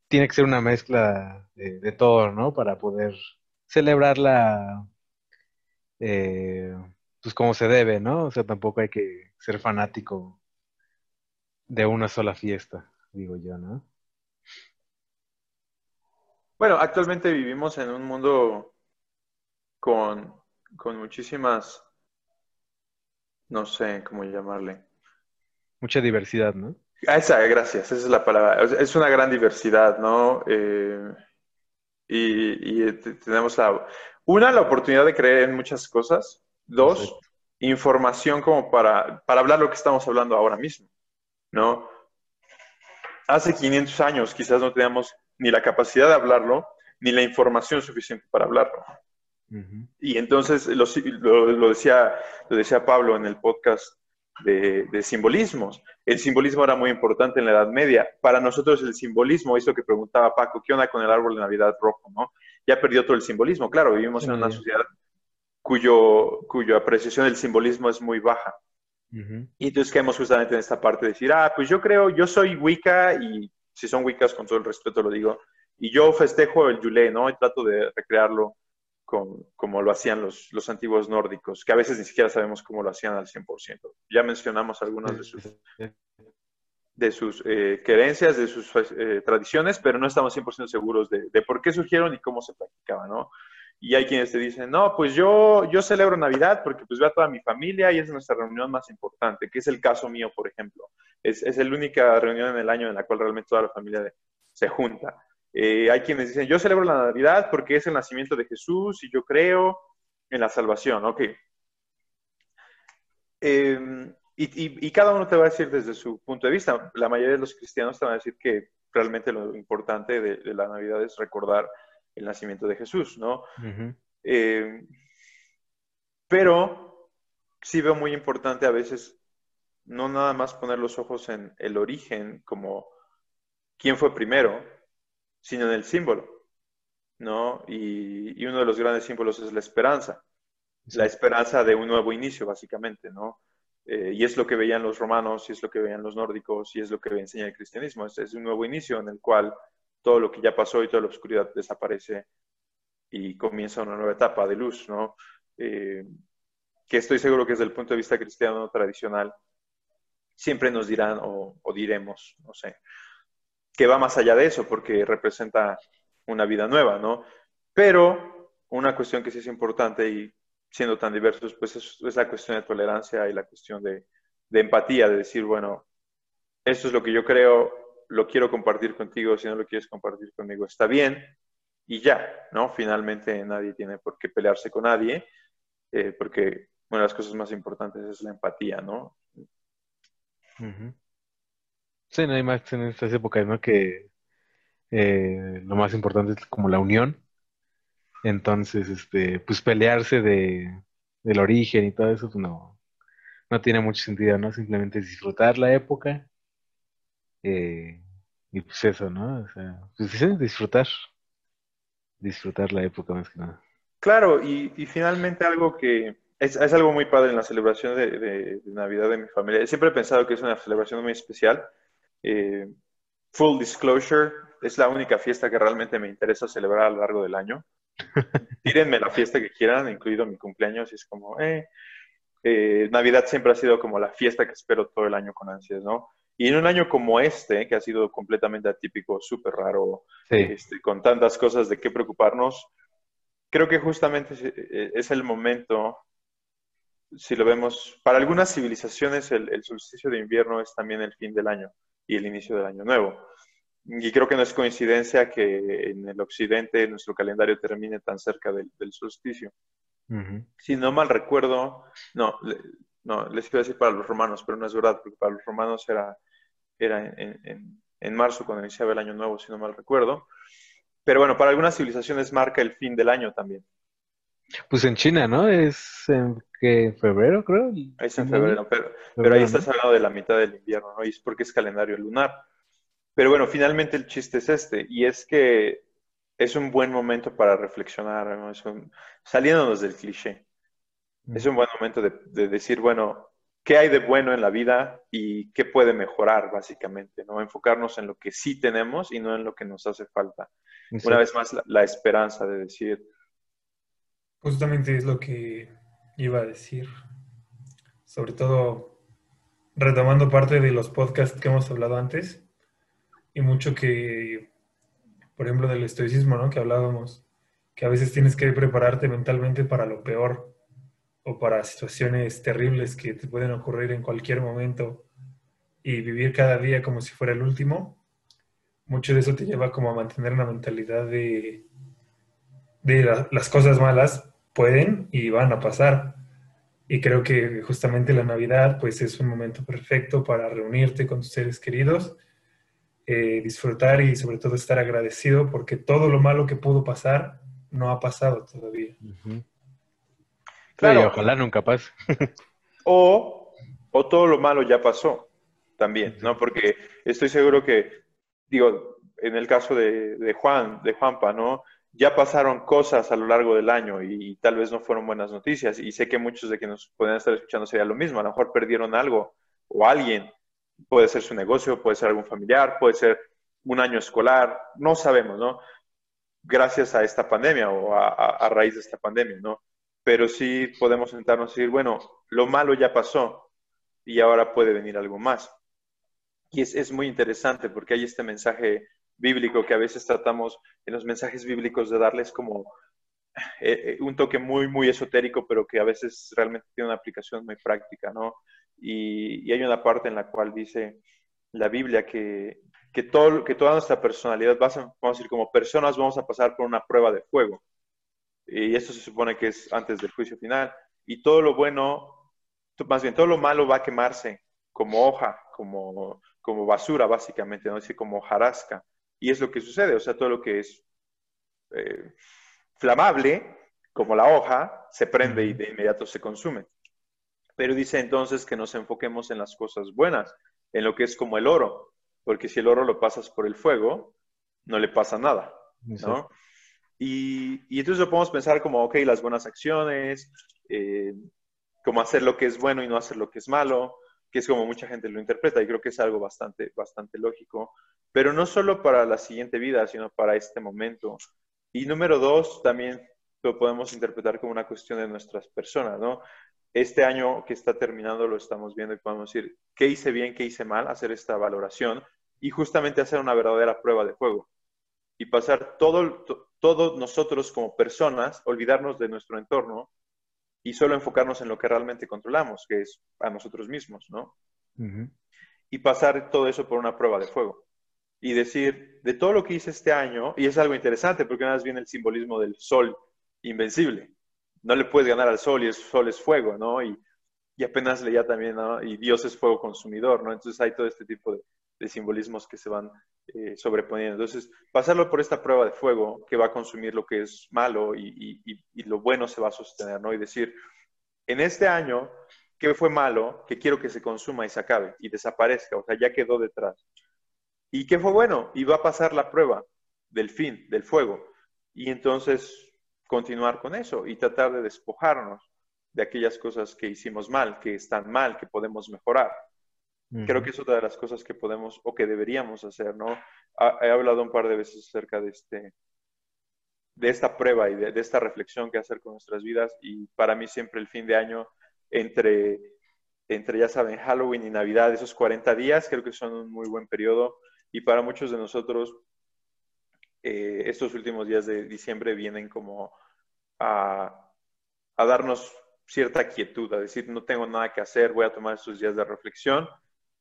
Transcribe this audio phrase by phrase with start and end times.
[0.07, 2.53] tiene que ser una mezcla de, todo, ¿no?
[2.53, 3.15] Para poder
[3.67, 4.88] celebrarla,
[5.99, 6.75] eh,
[7.21, 8.25] pues como se debe, ¿no?
[8.25, 10.41] O sea, tampoco hay que ser fanático
[11.67, 13.83] de una sola fiesta, digo yo, ¿no?
[16.57, 18.74] Bueno, actualmente vivimos en un mundo
[19.86, 20.33] con,
[20.75, 21.79] con muchísimas,
[23.49, 24.83] no sé cómo llamarle.
[25.79, 26.75] Mucha diversidad, ¿no?
[27.07, 28.63] Ah, esa, gracias, esa es la palabra.
[28.63, 30.43] Es una gran diversidad, ¿no?
[30.47, 31.13] Eh,
[32.07, 33.88] y, y, tenemos la,
[34.25, 36.43] una, la oportunidad de creer en muchas cosas.
[36.65, 37.19] Dos,
[37.59, 40.89] información como para, para hablar lo que estamos hablando ahora mismo,
[41.51, 41.88] ¿no?
[43.27, 46.67] Hace 500 años quizás no teníamos ni la capacidad de hablarlo,
[46.99, 48.83] ni la información suficiente para hablarlo.
[50.00, 50.86] Y entonces lo,
[51.52, 52.14] lo, decía,
[52.50, 53.96] lo decía Pablo en el podcast
[54.43, 55.82] de, simbolismos.
[56.06, 58.08] El simbolismo era muy importante en la Edad Media.
[58.22, 61.76] Para nosotros el simbolismo, eso que preguntaba Paco, ¿qué onda con el árbol de Navidad
[61.80, 62.12] rojo?
[62.14, 62.32] ¿no?
[62.68, 63.70] Ya perdió todo el simbolismo.
[63.70, 64.82] Claro, vivimos en una sociedad
[65.62, 68.56] cuyo, cuya apreciación del simbolismo es muy baja.
[69.58, 72.58] Y entonces caemos justamente en esta parte de decir, ah, pues yo creo, yo soy
[72.58, 75.39] Wicca y si son Wiccas, con todo el respeto lo digo,
[75.78, 77.30] y yo festejo el Yule, ¿no?
[77.30, 78.56] Y trato de recrearlo
[79.06, 82.89] como lo hacían los, los, antiguos nórdicos, que a veces ni siquiera sabemos cómo lo
[82.89, 83.80] hacían al 100%.
[84.10, 85.43] Ya mencionamos algunas de sus,
[86.95, 91.41] de sus eh, creencias, de sus eh, tradiciones, pero no estamos 100% seguros de, de,
[91.41, 93.30] por qué surgieron y cómo se practicaban, ¿no?
[93.80, 97.14] Y hay quienes te dicen, no, pues yo, yo celebro Navidad porque pues veo a
[97.14, 100.47] toda mi familia y es nuestra reunión más importante, que es el caso mío, por
[100.47, 100.89] ejemplo.
[101.22, 104.12] Es, es la única reunión en el año en la cual realmente toda la familia
[104.53, 105.22] se junta.
[105.58, 109.10] Eh, hay quienes dicen, yo celebro la Navidad porque es el nacimiento de Jesús y
[109.10, 109.80] yo creo
[110.30, 111.06] en la salvación.
[111.06, 111.22] Ok.
[113.39, 116.91] Em, y, cada uno te va a decir desde su punto de vista.
[116.95, 120.68] La mayoría de los cristianos te van a decir que realmente lo importante de, la
[120.68, 121.70] Navidad es recordar
[122.16, 123.45] el nacimiento de Jesús, ¿no?
[124.24, 124.86] Em,
[126.28, 127.12] pero
[127.62, 129.18] sí veo muy importante a veces
[129.86, 132.88] no nada más poner los ojos en el origen como
[133.78, 134.74] quién fue primero,
[135.46, 136.28] sino en el símbolo,
[137.20, 137.64] ¿no?
[137.68, 140.24] Y, uno de los grandes símbolos es la esperanza,
[140.88, 143.41] la esperanza de un nuevo inicio, básicamente, ¿no?
[143.86, 146.76] Eh, y es lo que veían los romanos, y es lo que veían los nórdicos,
[146.76, 148.08] y es lo que enseña el cristianismo.
[148.08, 149.54] Es, es un nuevo inicio en el cual
[150.02, 152.26] todo lo que ya pasó y toda la oscuridad desaparece
[153.12, 155.16] y comienza una nueva etapa de luz, ¿no?
[155.60, 156.08] Eh,
[156.88, 159.32] que estoy seguro que desde el punto de vista cristiano tradicional
[160.34, 162.78] siempre nos dirán o, o diremos, no sé,
[163.76, 165.78] que va más allá de eso, porque representa
[166.28, 167.23] una vida nueva, ¿no?
[167.73, 170.34] Pero una cuestión que sí es importante y
[170.69, 174.05] siendo tan diversos, pues es, la cuestión de tolerancia y la cuestión de,
[174.51, 175.86] empatía, de decir, bueno,
[176.63, 177.71] esto es lo que yo creo,
[178.09, 181.23] lo quiero compartir contigo, si no lo quieres compartir conmigo, está bien,
[181.88, 182.73] y ya, ¿no?
[182.73, 185.26] Finalmente nadie tiene por qué pelearse con nadie,
[185.91, 189.17] eh, porque una de las cosas más importantes es la empatía, ¿no?
[192.16, 193.59] Sí, no hay más en estas épocas, ¿no?
[193.59, 194.09] Que
[194.89, 197.22] eh, lo más importante es como la unión.
[198.24, 200.82] Entonces, este, pues pelearse de,
[201.24, 202.80] del origen y todo eso, pues no,
[203.49, 204.53] no tiene mucho sentido, ¿no?
[204.53, 206.26] Simplemente disfrutar la época.
[207.43, 208.01] Eh,
[208.49, 209.41] y pues eso, ¿no?
[209.41, 210.88] O sea, pues disfrutar.
[212.18, 213.61] Disfrutar la época más que nada.
[213.99, 219.09] Claro, y, finalmente algo que es, algo muy padre en la celebración de, de, Navidad
[219.09, 219.68] de mi familia.
[219.68, 221.61] Siempre he pensado que es una celebración muy especial
[222.28, 222.67] Eh,
[223.32, 224.32] full disclosure,
[224.63, 227.63] es la única fiesta que realmente me interesa celebrar a lo largo del año.
[228.63, 231.67] Tírenme la fiesta que quieran, incluido mi cumpleaños, y es como, eh,
[232.41, 235.84] eh, Navidad siempre ha sido como la fiesta que espero todo el año con ansias,
[235.84, 236.09] ¿no?
[236.36, 241.03] Y en un año como este, que ha sido completamente atípico, súper raro, este, con
[241.03, 242.65] tantas cosas de qué preocuparnos,
[243.51, 244.36] creo que justamente
[244.95, 245.97] es el momento,
[247.15, 251.47] si lo vemos, para algunas civilizaciones el, solsticio de invierno es también el fin del
[251.47, 251.71] año
[252.08, 253.18] y el inicio del año nuevo.
[253.86, 258.51] Y creo que no es coincidencia que en el occidente nuestro calendario termine tan cerca
[258.51, 259.51] del, solsticio.
[260.58, 262.39] Si no mal recuerdo, no,
[263.03, 265.86] no, les quiero decir para los romanos, pero no es verdad, porque para los romanos
[265.88, 266.16] era,
[266.80, 270.28] era en, en marzo cuando iniciaba el año nuevo, si no mal recuerdo.
[271.03, 273.64] Pero bueno, para algunas civilizaciones marca el fin del año también.
[274.70, 275.48] Pues en China, ¿no?
[275.48, 276.41] Es en
[276.98, 277.72] febrero, creo.
[278.00, 281.04] Es en febrero, pero, pero ahí estás hablando de la mitad del invierno, ¿no?
[281.04, 282.32] Y es porque es calendario lunar.
[283.14, 285.84] Pero bueno, finalmente el chiste es este, y es que
[286.38, 288.52] es un buen momento para reflexionar, ¿no?
[289.24, 290.46] saliéndonos del cliché.
[291.34, 293.30] Es un buen momento de, de, decir, bueno,
[293.64, 297.26] ¿qué hay de bueno en la vida y qué puede mejorar, básicamente?
[297.26, 297.41] ¿no?
[297.41, 300.50] Enfocarnos en lo que sí tenemos y no en lo que nos hace falta.
[301.04, 303.04] Una vez más, la, esperanza de decir.
[304.46, 305.70] Justamente es lo que
[306.18, 306.88] iba a decir.
[308.04, 309.02] Sobre todo
[309.76, 312.46] retomando parte de los podcasts que hemos hablado antes
[313.34, 314.52] y mucho que,
[315.36, 316.52] por ejemplo, del estoicismo, ¿no?
[316.52, 317.26] Que hablábamos,
[317.74, 320.56] que a veces tienes que prepararte mentalmente para lo peor
[321.24, 325.08] o para situaciones terribles que te pueden ocurrir en cualquier momento
[325.82, 327.98] y vivir cada día como si fuera el último
[328.86, 331.66] mucho de eso te lleva como a mantener una mentalidad de,
[332.84, 336.16] de las cosas malas pueden y van a pasar.
[336.88, 341.32] Y creo que justamente la Navidad pues es un momento perfecto para reunirte con tus
[341.32, 342.16] seres queridos,
[343.06, 347.91] eh, disfrutar y sobre todo estar agradecido porque todo lo malo que pudo pasar no
[347.91, 348.95] ha pasado todavía.
[350.76, 351.91] Claro, ojalá nunca pase.
[352.86, 353.53] o,
[353.91, 355.30] o todo lo malo ya pasó
[355.78, 356.38] también, ¿no?
[356.38, 358.06] Porque estoy seguro que
[358.47, 361.64] digo, en el caso de, Juan, de Juanpa, ¿no?
[361.98, 365.80] Ya pasaron cosas a lo largo del año y, tal vez no fueron buenas noticias.
[365.80, 368.20] Y sé que muchos de que nos pueden estar escuchando sería lo mismo.
[368.20, 369.36] A lo mejor perdieron algo
[369.68, 370.30] o alguien.
[370.89, 373.20] Puede ser su negocio, puede ser algún familiar, puede ser
[373.64, 374.60] un año escolar.
[374.76, 375.60] No sabemos, ¿no?
[376.43, 379.64] Gracias a esta pandemia o a, a raíz de esta pandemia, ¿no?
[380.04, 383.52] Pero sí podemos sentarnos y decir, bueno, lo malo ya pasó
[384.06, 385.50] y ahora puede venir algo más.
[386.52, 388.88] Y es, muy interesante porque hay este mensaje
[389.18, 392.66] bíblico que a veces tratamos en los mensajes bíblicos de darles como
[393.61, 397.45] eh, eh, un toque muy, muy esotérico, pero que a veces realmente tiene una aplicación
[397.45, 398.36] muy práctica, ¿no?
[398.78, 400.99] Y, hay una parte en la cual dice
[401.51, 402.59] la Biblia que,
[402.91, 406.66] que, todo, que toda nuestra personalidad, vamos a decir, como personas vamos a pasar por
[406.66, 407.63] una prueba de fuego.
[408.47, 410.74] Y esto se supone que es antes del juicio final.
[411.05, 412.32] Y todo lo bueno,
[412.88, 414.41] más bien todo lo malo va a quemarse
[414.72, 417.78] como hoja, como como basura, básicamente, ¿no?
[417.78, 418.84] Así como jarasca.
[419.26, 420.86] Y es lo que sucede, o sea, todo lo que es
[421.71, 422.13] eh,
[422.78, 423.57] flamable,
[423.91, 426.67] como la hoja, se prende y de inmediato se consume.
[427.55, 430.32] Pero dice entonces que nos enfoquemos en las cosas buenas,
[430.73, 433.55] en lo que es como el oro, porque si el oro lo pasas por el
[433.55, 434.15] fuego,
[434.65, 435.51] no le pasa nada,
[435.82, 436.30] ¿no?
[436.99, 440.32] Y, y, entonces lo podemos pensar como, ok, las buenas acciones,
[440.69, 441.15] eh,
[441.84, 443.95] como hacer lo que es bueno y no hacer lo que es malo,
[444.32, 447.73] que es como mucha gente lo interpreta y creo que es algo bastante, bastante lógico,
[448.11, 451.17] pero no solo para la siguiente vida, sino para este momento.
[451.73, 453.01] Y número dos, también
[453.43, 456.21] lo podemos interpretar como una cuestión de nuestras personas, ¿no?
[456.73, 460.43] Este año que está terminando lo estamos viendo y podemos decir, ¿qué hice bien, qué
[460.43, 460.88] hice mal?
[460.88, 462.03] Hacer esta valoración
[462.39, 464.49] y justamente hacer una verdadera prueba de juego
[465.17, 466.26] y pasar todo,
[466.59, 469.89] todos nosotros como personas, olvidarnos de nuestro entorno
[470.66, 474.36] y solo enfocarnos en lo que realmente controlamos, que es a nosotros mismos, ¿no?
[475.70, 477.68] Y pasar todo eso por una prueba de fuego.
[478.20, 481.53] Y decir, de todo lo que hice este año, y es algo interesante porque una
[481.53, 482.97] vez viene el simbolismo del sol
[483.43, 484.09] invencible.
[484.63, 486.82] No le puedes ganar al sol y el sol es fuego, ¿no?
[486.82, 486.99] Y,
[487.55, 488.82] y apenas leía también, ¿no?
[488.82, 490.34] Y Dios es fuego consumidor, ¿no?
[490.34, 491.41] Entonces hay todo este tipo de,
[491.80, 492.91] de simbolismos que se van
[493.28, 494.23] eh, sobreponiendo.
[494.23, 497.95] Entonces, pasarlo por esta prueba de fuego que va a consumir lo que es malo
[497.95, 498.41] y,
[498.76, 500.13] lo bueno se va a sostener, ¿no?
[500.13, 500.53] Y decir,
[501.28, 502.09] en este año,
[502.59, 503.45] ¿qué fue malo?
[503.47, 506.86] Que quiero que se consuma y se acabe y desaparezca, o sea, ya quedó detrás.
[507.71, 508.51] ¿Y qué fue bueno?
[508.53, 509.63] Y va a pasar la prueba
[510.09, 511.26] del fin, del fuego.
[511.73, 512.73] Y entonces
[513.07, 515.41] continuar con eso y tratar de despojarnos
[515.93, 519.32] de aquellas cosas que hicimos mal, que están mal, que podemos mejorar.
[520.26, 523.18] Creo que es otra de las cosas que podemos o que deberíamos hacer, ¿no?
[523.82, 525.74] he hablado un par de veces acerca de, este,
[526.95, 530.47] de esta prueba y de, esta reflexión que hacer con nuestras vidas y para mí
[530.47, 531.47] siempre el fin de año
[531.91, 532.59] entre,
[533.28, 536.88] entre, ya saben, Halloween y Navidad, esos 40 días, creo que son un muy buen
[536.88, 537.38] periodo
[537.72, 538.95] y para muchos de nosotros
[540.24, 542.91] eh, estos últimos días de diciembre vienen como
[543.59, 544.32] a,
[544.95, 545.53] a darnos
[545.88, 549.03] cierta quietud, a decir, no tengo nada que hacer, voy a tomar estos días de
[549.03, 549.68] reflexión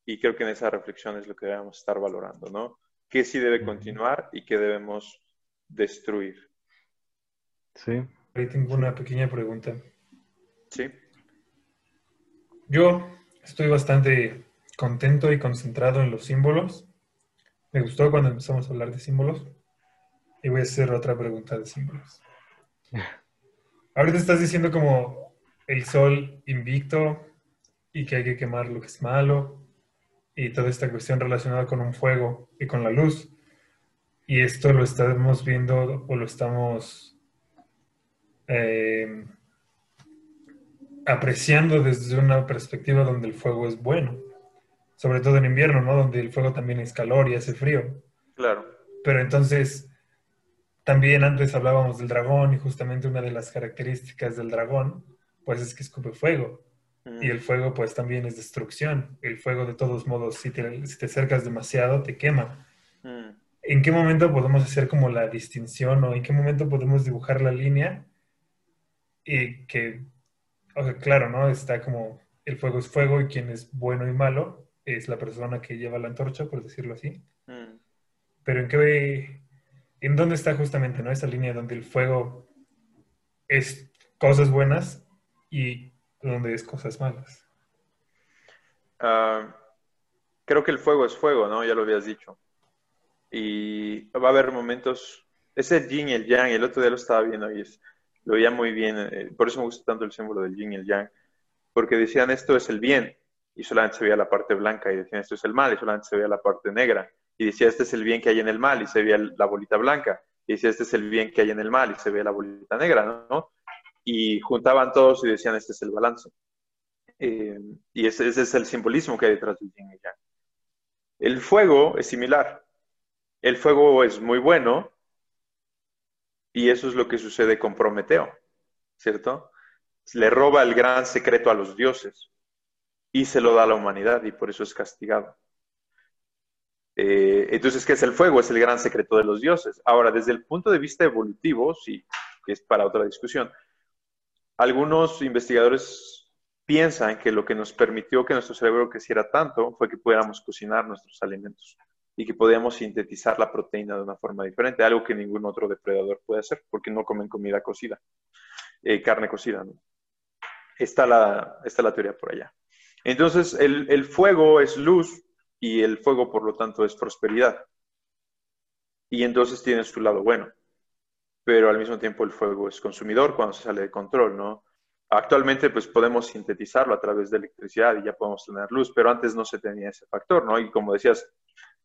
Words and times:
y 0.06 0.20
creo 0.20 0.36
que 0.36 0.44
en 0.44 0.50
esa 0.50 0.70
reflexión 0.70 1.16
es 1.16 1.26
lo 1.26 1.34
que 1.34 1.46
debemos 1.46 1.78
estar 1.78 1.98
valorando, 1.98 2.50
¿no? 2.50 2.78
¿Qué 3.08 3.24
sí 3.24 3.38
debe 3.38 3.64
continuar 3.64 4.28
y 4.32 4.44
qué 4.44 4.58
debemos 4.58 5.20
destruir? 5.68 6.50
Sí. 7.74 8.02
Ahí 8.34 8.48
tengo 8.48 8.74
una 8.74 8.94
pequeña 8.94 9.28
pregunta. 9.28 9.76
Sí. 10.70 10.90
Yo 12.68 13.08
estoy 13.42 13.68
bastante 13.68 14.44
contento 14.76 15.32
y 15.32 15.38
concentrado 15.38 16.02
en 16.02 16.10
los 16.10 16.24
símbolos. 16.24 16.88
Me 17.72 17.80
gustó 17.80 18.10
cuando 18.10 18.30
empezamos 18.30 18.66
a 18.66 18.72
hablar 18.72 18.90
de 18.90 18.98
símbolos. 18.98 19.46
Y 20.42 20.48
voy 20.48 20.60
a 20.60 20.64
hacer 20.64 20.90
otra 20.90 21.16
pregunta 21.16 21.58
de 21.58 21.66
símbolos. 21.66 22.20
Ahorita 23.94 24.18
estás 24.18 24.40
diciendo 24.40 24.70
como 24.70 25.34
el 25.66 25.84
sol 25.84 26.42
invicto 26.46 27.24
y 27.92 28.04
que 28.04 28.16
hay 28.16 28.24
que 28.24 28.36
quemar 28.36 28.68
lo 28.68 28.80
que 28.80 28.88
es 28.88 29.00
malo 29.00 29.63
y 30.36 30.50
toda 30.50 30.68
esta 30.68 30.90
cuestión 30.90 31.20
relacionada 31.20 31.66
con 31.66 31.80
un 31.80 31.94
fuego 31.94 32.50
y 32.58 32.66
con 32.66 32.82
la 32.82 32.90
luz. 32.90 33.30
Y 34.26 34.40
esto 34.40 34.72
lo 34.72 34.84
estamos 34.84 35.44
viendo 35.44 36.06
o 36.08 36.16
lo 36.16 36.24
estamos 36.24 37.16
eh, 38.48 39.24
apreciando 41.06 41.82
desde 41.82 42.18
una 42.18 42.46
perspectiva 42.46 43.04
donde 43.04 43.28
el 43.28 43.34
fuego 43.34 43.68
es 43.68 43.80
bueno, 43.82 44.18
sobre 44.96 45.20
todo 45.20 45.36
en 45.36 45.44
invierno, 45.44 45.82
¿no? 45.82 45.96
Donde 45.96 46.20
el 46.20 46.32
fuego 46.32 46.52
también 46.52 46.80
es 46.80 46.92
calor 46.92 47.28
y 47.28 47.34
hace 47.34 47.54
frío. 47.54 48.02
Claro. 48.34 48.66
Pero 49.04 49.20
entonces, 49.20 49.90
también 50.82 51.24
antes 51.24 51.54
hablábamos 51.54 51.98
del 51.98 52.08
dragón 52.08 52.54
y 52.54 52.58
justamente 52.58 53.08
una 53.08 53.20
de 53.20 53.30
las 53.30 53.50
características 53.50 54.36
del 54.36 54.50
dragón, 54.50 55.04
pues 55.44 55.60
es 55.60 55.74
que 55.74 55.82
escupe 55.82 56.12
fuego. 56.12 56.64
Y 57.20 57.28
el 57.28 57.40
fuego 57.40 57.74
pues 57.74 57.94
también 57.94 58.24
es 58.24 58.36
destrucción. 58.36 59.18
El 59.20 59.38
fuego 59.38 59.66
de 59.66 59.74
todos 59.74 60.06
modos, 60.06 60.36
si 60.36 60.50
te, 60.50 60.86
si 60.86 60.98
te 60.98 61.06
acercas 61.06 61.44
demasiado, 61.44 62.02
te 62.02 62.16
quema. 62.16 62.66
Mm. 63.02 63.36
¿En 63.62 63.82
qué 63.82 63.92
momento 63.92 64.32
podemos 64.32 64.62
hacer 64.62 64.88
como 64.88 65.10
la 65.10 65.28
distinción 65.28 66.02
o 66.04 66.14
en 66.14 66.22
qué 66.22 66.32
momento 66.32 66.68
podemos 66.68 67.04
dibujar 67.04 67.42
la 67.42 67.52
línea? 67.52 68.06
Y 69.24 69.66
que, 69.66 70.04
claro, 71.00 71.28
¿no? 71.28 71.48
Está 71.48 71.80
como 71.82 72.20
el 72.44 72.56
fuego 72.56 72.78
es 72.78 72.88
fuego 72.88 73.20
y 73.20 73.26
quien 73.26 73.50
es 73.50 73.70
bueno 73.72 74.06
y 74.08 74.12
malo 74.12 74.70
es 74.84 75.08
la 75.08 75.18
persona 75.18 75.62
que 75.62 75.78
lleva 75.78 75.98
la 75.98 76.08
antorcha, 76.08 76.46
por 76.46 76.62
decirlo 76.62 76.94
así. 76.94 77.22
Mm. 77.46 77.78
Pero 78.44 78.60
en 78.60 78.68
qué, 78.68 79.40
en 80.00 80.16
dónde 80.16 80.34
está 80.34 80.54
justamente, 80.54 81.02
¿no? 81.02 81.10
Esa 81.10 81.26
línea 81.26 81.54
donde 81.54 81.74
el 81.74 81.84
fuego 81.84 82.50
es 83.48 83.90
cosas 84.18 84.50
buenas 84.50 85.06
y 85.48 85.93
donde 86.32 86.54
es 86.54 86.64
cosas 86.64 87.00
malas. 87.00 87.46
Ah, 88.98 89.54
creo 90.44 90.64
que 90.64 90.70
el 90.70 90.78
fuego 90.78 91.04
es 91.04 91.16
fuego, 91.16 91.48
¿no? 91.48 91.64
Ya 91.64 91.74
lo 91.74 91.82
habías 91.82 92.04
dicho. 92.04 92.38
Y 93.30 94.10
va 94.10 94.28
a 94.28 94.32
haber 94.32 94.52
momentos, 94.52 95.26
es 95.54 95.70
yin 95.88 96.08
y 96.08 96.14
el 96.14 96.26
yang, 96.26 96.48
el 96.48 96.64
otro 96.64 96.82
día 96.82 96.90
lo 96.90 96.96
estaba 96.96 97.22
viendo 97.22 97.50
y 97.50 97.64
lo 98.24 98.34
veía 98.34 98.50
muy 98.50 98.72
bien, 98.72 98.96
eh, 98.98 99.30
por 99.36 99.48
eso 99.48 99.58
me 99.58 99.66
gusta 99.66 99.84
tanto 99.84 100.04
el 100.04 100.12
símbolo 100.12 100.42
del 100.42 100.54
yin 100.54 100.72
y 100.72 100.76
el 100.76 100.86
yang, 100.86 101.08
porque 101.72 101.96
decían 101.96 102.30
esto 102.30 102.56
es 102.56 102.68
el 102.68 102.80
bien 102.80 103.16
y 103.54 103.64
solamente 103.64 103.98
se 103.98 104.04
veía 104.04 104.16
la 104.16 104.28
parte 104.28 104.54
blanca 104.54 104.92
y 104.92 104.96
decían 104.96 105.20
esto 105.20 105.34
es 105.34 105.44
el 105.44 105.52
mal 105.52 105.72
y 105.72 105.76
solamente 105.76 106.08
se 106.08 106.16
veía 106.16 106.28
la 106.28 106.40
parte 106.40 106.72
negra 106.72 107.10
y 107.36 107.46
decía 107.46 107.68
este 107.68 107.82
es 107.82 107.92
el 107.92 108.04
bien 108.04 108.20
que 108.20 108.30
hay 108.30 108.40
en 108.40 108.48
el 108.48 108.58
mal 108.58 108.82
y 108.82 108.86
se 108.86 109.02
veía 109.02 109.18
la 109.18 109.46
bolita 109.46 109.76
blanca 109.76 110.20
y 110.46 110.54
decía 110.54 110.70
este 110.70 110.84
es 110.84 110.94
el 110.94 111.08
bien 111.08 111.32
que 111.32 111.42
hay 111.42 111.50
en 111.50 111.60
el 111.60 111.70
mal 111.70 111.92
y 111.92 111.94
se 111.96 112.10
veía 112.10 112.24
la 112.24 112.30
bolita 112.30 112.76
negra, 112.76 113.26
¿no? 113.28 113.53
Y 114.04 114.40
juntaban 114.40 114.92
todos 114.92 115.24
y 115.24 115.28
decían, 115.28 115.56
este 115.56 115.72
es 115.72 115.82
el 115.82 115.90
balance. 115.90 116.30
Eh, 117.18 117.58
y 117.92 118.06
ese, 118.06 118.28
es 118.28 118.54
el 118.54 118.66
simbolismo 118.66 119.16
que 119.16 119.26
hay 119.26 119.32
detrás 119.32 119.58
del 119.58 119.72
yin 119.72 119.92
y 119.92 119.98
yang. 120.02 120.14
El 121.18 121.40
fuego 121.40 121.96
es 121.98 122.06
similar. 122.06 122.64
El 123.40 123.56
fuego 123.56 124.04
es 124.04 124.20
muy 124.20 124.38
bueno 124.38 124.92
y 126.52 126.70
eso 126.70 126.88
es 126.88 126.94
lo 126.94 127.08
que 127.08 127.18
sucede 127.18 127.58
con 127.58 127.74
Prometeo, 127.74 128.32
¿cierto? 128.96 129.50
Le 130.14 130.30
roba 130.30 130.62
el 130.62 130.74
gran 130.74 131.06
secreto 131.06 131.50
a 131.50 131.54
los 131.54 131.76
dioses 131.76 132.30
y 133.12 133.24
se 133.24 133.40
lo 133.40 133.54
da 133.54 133.64
a 133.64 133.66
la 133.66 133.74
humanidad 133.74 134.22
y 134.24 134.32
por 134.32 134.50
eso 134.50 134.62
es 134.62 134.74
castigado. 134.74 135.36
Eh, 136.96 137.48
entonces, 137.50 137.84
¿qué 137.84 137.94
es 137.94 138.02
el 138.02 138.12
fuego? 138.12 138.40
Es 138.40 138.50
el 138.50 138.60
gran 138.60 138.78
secreto 138.78 139.16
de 139.16 139.24
los 139.24 139.40
dioses. 139.40 139.80
Ahora, 139.84 140.10
desde 140.10 140.32
el 140.32 140.44
punto 140.44 140.70
de 140.70 140.78
vista 140.78 141.04
evolutivo, 141.04 141.74
sí, 141.74 142.04
que 142.44 142.52
es 142.52 142.62
para 142.62 142.86
otra 142.86 143.04
discusión, 143.04 143.50
algunos 144.56 145.20
investigadores 145.22 146.32
piensan 146.64 147.18
que 147.18 147.32
lo 147.32 147.44
que 147.44 147.54
nos 147.54 147.72
permitió 147.72 148.24
que 148.24 148.34
nuestro 148.34 148.54
cerebro 148.54 148.88
creciera 148.88 149.30
tanto 149.30 149.74
fue 149.76 149.88
que 149.88 149.98
pudiéramos 149.98 150.40
cocinar 150.40 150.86
nuestros 150.86 151.18
alimentos 151.22 151.76
y 152.16 152.24
que 152.24 152.34
podíamos 152.34 152.76
sintetizar 152.76 153.38
la 153.38 153.50
proteína 153.50 153.96
de 153.96 154.02
una 154.02 154.16
forma 154.16 154.44
diferente, 154.44 154.84
algo 154.84 155.02
que 155.02 155.14
ningún 155.14 155.44
otro 155.44 155.68
depredador 155.68 156.22
puede 156.24 156.40
hacer 156.40 156.64
porque 156.70 156.90
no 156.90 157.04
comen 157.04 157.28
comida 157.28 157.60
cocida, 157.60 158.00
eh, 158.82 159.02
carne 159.02 159.28
cocida. 159.28 159.64
Está, 160.78 161.06
la, 161.06 161.58
está 161.64 161.82
la 161.82 161.92
teoría 161.92 162.16
por 162.16 162.32
allá. 162.32 162.52
Entonces, 163.02 163.54
el, 163.54 163.90
el 163.90 164.04
fuego 164.04 164.60
es 164.60 164.76
luz 164.76 165.24
y 165.60 165.82
el 165.82 165.98
fuego, 165.98 166.30
por 166.30 166.44
lo 166.44 166.54
tanto, 166.54 166.84
es 166.84 166.94
prosperidad. 166.94 167.64
Y 169.10 169.24
entonces 169.24 169.62
tiene 169.62 169.84
su 169.84 170.00
lado 170.00 170.22
bueno 170.22 170.48
pero 171.44 171.68
al 171.68 171.78
mismo 171.78 171.98
tiempo 171.98 172.24
el 172.24 172.32
fuego 172.32 172.68
es 172.68 172.80
consumidor 172.80 173.36
cuando 173.36 173.52
se 173.52 173.64
sale 173.64 173.82
de 173.82 173.90
control, 173.90 174.36
¿no? 174.36 174.64
Actualmente 175.10 175.70
pues 175.70 175.86
podemos 175.86 176.26
sintetizarlo 176.26 176.94
a 176.94 177.00
través 177.00 177.30
de 177.30 177.36
electricidad 177.36 177.96
y 177.96 178.04
ya 178.04 178.14
podemos 178.14 178.44
tener 178.44 178.66
luz, 178.70 178.90
pero 178.94 179.10
antes 179.10 179.34
no 179.34 179.44
se 179.44 179.58
tenía 179.58 179.90
ese 179.90 180.06
factor, 180.06 180.44
¿no? 180.44 180.58
Y 180.58 180.70
como 180.70 180.94
decías, 180.94 181.28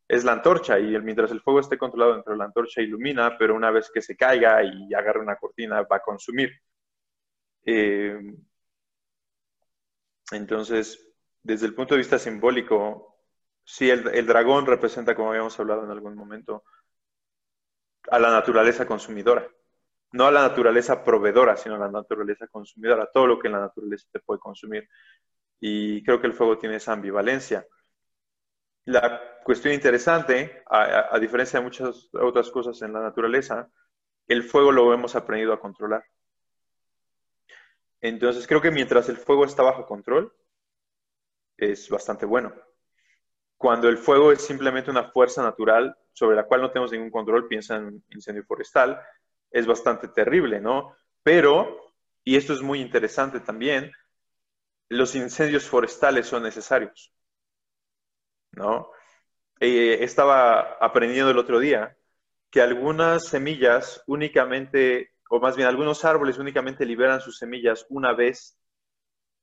es 0.08 0.24
la 0.24 0.32
antorcha 0.32 0.80
y 0.80 1.00
mientras 1.02 1.30
el 1.32 1.42
fuego 1.42 1.60
esté 1.60 1.78
controlado 1.78 2.14
dentro 2.14 2.34
de 2.34 2.40
la 2.40 2.46
antorcha 2.46 2.82
ilumina, 2.82 3.38
pero 3.38 3.56
una 3.56 3.70
vez 3.70 3.92
que 3.94 4.02
se 4.02 4.16
caiga 4.18 4.64
y 4.64 4.94
agarre 4.94 5.20
una 5.20 5.36
cortina 5.36 5.82
va 5.84 5.98
a 5.98 6.02
consumir. 6.02 6.52
Eh, 7.66 8.18
entonces, 10.32 11.08
desde 11.44 11.68
el 11.68 11.76
punto 11.76 11.94
de 11.94 12.00
vista 12.00 12.18
simbólico, 12.18 13.18
sí, 13.64 13.90
el, 13.90 14.08
el 14.08 14.26
dragón 14.26 14.66
representa, 14.66 15.16
como 15.16 15.30
habíamos 15.30 15.60
hablado 15.60 15.84
en 15.84 15.92
algún 15.92 16.16
momento, 16.16 16.64
a 18.12 18.20
la 18.20 18.32
naturaleza 18.32 18.86
consumidora. 18.86 19.48
No 20.12 20.26
a 20.26 20.32
la 20.32 20.42
naturaleza 20.42 21.04
proveedora, 21.04 21.56
sino 21.56 21.76
a 21.76 21.80
la 21.80 21.92
naturaleza 21.92 22.48
consumidora, 22.48 23.10
todo 23.14 23.28
lo 23.28 23.40
que 23.40 23.50
la 23.50 23.60
naturaleza 23.60 24.08
te 24.12 24.20
puede 24.20 24.40
consumir. 24.40 24.90
Y 25.60 26.04
creo 26.04 26.20
que 26.20 26.28
el 26.28 26.34
fuego 26.34 26.58
tiene 26.58 26.78
esa 26.78 26.94
ambivalencia. 26.94 27.66
La 28.86 29.22
cuestión 29.44 29.74
interesante, 29.74 30.64
a, 30.68 31.18
diferencia 31.20 31.60
de 31.60 31.66
muchas 31.66 32.10
otras 32.14 32.50
cosas 32.50 32.82
en 32.82 32.94
la 32.94 33.02
naturaleza, 33.02 33.70
el 34.28 34.44
fuego 34.44 34.72
lo 34.72 34.94
hemos 34.94 35.16
aprendido 35.16 35.54
a 35.54 35.60
controlar. 35.60 36.04
Entonces 38.02 38.48
creo 38.48 38.62
que 38.62 38.72
mientras 38.72 39.10
el 39.10 39.18
fuego 39.18 39.46
está 39.46 39.62
bajo 39.62 39.86
control, 39.86 40.34
es 41.58 41.90
bastante 41.90 42.26
bueno. 42.26 42.54
Cuando 43.60 43.90
el 43.90 43.98
fuego 43.98 44.32
es 44.32 44.42
simplemente 44.42 44.90
una 44.90 45.12
fuerza 45.12 45.44
natural 45.44 45.94
sobre 46.14 46.38
la 46.38 46.46
cual 46.46 46.62
no 46.62 46.72
tenemos 46.72 46.94
ningún 46.94 47.12
control, 47.12 47.50
piensa 47.50 47.76
en 47.76 48.02
incendio 48.10 48.46
forestal, 48.46 49.02
es 49.52 49.68
bastante 49.68 50.08
terrible, 50.08 50.62
¿no? 50.62 50.96
Pero, 51.24 51.94
y 52.24 52.38
esto 52.38 52.54
es 52.54 52.62
muy 52.62 52.80
interesante 52.80 53.42
también, 53.42 53.92
los 54.88 55.14
incendios 55.14 55.66
forestales 55.66 56.26
son 56.26 56.44
necesarios, 56.44 57.14
¿no? 58.54 58.92
Eh, 59.60 60.06
estaba 60.06 60.78
aprendiendo 60.80 61.30
el 61.30 61.38
otro 61.38 61.60
día 61.60 61.98
que 62.50 62.62
algunas 62.62 63.28
semillas 63.28 64.02
únicamente, 64.08 65.12
o 65.30 65.42
más 65.42 65.58
bien 65.58 65.68
algunos 65.68 66.06
árboles 66.06 66.38
únicamente 66.38 66.86
liberan 66.86 67.20
sus 67.20 67.38
semillas 67.38 67.86
una 67.90 68.14
vez 68.14 68.58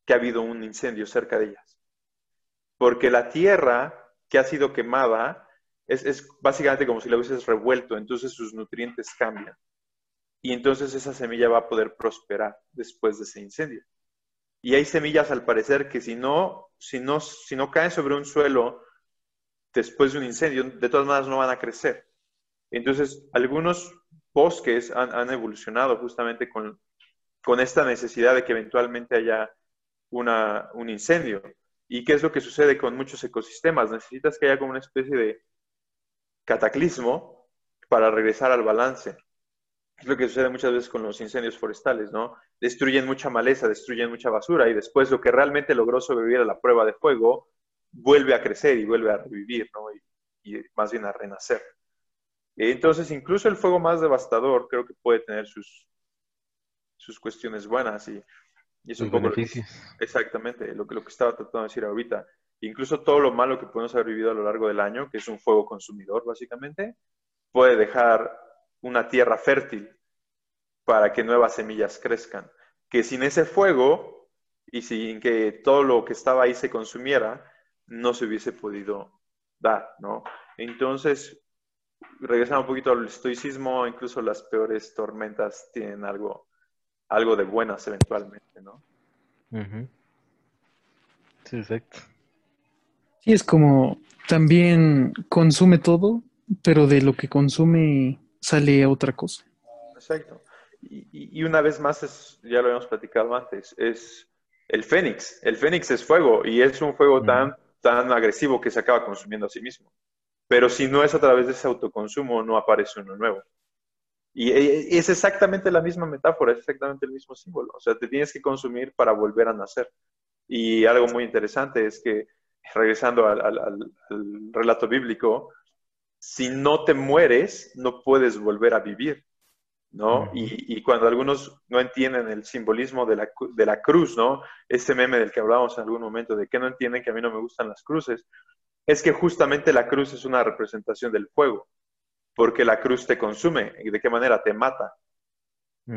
que 0.07 0.15
ha 0.15 0.17
habido 0.17 0.41
un 0.41 0.65
incendio 0.65 1.05
cerca 1.05 1.39
de 1.39 1.51
ellas. 1.51 1.79
Porque 2.79 3.11
la 3.11 3.29
tierra 3.29 4.05
ha 4.37 4.45
sido 4.45 4.73
quemada, 4.73 5.47
es, 5.87 6.27
básicamente 6.41 6.87
como 6.87 7.01
si 7.01 7.09
la 7.09 7.17
hubieses 7.17 7.47
revuelto, 7.47 7.97
entonces 7.97 8.33
sus 8.33 8.55
nutrientes 8.55 9.15
cambian. 9.19 9.57
Y 10.43 10.53
entonces 10.53 10.95
esa 10.95 11.15
semilla 11.15 11.49
va 11.49 11.59
a 11.59 11.69
poder 11.69 11.97
prosperar 11.97 12.57
después 12.73 13.19
de 13.19 13.25
ese 13.25 13.41
incendio. 13.41 13.83
Y 14.63 14.75
hay 14.75 14.85
semillas, 14.85 15.31
al 15.31 15.45
parecer, 15.45 15.89
que 15.89 16.01
si 16.01 16.15
no, 16.15 16.69
si 16.79 16.99
no, 16.99 17.21
si 17.21 17.57
no 17.57 17.71
caen 17.71 17.91
sobre 17.91 18.15
un 18.15 18.25
suelo 18.25 18.83
después 19.73 20.13
de 20.13 20.19
un 20.19 20.25
incendio, 20.25 20.65
de 20.65 20.89
todas 20.89 21.07
maneras 21.07 21.29
no 21.29 21.39
van 21.39 21.51
a 21.51 21.59
crecer. 21.59 22.09
Entonces, 22.71 23.29
algunos 23.33 23.93
bosques 24.33 24.91
han, 24.91 25.31
evolucionado 25.31 25.97
justamente 25.99 26.49
con, 26.49 26.81
con, 27.43 27.61
esta 27.61 27.85
necesidad 27.85 28.35
de 28.35 28.45
que 28.45 28.53
eventualmente 28.53 29.17
haya 29.17 29.51
una, 30.11 30.69
un 30.75 30.91
incendio. 30.91 31.43
¿Y 31.89 32.05
qué 32.05 32.15
es 32.15 32.23
lo 32.23 32.33
que 32.33 32.41
sucede 32.41 32.77
con 32.77 32.97
muchos 32.97 33.23
ecosistemas? 33.23 33.91
Necesitas 33.91 34.39
que 34.39 34.47
haya 34.47 34.59
como 34.59 34.71
una 34.71 34.81
especie 34.81 35.17
de 35.17 35.43
cataclismo 36.45 37.49
para 37.89 38.11
regresar 38.11 38.53
al 38.53 38.63
balance. 38.63 39.17
Es 39.97 40.07
lo 40.07 40.17
que 40.17 40.29
sucede 40.29 40.49
muchas 40.51 40.73
veces 40.73 40.89
con 40.89 41.03
los 41.03 41.21
incendios 41.21 41.57
forestales, 41.57 42.13
¿no? 42.13 42.37
Destruyen 42.61 43.07
mucha 43.07 43.31
maleza, 43.31 43.69
destruyen 43.69 44.11
mucha 44.11 44.31
basura 44.31 44.69
y 44.69 44.75
después 44.75 45.11
lo 45.11 45.21
que 45.21 45.31
realmente 45.31 45.75
logró 45.75 46.01
sobrevivir 46.01 46.39
a 46.39 46.45
la 46.45 46.61
prueba 46.61 46.85
de 46.85 46.93
fuego 46.95 47.49
vuelve 47.93 48.35
a 48.35 48.43
crecer 48.43 48.79
y 48.79 48.85
vuelve 48.85 49.11
a 49.13 49.19
revivir, 49.19 49.71
¿no? 49.73 49.91
Y, 49.93 50.59
y 50.59 50.63
más 50.75 50.93
bien 50.93 51.05
a 51.05 51.13
renacer. 51.13 51.63
Entonces, 52.57 53.11
incluso 53.11 53.49
el 53.49 53.57
fuego 53.57 53.79
más 53.79 54.01
devastador 54.01 54.67
creo 54.69 54.85
que 54.87 54.95
puede 54.95 55.21
tener 55.21 55.47
sus, 55.47 55.87
sus 56.97 57.21
cuestiones 57.21 57.67
buenas 57.67 58.09
y, 58.09 58.23
y 58.87 58.93
es 58.93 59.01
un 59.01 59.11
poco... 59.11 59.33
exactamente, 60.01 60.73
lo 60.75 60.87
que, 60.87 60.95
lo 60.95 61.03
que 61.03 61.09
estaba 61.09 61.37
tratando 61.37 61.59
de 61.59 61.65
decir 61.65 61.85
ahorita. 61.85 62.27
Incluso 62.61 63.01
todo 63.01 63.21
lo 63.21 63.33
malo 63.33 63.59
que 63.59 63.67
podemos 63.67 63.95
haber 63.95 64.07
vivido 64.07 64.31
a 64.31 64.35
lo 64.35 64.45
largo 64.45 64.69
del 64.69 64.81
año, 64.81 65.11
que 65.11 65.19
es 65.19 65.29
un 65.29 65.39
fuego 65.39 65.67
consumidor 65.67 66.25
básicamente, 66.25 66.97
puede 67.51 67.77
dejar 67.77 68.39
una 68.81 69.09
tierra 69.09 69.37
fértil 69.37 69.91
para 70.85 71.13
que 71.13 71.25
nuevas 71.25 71.55
semillas 71.55 71.99
crezcan. 71.99 72.51
Que 72.89 73.03
sin 73.03 73.25
ese 73.25 73.45
fuego 73.45 74.31
y 74.67 74.83
sin 74.83 75.21
que 75.21 75.53
todo 75.53 75.83
lo 75.83 76.05
que 76.05 76.13
estaba 76.13 76.45
ahí 76.45 76.55
se 76.55 76.71
consumiera, 76.71 77.45
no 77.87 78.15
se 78.15 78.25
hubiese 78.25 78.53
podido 78.53 79.21
dar, 79.59 79.91
¿no? 79.99 80.23
Entonces, 80.57 81.45
regresando 82.21 82.63
un 82.63 82.67
poquito 82.69 82.93
al 82.93 83.07
estoicismo, 83.07 83.87
incluso 83.87 84.23
las 84.23 84.43
peores 84.45 84.95
tormentas 84.95 85.71
tienen 85.73 86.05
algo, 86.05 86.49
algo 87.09 87.37
de 87.37 87.45
buenas 87.45 87.87
eventualmente, 87.87 88.61
¿no? 88.63 88.83
Sí, 91.45 91.57
exacto. 91.57 91.99
Sí, 93.21 93.33
es 93.33 93.45
como 93.45 93.99
también 94.29 95.13
consume 95.29 95.79
todo, 95.79 96.23
pero 96.63 96.87
de 96.87 97.03
lo 97.03 97.15
que 97.15 97.29
consume 97.29 98.19
sale 98.41 98.87
otra 98.87 99.15
cosa. 99.15 99.45
Exacto. 99.95 100.43
Y, 100.83 101.43
una 101.43 101.63
vez 101.63 101.81
más, 101.81 102.03
es, 102.03 102.39
ya 102.43 102.61
lo 102.61 102.67
habíamos 102.67 102.87
platicado 102.87 103.35
antes, 103.35 103.75
es 103.77 104.29
el 104.69 104.85
fénix. 104.85 105.41
El 105.43 105.57
fénix 105.57 105.91
es 105.91 106.05
fuego 106.05 106.45
y 106.45 106.63
es 106.63 106.81
un 106.81 106.95
fuego 106.95 107.23
tan, 107.23 107.57
tan 107.81 108.13
agresivo 108.13 108.61
que 108.61 108.71
se 108.71 108.81
acaba 108.81 109.05
consumiendo 109.05 109.47
a 109.47 109.51
sí 109.51 109.61
mismo. 109.61 109.91
Pero 110.49 110.69
si 110.69 110.87
no 110.87 111.03
es 111.03 111.15
a 111.15 111.21
través 111.21 111.47
de 111.47 111.53
ese 111.53 111.67
autoconsumo, 111.67 112.43
no 112.43 112.57
aparece 112.57 113.01
uno 113.01 113.17
nuevo. 113.17 113.43
Y 114.39 114.51
es 114.99 115.09
exactamente 115.09 115.71
la 115.71 115.81
misma 115.81 116.05
metáfora, 116.05 116.53
es 116.53 116.59
exactamente 116.59 117.07
el 117.07 117.13
mismo 117.13 117.35
símbolo. 117.35 117.73
O 117.75 117.81
sea, 117.81 117.95
te 117.95 118.07
tienes 118.07 118.35
que 118.35 118.43
consumir 118.43 118.93
para 118.95 119.13
volver 119.13 119.49
a 119.49 119.55
nacer. 119.55 119.91
Y 120.47 120.85
algo 120.85 121.07
muy 121.07 121.25
interesante 121.25 121.87
es 121.87 122.03
que, 122.05 122.29
regresando 122.75 123.27
al, 123.27 123.95
relato 124.53 124.89
bíblico, 124.89 125.55
si 126.19 126.51
no 126.51 126.85
te 126.85 126.93
mueres, 126.93 127.73
no 127.77 128.03
puedes 128.03 128.39
volver 128.39 128.75
a 128.75 128.81
vivir. 128.81 129.25
¿no? 129.91 130.31
Y, 130.35 130.83
cuando 130.83 131.09
algunos 131.09 131.59
no 131.69 131.81
entienden 131.81 132.29
el 132.29 132.45
simbolismo 132.45 133.07
de 133.07 133.17
la, 133.17 133.31
de 133.55 133.65
la, 133.65 133.81
cruz, 133.81 134.19
¿no? 134.19 134.43
Ese 134.69 134.95
meme 134.95 135.19
del 135.19 135.31
que 135.31 135.41
hablábamos 135.41 135.79
en 135.79 135.85
algún 135.85 136.03
momento, 136.03 136.37
de 136.37 136.47
que 136.47 136.59
no 136.59 136.67
entienden 136.67 137.03
que 137.03 137.09
a 137.09 137.15
mí 137.15 137.23
no 137.23 137.33
me 137.33 137.41
gustan 137.41 137.71
las 137.71 137.83
cruces, 137.83 138.27
es 138.85 139.03
que 139.03 139.13
justamente 139.13 139.73
la 139.73 139.89
cruz 139.89 140.13
es 140.13 140.27
una 140.27 140.45
representación 140.45 141.11
del 141.11 141.27
fuego, 141.29 141.69
porque 142.37 142.67
la 142.67 142.79
cruz 142.79 143.07
te 143.07 143.19
consume. 143.19 143.73
¿Y 143.83 143.91
de 143.91 143.99
qué 143.99 144.11
manera? 144.11 144.41
Te 144.43 144.53
mata. 144.53 144.95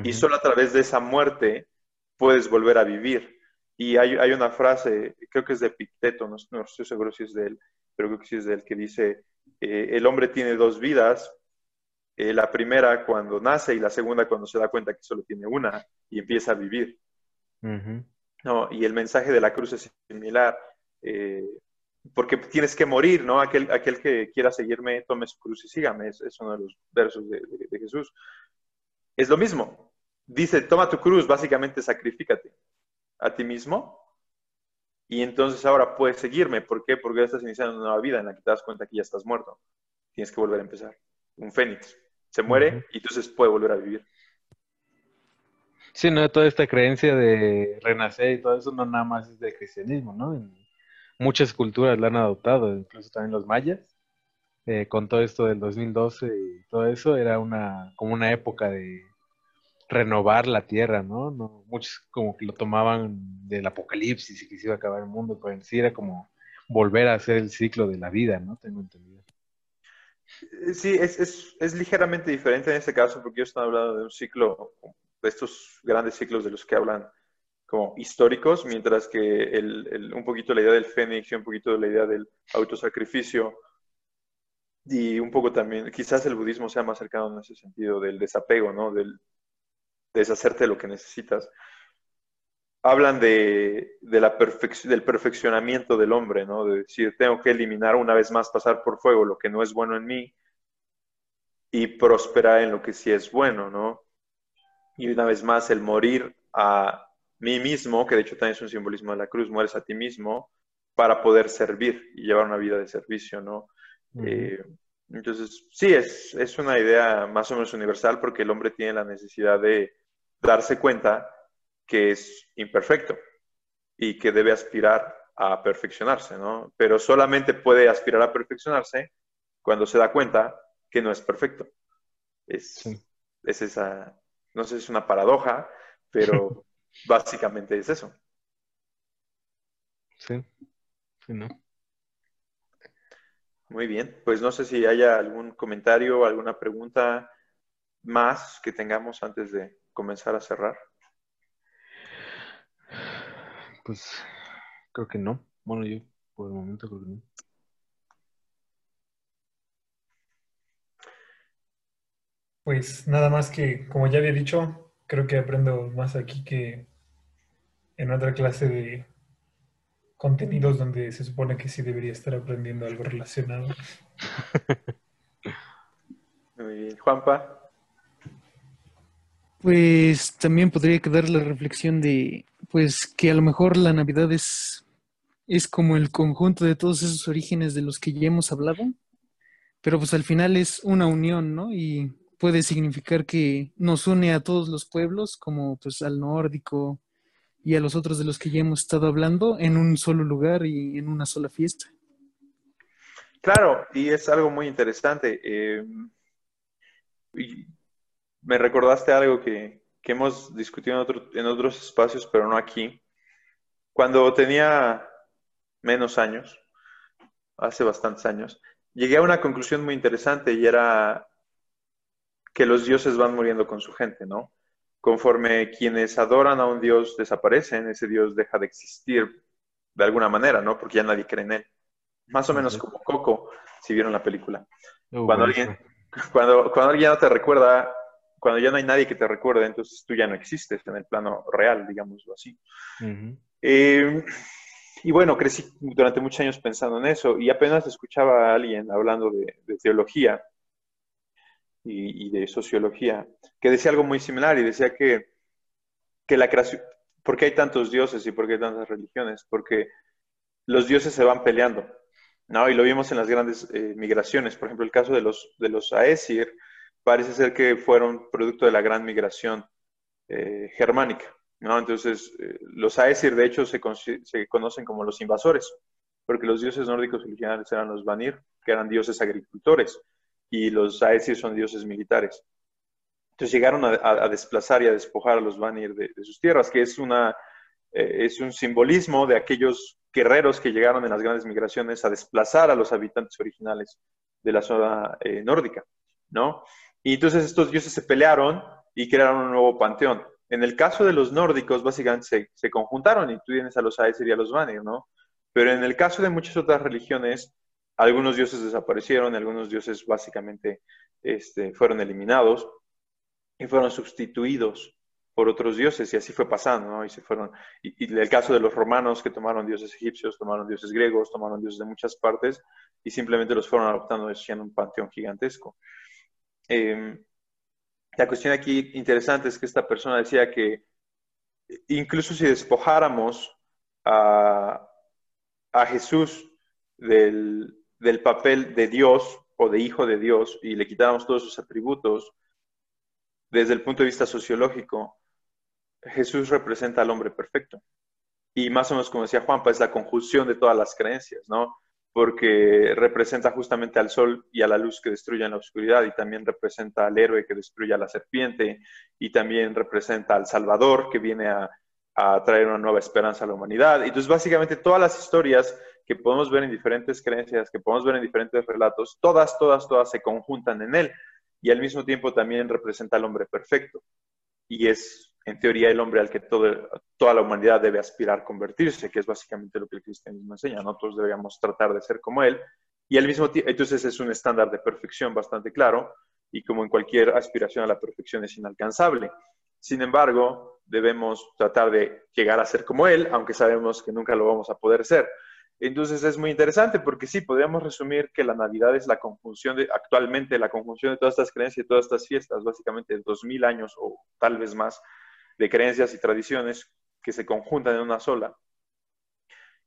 Y 0.03 0.13
solo 0.13 0.35
a 0.35 0.41
través 0.41 0.71
de 0.71 0.81
esa 0.81 0.99
muerte 0.99 1.67
puedes 2.15 2.49
volver 2.49 2.77
a 2.77 2.83
vivir. 2.83 3.37
Y 3.75 3.97
hay, 3.97 4.31
una 4.31 4.49
frase, 4.49 5.15
creo 5.29 5.43
que 5.43 5.53
es 5.53 5.59
de 5.59 5.69
Picteto, 5.69 6.27
no, 6.27 6.63
estoy 6.63 6.85
seguro 6.85 7.11
si 7.11 7.23
es 7.23 7.33
de 7.33 7.47
él, 7.47 7.59
pero 7.95 8.09
creo 8.09 8.19
que 8.19 8.25
sí 8.25 8.35
es 8.35 8.45
de 8.45 8.55
él, 8.55 8.63
que 8.63 8.75
dice, 8.75 9.23
eh, 9.61 9.89
el 9.91 10.05
hombre 10.05 10.27
tiene 10.27 10.55
dos 10.55 10.79
vidas, 10.79 11.33
eh, 12.17 12.33
la 12.33 12.51
primera 12.51 13.05
cuando 13.05 13.39
nace 13.39 13.73
y 13.73 13.79
la 13.79 13.89
segunda 13.89 14.27
cuando 14.27 14.45
se 14.47 14.59
da 14.59 14.67
cuenta 14.67 14.93
que 14.93 15.01
solo 15.01 15.23
tiene 15.23 15.47
una 15.47 15.85
y 16.09 16.19
empieza 16.19 16.51
a 16.51 16.55
vivir. 16.55 16.99
no, 18.43 18.69
y 18.71 18.85
el 18.85 18.93
mensaje 18.93 19.31
de 19.31 19.41
la 19.41 19.53
cruz 19.53 19.73
es 19.73 19.91
similar. 20.07 20.57
Eh, 21.01 21.43
porque 22.14 22.38
tienes 22.38 22.76
que 22.76 22.86
morir, 22.86 23.24
¿no? 23.24 23.41
Aquel, 23.41 23.72
aquel 23.72 24.02
que 24.02 24.32
quiera 24.32 24.52
seguirme, 24.52 25.02
tome 25.02 25.28
su 25.28 25.38
cruz 25.38 25.66
y 25.66 25.68
sígame, 25.68 26.08
es, 26.08 26.22
uno 26.39 26.58
de 26.58 26.64
los 26.64 26.78
versos 26.91 27.30
de, 27.30 27.41
Jesús. 27.80 28.14
Es 29.16 29.30
lo 29.30 29.38
mismo. 29.38 29.93
Dice, 30.26 30.62
toma 30.62 30.89
tu 30.89 30.97
cruz, 31.00 31.28
básicamente 31.28 31.82
sacrifícate 31.82 32.54
a 33.20 33.34
ti 33.34 33.43
mismo 33.43 34.00
y 35.08 35.22
entonces 35.24 35.66
ahora 35.66 35.95
puedes 35.95 36.18
seguirme. 36.18 36.62
¿Por 36.62 36.86
qué? 36.86 36.97
Porque 36.97 37.20
ya 37.20 37.26
estás 37.26 37.41
iniciando 37.41 37.74
una 37.74 37.86
nueva 37.86 38.02
vida 38.02 38.20
en 38.20 38.28
la 38.28 38.36
que 38.36 38.41
te 38.41 38.52
das 38.52 38.64
cuenta 38.64 38.86
que 38.86 38.97
ya 38.97 39.02
estás 39.02 39.26
muerto. 39.26 39.60
Tienes 40.14 40.32
que 40.32 40.39
volver 40.39 40.60
a 40.60 40.64
empezar. 40.64 40.97
Un 41.38 41.52
fénix 41.52 41.97
se 42.30 42.43
muere 42.43 42.86
y 42.91 42.97
entonces 42.97 43.28
puede 43.28 43.52
volver 43.52 43.72
a 43.72 43.76
vivir. 43.76 44.06
Sí, 45.93 46.12
no, 46.12 46.30
toda 46.30 46.45
esta 46.45 46.68
creencia 46.68 47.16
de 47.16 47.80
renacer 47.82 48.32
y 48.32 48.41
todo 48.41 48.58
eso 48.58 48.72
no 48.72 48.86
nada 48.86 49.04
más 49.04 49.28
es 49.28 49.39
de 49.39 49.54
cristianismo, 49.56 50.14
¿no? 50.14 50.50
Muchas 51.20 51.53
culturas 51.53 51.99
la 51.99 52.07
han 52.07 52.15
adoptado, 52.15 52.76
incluso 52.76 53.09
también 53.11 53.32
los 53.32 53.45
mayas. 53.45 53.80
Eh, 54.65 54.88
con 54.88 55.07
todo 55.07 55.22
esto 55.22 55.45
del 55.45 55.59
2012 55.59 56.28
y 56.28 56.63
todo 56.70 56.88
eso, 56.88 57.17
era 57.17 57.39
una 57.39 57.91
como 57.95 58.13
una 58.13 58.32
época 58.32 58.70
de 58.70 59.03
renovar 59.89 60.47
la 60.47 60.67
tierra, 60.67 61.01
¿no? 61.01 61.32
muchos 61.67 62.05
como 62.11 62.38
que 62.38 62.45
lo 62.45 62.53
tomaban 62.53 63.17
del 63.47 63.65
apocalipsis 63.65 64.43
y 64.43 64.47
que 64.47 64.59
se 64.59 64.67
iba 64.67 64.76
a 64.76 64.78
acabar 64.78 65.01
el 65.01 65.09
mundo, 65.09 65.39
pero 65.41 65.55
en 65.55 65.63
sí 65.63 65.80
era 65.80 65.91
como 65.91 66.32
volver 66.67 67.07
a 67.07 67.15
hacer 67.15 67.38
el 67.38 67.49
ciclo 67.49 67.88
de 67.88 67.97
la 67.97 68.11
vida, 68.11 68.39
¿no? 68.39 68.59
Tengo 68.61 68.82
entendido. 68.82 69.24
Eh, 70.67 70.74
sí, 70.76 70.93
es, 70.93 71.20
es, 71.20 71.57
es 71.59 71.74
ligeramente 71.74 72.30
diferente 72.30 72.70
en 72.70 72.78
este 72.78 72.93
caso 72.93 73.24
porque 73.24 73.41
ellos 73.41 73.49
están 73.49 73.63
hablando 73.63 73.97
de 73.97 74.03
un 74.03 74.11
ciclo, 74.11 74.74
de 75.24 75.30
estos 75.30 75.80
grandes 75.82 76.13
ciclos 76.13 76.43
de 76.43 76.51
los 76.51 76.63
que 76.63 76.76
hablan 76.76 77.09
como 77.70 77.93
históricos, 77.97 78.65
mientras 78.65 79.07
que 79.07 79.61
un 80.13 80.26
poquito 80.26 80.53
la 80.53 80.61
idea 80.61 80.74
del 80.74 80.86
fénix 80.86 81.32
y 81.32 81.36
un 81.36 81.43
poquito 81.43 81.78
la 81.78 81.88
idea 81.88 82.05
del 82.05 82.28
autosacrificio 82.53 83.55
y 84.86 85.20
un 85.20 85.30
poco 85.30 85.53
también, 85.53 85.91
quizás 85.91 86.26
el 86.26 86.36
budismo 86.36 86.67
sea 86.67 86.82
más 86.82 86.97
cercano 86.97 87.32
en 87.32 87.39
ese 87.39 87.55
sentido 87.55 87.99
del 87.99 88.17
desapego, 88.17 88.74
¿no? 88.74 88.91
Del 88.91 89.20
deshacerte 90.13 90.63
de 90.63 90.67
lo 90.67 90.78
que 90.78 90.88
necesitas. 90.88 91.47
Hablan 92.82 93.20
de, 93.20 93.97
de 94.01 94.22
la 94.22 94.36
del 94.86 95.03
perfeccionamiento 95.03 95.95
del 95.95 96.11
hombre, 96.11 96.45
¿no? 96.47 96.65
De 96.65 96.80
decir, 96.80 97.15
tengo 97.20 97.39
que 97.39 97.51
eliminar 97.51 97.95
una 97.95 98.15
vez 98.15 98.32
más, 98.32 98.49
pasar 98.49 98.82
por 98.84 98.97
fuego 98.99 99.26
lo 99.26 99.38
que 99.38 99.49
no 99.49 99.61
es 99.61 99.74
bueno 99.74 99.95
en 99.95 100.05
mí 100.05 100.34
y 101.72 101.86
prosperar 101.86 102.61
en 102.61 102.72
lo 102.72 102.82
que 102.82 102.93
sí 102.93 103.11
es 103.11 103.32
bueno, 103.32 103.70
¿no? 103.70 104.01
Y 104.97 105.07
una 105.11 105.26
vez 105.26 105.43
más, 105.43 105.70
el 105.70 105.82
morir 105.82 106.36
a 106.51 107.09
mí 107.39 107.59
mismo, 107.59 108.05
que 108.05 108.15
de 108.15 108.21
hecho 108.21 108.37
también 108.37 108.53
es 108.53 108.61
un 108.61 108.69
simbolismo 108.69 109.11
de 109.11 109.17
la 109.17 109.27
cruz, 109.27 109.49
mueres 109.49 109.75
a 109.75 109.83
ti 109.83 109.93
mismo 109.93 110.51
para 110.95 111.21
poder 111.21 111.49
servir 111.49 112.11
y 112.15 112.23
llevar 112.23 112.45
una 112.45 112.57
vida 112.57 112.77
de 112.77 112.87
servicio, 112.87 113.41
¿no? 113.41 113.67
Eh, 114.23 114.61
entonces, 115.11 115.65
sí, 115.71 115.93
es, 115.93 116.33
es 116.35 116.57
una 116.59 116.77
idea 116.77 117.25
más 117.27 117.49
o 117.51 117.55
menos 117.55 117.73
universal 117.73 118.19
porque 118.19 118.43
el 118.43 118.49
hombre 118.49 118.71
tiene 118.71 118.93
la 118.93 119.05
necesidad 119.05 119.59
de 119.59 119.93
darse 120.41 120.79
cuenta 120.79 121.29
que 121.85 122.11
es 122.11 122.47
imperfecto 122.55 123.17
y 123.97 124.17
que 124.17 124.31
debe 124.31 124.51
aspirar 124.51 125.15
a 125.35 125.63
perfeccionarse, 125.63 126.37
¿no? 126.37 126.73
Pero 126.77 126.99
solamente 126.99 127.53
puede 127.53 127.89
aspirar 127.89 128.21
a 128.21 128.33
perfeccionarse 128.33 129.13
cuando 129.61 129.85
se 129.85 129.97
da 129.97 130.11
cuenta 130.11 130.59
que 130.89 131.01
no 131.01 131.11
es 131.11 131.21
perfecto. 131.21 131.67
Es, 132.45 132.83
es 133.43 133.61
esa, 133.61 134.19
no 134.53 134.63
sé 134.63 134.77
si 134.77 134.83
es 134.83 134.89
una 134.89 135.07
paradoja, 135.07 135.69
pero 136.11 136.65
Básicamente 137.07 137.77
es 137.77 137.89
eso. 137.89 138.13
Sí, 140.17 140.43
sí, 141.25 141.33
¿no? 141.33 141.47
Muy 143.69 143.87
bien, 143.87 144.19
pues 144.25 144.41
no 144.41 144.51
sé 144.51 144.65
si 144.65 144.85
haya 144.85 145.17
algún 145.17 145.51
comentario 145.51 146.19
o 146.19 146.25
alguna 146.25 146.59
pregunta 146.59 147.31
más 148.03 148.59
que 148.63 148.71
tengamos 148.73 149.21
antes 149.23 149.51
de 149.51 149.77
comenzar 149.93 150.35
a 150.35 150.41
cerrar. 150.41 150.77
Pues 153.83 154.23
creo 154.91 155.07
que 155.07 155.17
no. 155.19 155.45
Bueno, 155.63 155.85
yo 155.85 155.99
por 156.35 156.47
el 156.47 156.53
momento 156.53 156.87
creo 156.87 157.01
que 157.01 157.07
no. 157.07 157.21
Pues 162.63 163.07
nada 163.07 163.29
más 163.29 163.49
que, 163.49 163.87
como 163.87 164.07
ya 164.07 164.19
había 164.19 164.31
dicho, 164.31 164.88
creo 165.10 165.26
que 165.26 165.38
aprendo 165.39 165.91
más 165.95 166.16
aquí 166.16 166.43
que 166.43 166.86
en 167.97 168.12
otra 168.12 168.36
clase 168.36 168.70
de 168.70 169.05
contenidos 170.16 170.78
donde 170.78 171.12
se 171.12 171.24
supone 171.24 171.57
que 171.57 171.68
sí 171.68 171.82
debería 171.82 172.12
estar 172.12 172.36
aprendiendo 172.36 172.86
algo 172.86 173.03
relacionado. 173.03 173.70
Muy 176.57 176.74
bien. 176.76 176.97
Juanpa. 176.97 177.72
Pues 179.62 180.38
también 180.38 180.70
podría 180.70 180.99
quedar 180.99 181.28
la 181.28 181.43
reflexión 181.43 182.01
de, 182.01 182.45
pues 182.70 183.07
que 183.07 183.32
a 183.32 183.34
lo 183.34 183.41
mejor 183.41 183.78
la 183.78 183.93
Navidad 183.93 184.32
es, 184.32 184.86
es 185.47 185.68
como 185.68 185.97
el 185.97 186.12
conjunto 186.12 186.66
de 186.66 186.76
todos 186.76 187.01
esos 187.01 187.28
orígenes 187.28 187.74
de 187.74 187.82
los 187.82 187.97
que 187.97 188.14
ya 188.14 188.28
hemos 188.28 188.51
hablado, 188.51 188.84
pero 189.82 189.97
pues 189.97 190.14
al 190.14 190.24
final 190.24 190.55
es 190.55 190.82
una 190.84 191.07
unión, 191.07 191.55
¿no? 191.55 191.74
Y 191.74 192.14
puede 192.39 192.63
significar 192.63 193.25
que 193.25 193.71
nos 193.75 194.07
une 194.07 194.33
a 194.33 194.39
todos 194.39 194.69
los 194.69 194.85
pueblos, 194.85 195.37
como 195.37 195.77
pues 195.77 196.01
al 196.01 196.19
nórdico 196.19 196.99
y 197.63 197.75
a 197.75 197.81
los 197.81 197.95
otros 197.95 198.17
de 198.17 198.23
los 198.23 198.39
que 198.39 198.49
ya 198.49 198.61
hemos 198.61 198.81
estado 198.81 199.07
hablando, 199.07 199.59
en 199.59 199.75
un 199.75 199.97
solo 199.97 200.23
lugar 200.23 200.65
y 200.65 200.97
en 200.97 201.09
una 201.09 201.25
sola 201.25 201.49
fiesta. 201.49 201.87
Claro, 203.41 203.85
y 203.93 204.09
es 204.09 204.27
algo 204.29 204.49
muy 204.49 204.67
interesante. 204.67 205.39
Eh, 205.43 205.85
me 208.41 208.57
recordaste 208.57 209.11
algo 209.11 209.41
que, 209.41 209.83
hemos 210.03 210.55
discutido 210.55 211.05
en, 211.07 211.39
en 211.39 211.45
otros 211.45 211.79
espacios, 211.79 212.25
pero 212.25 212.47
no 212.47 212.57
aquí. 212.57 212.99
Cuando 213.93 214.33
tenía 214.33 215.07
menos 215.83 216.17
años, 216.17 216.59
hace 217.57 217.83
bastantes 217.83 218.25
años, 218.25 218.59
llegué 218.95 219.17
a 219.17 219.21
una 219.21 219.39
conclusión 219.39 219.85
muy 219.85 219.93
interesante 219.93 220.53
y 220.53 220.65
era 220.65 221.29
que 222.54 222.66
los 222.66 222.86
dioses 222.86 223.18
van 223.18 223.36
muriendo 223.36 223.68
con 223.68 223.82
su 223.82 223.91
gente, 223.93 224.26
¿no? 224.26 224.52
Conforme 225.02 225.70
quienes 225.72 226.18
adoran 226.18 226.60
a 226.60 226.66
un 226.66 226.82
dios 226.82 227.16
desaparecen, 227.18 227.89
ese 227.89 228.08
dios 228.08 228.36
deja 228.36 228.60
de 228.60 228.66
existir 228.66 229.43
de 229.93 230.04
alguna 230.04 230.30
manera, 230.30 230.62
¿no? 230.62 230.78
Porque 230.78 230.97
ya 230.97 231.04
nadie 231.04 231.26
cree 231.26 231.45
en 231.45 231.52
él. 231.54 231.66
Más 232.28 232.50
o 232.50 232.54
menos 232.54 232.78
como 232.78 233.00
Coco, 233.00 233.50
si 233.82 233.93
vieron 233.93 234.12
la 234.12 234.24
película. 234.24 234.66
Cuando, 235.10 235.45
alguien, 235.45 235.78
cuando, 236.32 236.72
cuando 236.72 236.91
alguien 236.91 237.10
no 237.12 237.18
te 237.18 237.30
recuerda, 237.30 237.93
cuando 238.39 238.60
ya 238.60 238.72
no 238.72 238.78
hay 238.78 238.84
nadie 238.84 239.08
que 239.08 239.16
te 239.16 239.28
recuerde, 239.28 239.66
entonces 239.66 240.04
tú 240.08 240.16
ya 240.16 240.28
no 240.28 240.36
existes 240.36 240.82
en 240.86 240.97
el 240.97 241.06
plano 241.06 241.45
real, 241.52 241.88
digámoslo 241.88 242.34
así. 242.34 242.58
Eh, 243.62 244.24
y 245.04 245.12
bueno, 245.12 245.38
crecí 245.38 245.66
durante 245.80 246.20
muchos 246.20 246.41
años 246.41 246.60
pensando 246.60 246.97
en 247.00 247.06
eso 247.06 247.39
y 247.39 247.50
apenas 247.50 247.88
escuchaba 247.88 248.52
a 248.52 248.56
alguien 248.56 248.91
hablando 248.91 249.30
de, 249.32 249.56
teología 249.82 250.41
y, 251.89 252.29
de 252.29 252.47
sociología 252.47 253.27
que 253.59 253.71
decía 253.71 253.91
algo 253.91 254.03
muy 254.03 254.19
similar 254.19 254.57
y 254.57 254.63
decía 254.63 254.93
que, 254.95 255.29
que 256.27 256.37
la 256.37 256.49
creación, 256.49 256.81
¿por 257.23 257.35
qué 257.37 257.45
hay 257.45 257.55
tantos 257.55 257.91
dioses 257.91 258.25
y 258.25 258.31
por 258.31 258.47
qué 258.47 258.53
hay 258.53 258.59
tantas 258.59 258.87
religiones? 258.87 259.45
Porque 259.49 259.89
los 260.65 260.87
dioses 260.87 261.13
se 261.13 261.23
van 261.23 261.43
peleando, 261.43 261.87
¿no? 262.47 262.69
Y 262.69 262.73
lo 262.73 262.83
vimos 262.83 263.11
en 263.11 263.17
las 263.17 263.27
grandes 263.27 263.67
eh, 263.73 263.93
migraciones, 263.95 264.55
por 264.55 264.67
ejemplo, 264.67 264.85
el 264.85 264.91
caso 264.91 265.13
de 265.13 265.21
los, 265.21 265.55
de 265.57 265.69
los 265.69 265.91
Aesir, 265.91 266.53
parece 267.03 267.33
ser 267.33 267.53
que 267.53 267.75
fueron 267.75 268.29
producto 268.31 268.65
de 268.65 268.71
la 268.71 268.81
gran 268.81 269.03
migración 269.03 269.65
eh, 270.27 270.69
germánica. 270.75 271.25
¿no? 271.59 271.77
Entonces, 271.77 272.31
eh, 272.39 272.59
los 272.61 272.97
Aesir, 272.99 273.35
de 273.35 273.45
hecho, 273.45 273.65
se, 273.65 273.81
se, 274.23 274.47
conocen 274.47 274.85
como 274.85 275.03
los 275.03 275.19
invasores, 275.21 275.71
porque 276.25 276.47
los 276.47 276.61
dioses 276.61 276.87
nórdicos 276.87 277.23
originales 277.23 277.71
eran 277.71 277.89
los 277.89 278.05
Vanir, 278.05 278.39
que 278.63 278.71
eran 278.71 278.87
dioses 278.87 279.21
agricultores, 279.21 279.99
y 280.50 280.70
los 280.70 281.02
Aesir 281.02 281.36
son 281.36 281.56
dioses 281.56 281.86
militares. 281.86 282.43
Entonces 283.32 283.54
llegaron 283.54 283.86
a, 283.86 284.28
desplazar 284.28 284.84
y 284.84 284.88
a 284.88 284.91
despojar 284.91 285.38
a 285.38 285.41
los 285.41 285.58
Vanir 285.58 285.95
de, 285.95 286.12
sus 286.24 286.39
tierras, 286.39 286.70
que 286.70 286.82
es, 286.82 287.00
una, 287.00 287.36
eh, 287.91 288.26
es 288.26 288.41
un 288.41 288.52
simbolismo 288.52 289.26
de 289.26 289.38
aquellos 289.38 289.97
guerreros 290.12 290.60
que 290.60 290.72
llegaron 290.72 291.04
en 291.06 291.12
las 291.12 291.22
grandes 291.22 291.45
migraciones 291.45 292.04
a 292.04 292.10
desplazar 292.10 292.70
a 292.70 292.76
los 292.76 292.91
habitantes 292.91 293.39
originales 293.39 294.00
de 294.41 294.52
la 294.52 294.62
zona 294.62 295.18
nórdica, 295.43 295.84
¿no? 296.30 296.64
Y 297.04 297.14
entonces 297.14 297.45
estos 297.45 297.72
dioses 297.72 297.93
se 297.93 298.02
pelearon 298.02 298.62
y 298.93 299.10
crearon 299.10 299.45
un 299.45 299.52
nuevo 299.52 299.78
panteón. 299.78 300.22
En 300.50 300.64
el 300.64 300.76
caso 300.76 301.06
de 301.06 301.14
los 301.14 301.32
nórdicos, 301.32 301.84
básicamente 301.84 302.50
se, 302.54 302.70
conjuntaron 302.70 303.30
y 303.30 303.36
tú 303.38 303.54
tienes 303.54 303.78
a 303.78 303.82
los 303.82 304.00
Aesir 304.00 304.28
y 304.28 304.32
a 304.32 304.36
los 304.36 304.52
Vanir, 304.52 304.84
¿no? 304.84 305.08
Pero 305.54 305.72
en 305.72 305.84
el 305.84 305.95
caso 305.95 306.22
de 306.22 306.30
muchas 306.30 306.58
otras 306.58 306.82
religiones, 306.82 307.54
algunos 308.00 308.38
dioses 308.38 308.64
desaparecieron, 308.64 309.36
algunos 309.36 309.70
dioses 309.70 310.06
básicamente 310.06 310.84
este, 311.22 311.74
fueron 311.74 312.00
eliminados 312.00 312.66
y 313.58 313.68
fueron 313.68 313.91
sustituidos 313.91 314.95
por 315.34 315.50
otros 315.50 315.76
dioses 315.76 316.14
y 316.14 316.18
así 316.18 316.32
fue 316.32 316.47
pasando, 316.47 316.89
¿no? 316.89 317.04
Y 317.04 317.10
se 317.10 317.22
fueron, 317.22 317.52
y, 317.82 318.14
el 318.18 318.30
caso 318.30 318.54
de 318.54 318.62
los 318.62 318.74
romanos 318.74 319.22
que 319.22 319.30
tomaron 319.30 319.68
dioses 319.68 319.93
egipcios, 319.93 320.38
tomaron 320.38 320.66
dioses 320.66 320.93
griegos, 320.93 321.30
tomaron 321.30 321.60
dioses 321.60 321.80
de 321.80 321.86
muchas 321.86 322.16
partes 322.16 322.62
y 323.04 323.12
simplemente 323.12 323.54
los 323.54 323.68
fueron 323.68 323.89
adoptando 323.89 324.30
en 324.30 324.62
un 324.62 324.74
panteón 324.74 325.10
gigantesco. 325.12 325.76
Em, 326.70 327.22
la 328.18 328.28
cuestión 328.30 328.54
aquí 328.54 328.91
interesante 328.93 329.50
es 329.50 329.60
que 329.60 329.66
esta 329.66 329.86
persona 329.86 330.18
decía 330.18 330.50
que 330.50 330.86
incluso 331.89 332.34
si 332.34 332.45
despojáramos 332.45 333.54
a, 334.06 334.86
Jesús 335.88 336.50
del, 336.97 337.78
del, 338.00 338.22
papel 338.22 338.76
de 338.76 338.88
Dios 338.88 339.39
o 339.58 339.70
de 339.70 339.80
hijo 339.80 340.06
de 340.06 340.18
Dios 340.18 340.60
y 340.62 340.76
le 340.76 340.88
quitáramos 340.88 341.28
todos 341.28 341.43
sus 341.43 341.60
atributos, 341.60 342.32
desde 343.52 343.74
el 343.74 343.82
punto 343.82 344.04
de 344.04 344.08
vista 344.08 344.26
sociológico, 344.26 345.18
Jesús 346.02 346.50
representa 346.50 347.02
al 347.02 347.10
hombre 347.10 347.32
perfecto. 347.32 347.82
Y 348.54 348.70
más 348.70 348.91
o 348.91 348.95
menos 348.95 349.10
como 349.10 349.24
decía 349.24 349.41
Juanpa, 349.41 349.72
es 349.72 349.80
la 349.80 349.91
conjunción 349.91 350.47
de 350.47 350.56
todas 350.56 350.76
las 350.76 350.95
creencias, 350.95 351.47
¿no? 351.47 351.76
porque 352.12 352.93
representa 352.95 353.52
justamente 353.52 354.00
al 354.00 354.10
sol 354.10 354.45
y 354.52 354.62
a 354.62 354.68
la 354.68 354.78
luz 354.78 355.00
que 355.02 355.12
destruyen 355.12 355.52
la 355.52 355.58
oscuridad 355.58 356.04
y 356.04 356.12
también 356.12 356.45
representa 356.45 357.08
al 357.08 357.18
héroe 357.18 357.45
que 357.45 357.54
destruye 357.54 357.93
a 357.93 357.97
la 357.97 358.10
serpiente 358.10 358.82
y 359.20 359.32
también 359.32 359.76
representa 359.76 360.36
al 360.36 360.45
Salvador 360.45 361.10
que 361.12 361.20
viene 361.20 361.47
a, 361.47 361.70
traer 362.43 362.68
una 362.68 362.78
nueva 362.78 363.00
esperanza 363.00 363.45
a 363.45 363.47
la 363.47 363.54
humanidad. 363.54 364.02
Y 364.02 364.08
entonces 364.08 364.28
básicamente 364.28 364.76
todas 364.76 365.00
las 365.00 365.18
historias 365.18 365.80
que 366.10 366.16
podemos 366.16 366.49
ver 366.49 366.64
en 366.64 366.72
diferentes 366.72 367.22
creencias, 367.22 367.70
que 367.70 367.80
podemos 367.80 368.03
ver 368.03 368.16
en 368.16 368.24
diferentes 368.24 368.66
relatos, 368.66 369.20
todas, 369.22 369.60
todas, 369.60 369.88
todas 369.88 370.10
se 370.10 370.24
conjuntan 370.24 370.82
en 370.82 370.95
él 370.95 371.12
y 371.62 371.70
al 371.70 371.80
mismo 371.80 372.03
tiempo 372.03 372.34
también 372.34 372.68
representa 372.68 373.18
al 373.18 373.26
hombre 373.26 373.45
perfecto. 373.45 374.01
Y 374.68 374.88
es 374.88 375.32
en 375.45 375.60
teoría 375.60 375.91
el 375.91 375.99
hombre 375.99 376.20
al 376.20 376.32
que 376.32 376.39
toda 376.39 377.34
la 377.36 377.41
humanidad 377.41 377.80
debe 377.80 377.99
aspirar 377.99 378.39
a 378.39 378.43
convertirse, 378.43 379.12
que 379.12 379.20
es 379.20 379.28
básicamente 379.28 379.80
lo 379.80 379.88
que 379.88 379.97
el 379.97 380.01
cristianismo 380.01 380.55
enseña. 380.55 380.82
Nosotros 380.82 381.16
deberíamos 381.16 381.60
tratar 381.60 381.93
de 381.93 382.01
ser 382.01 382.20
como 382.20 382.41
él. 382.41 382.60
Y 383.07 383.20
al 383.20 383.28
mismo 383.28 383.51
tiempo, 383.51 383.70
entonces 383.70 384.03
es 384.03 384.20
un 384.20 384.32
estándar 384.32 384.72
de 384.72 384.80
perfección 384.80 385.36
bastante 385.36 385.72
claro 385.72 386.12
y 386.51 386.64
como 386.64 386.84
en 386.84 386.89
cualquier 386.89 387.30
aspiración 387.38 387.84
a 387.84 387.88
la 387.88 387.99
perfección 387.99 388.43
es 388.43 388.57
inalcanzable. 388.57 389.30
Sin 389.80 390.01
embargo, 390.01 390.82
debemos 390.86 391.51
tratar 391.55 391.91
de 391.91 392.24
llegar 392.34 392.60
a 392.60 392.66
ser 392.66 392.84
como 392.84 393.05
él, 393.05 393.28
aunque 393.32 393.53
sabemos 393.53 394.01
que 394.01 394.12
nunca 394.12 394.36
lo 394.36 394.47
vamos 394.47 394.72
a 394.72 394.76
poder 394.76 395.05
ser. 395.05 395.30
Entonces 395.80 396.23
es 396.23 396.38
muy 396.38 396.51
interesante 396.51 396.99
porque 396.99 397.25
sí, 397.25 397.41
podríamos 397.41 397.82
resumir 397.82 398.32
que 398.34 398.43
la 398.43 398.53
Navidad 398.53 398.95
es 398.95 399.07
la 399.07 399.17
conjunción 399.17 399.77
de, 399.77 399.88
actualmente, 399.93 400.59
la 400.59 400.69
conjunción 400.69 401.13
de 401.13 401.17
todas 401.17 401.34
estas 401.34 401.53
creencias 401.53 401.86
y 401.86 401.88
todas 401.88 402.05
estas 402.05 402.27
fiestas, 402.27 402.63
básicamente 402.63 403.17
dos 403.25 403.45
mil 403.45 403.63
años 403.63 403.93
o 403.97 404.19
tal 404.38 404.57
vez 404.57 404.75
más, 404.75 405.01
de 405.57 405.69
creencias 405.69 406.13
y 406.13 406.19
tradiciones 406.19 406.91
que 407.23 407.32
se 407.32 407.45
conjuntan 407.45 407.95
en 407.95 408.01
una 408.01 408.19
sola. 408.19 408.55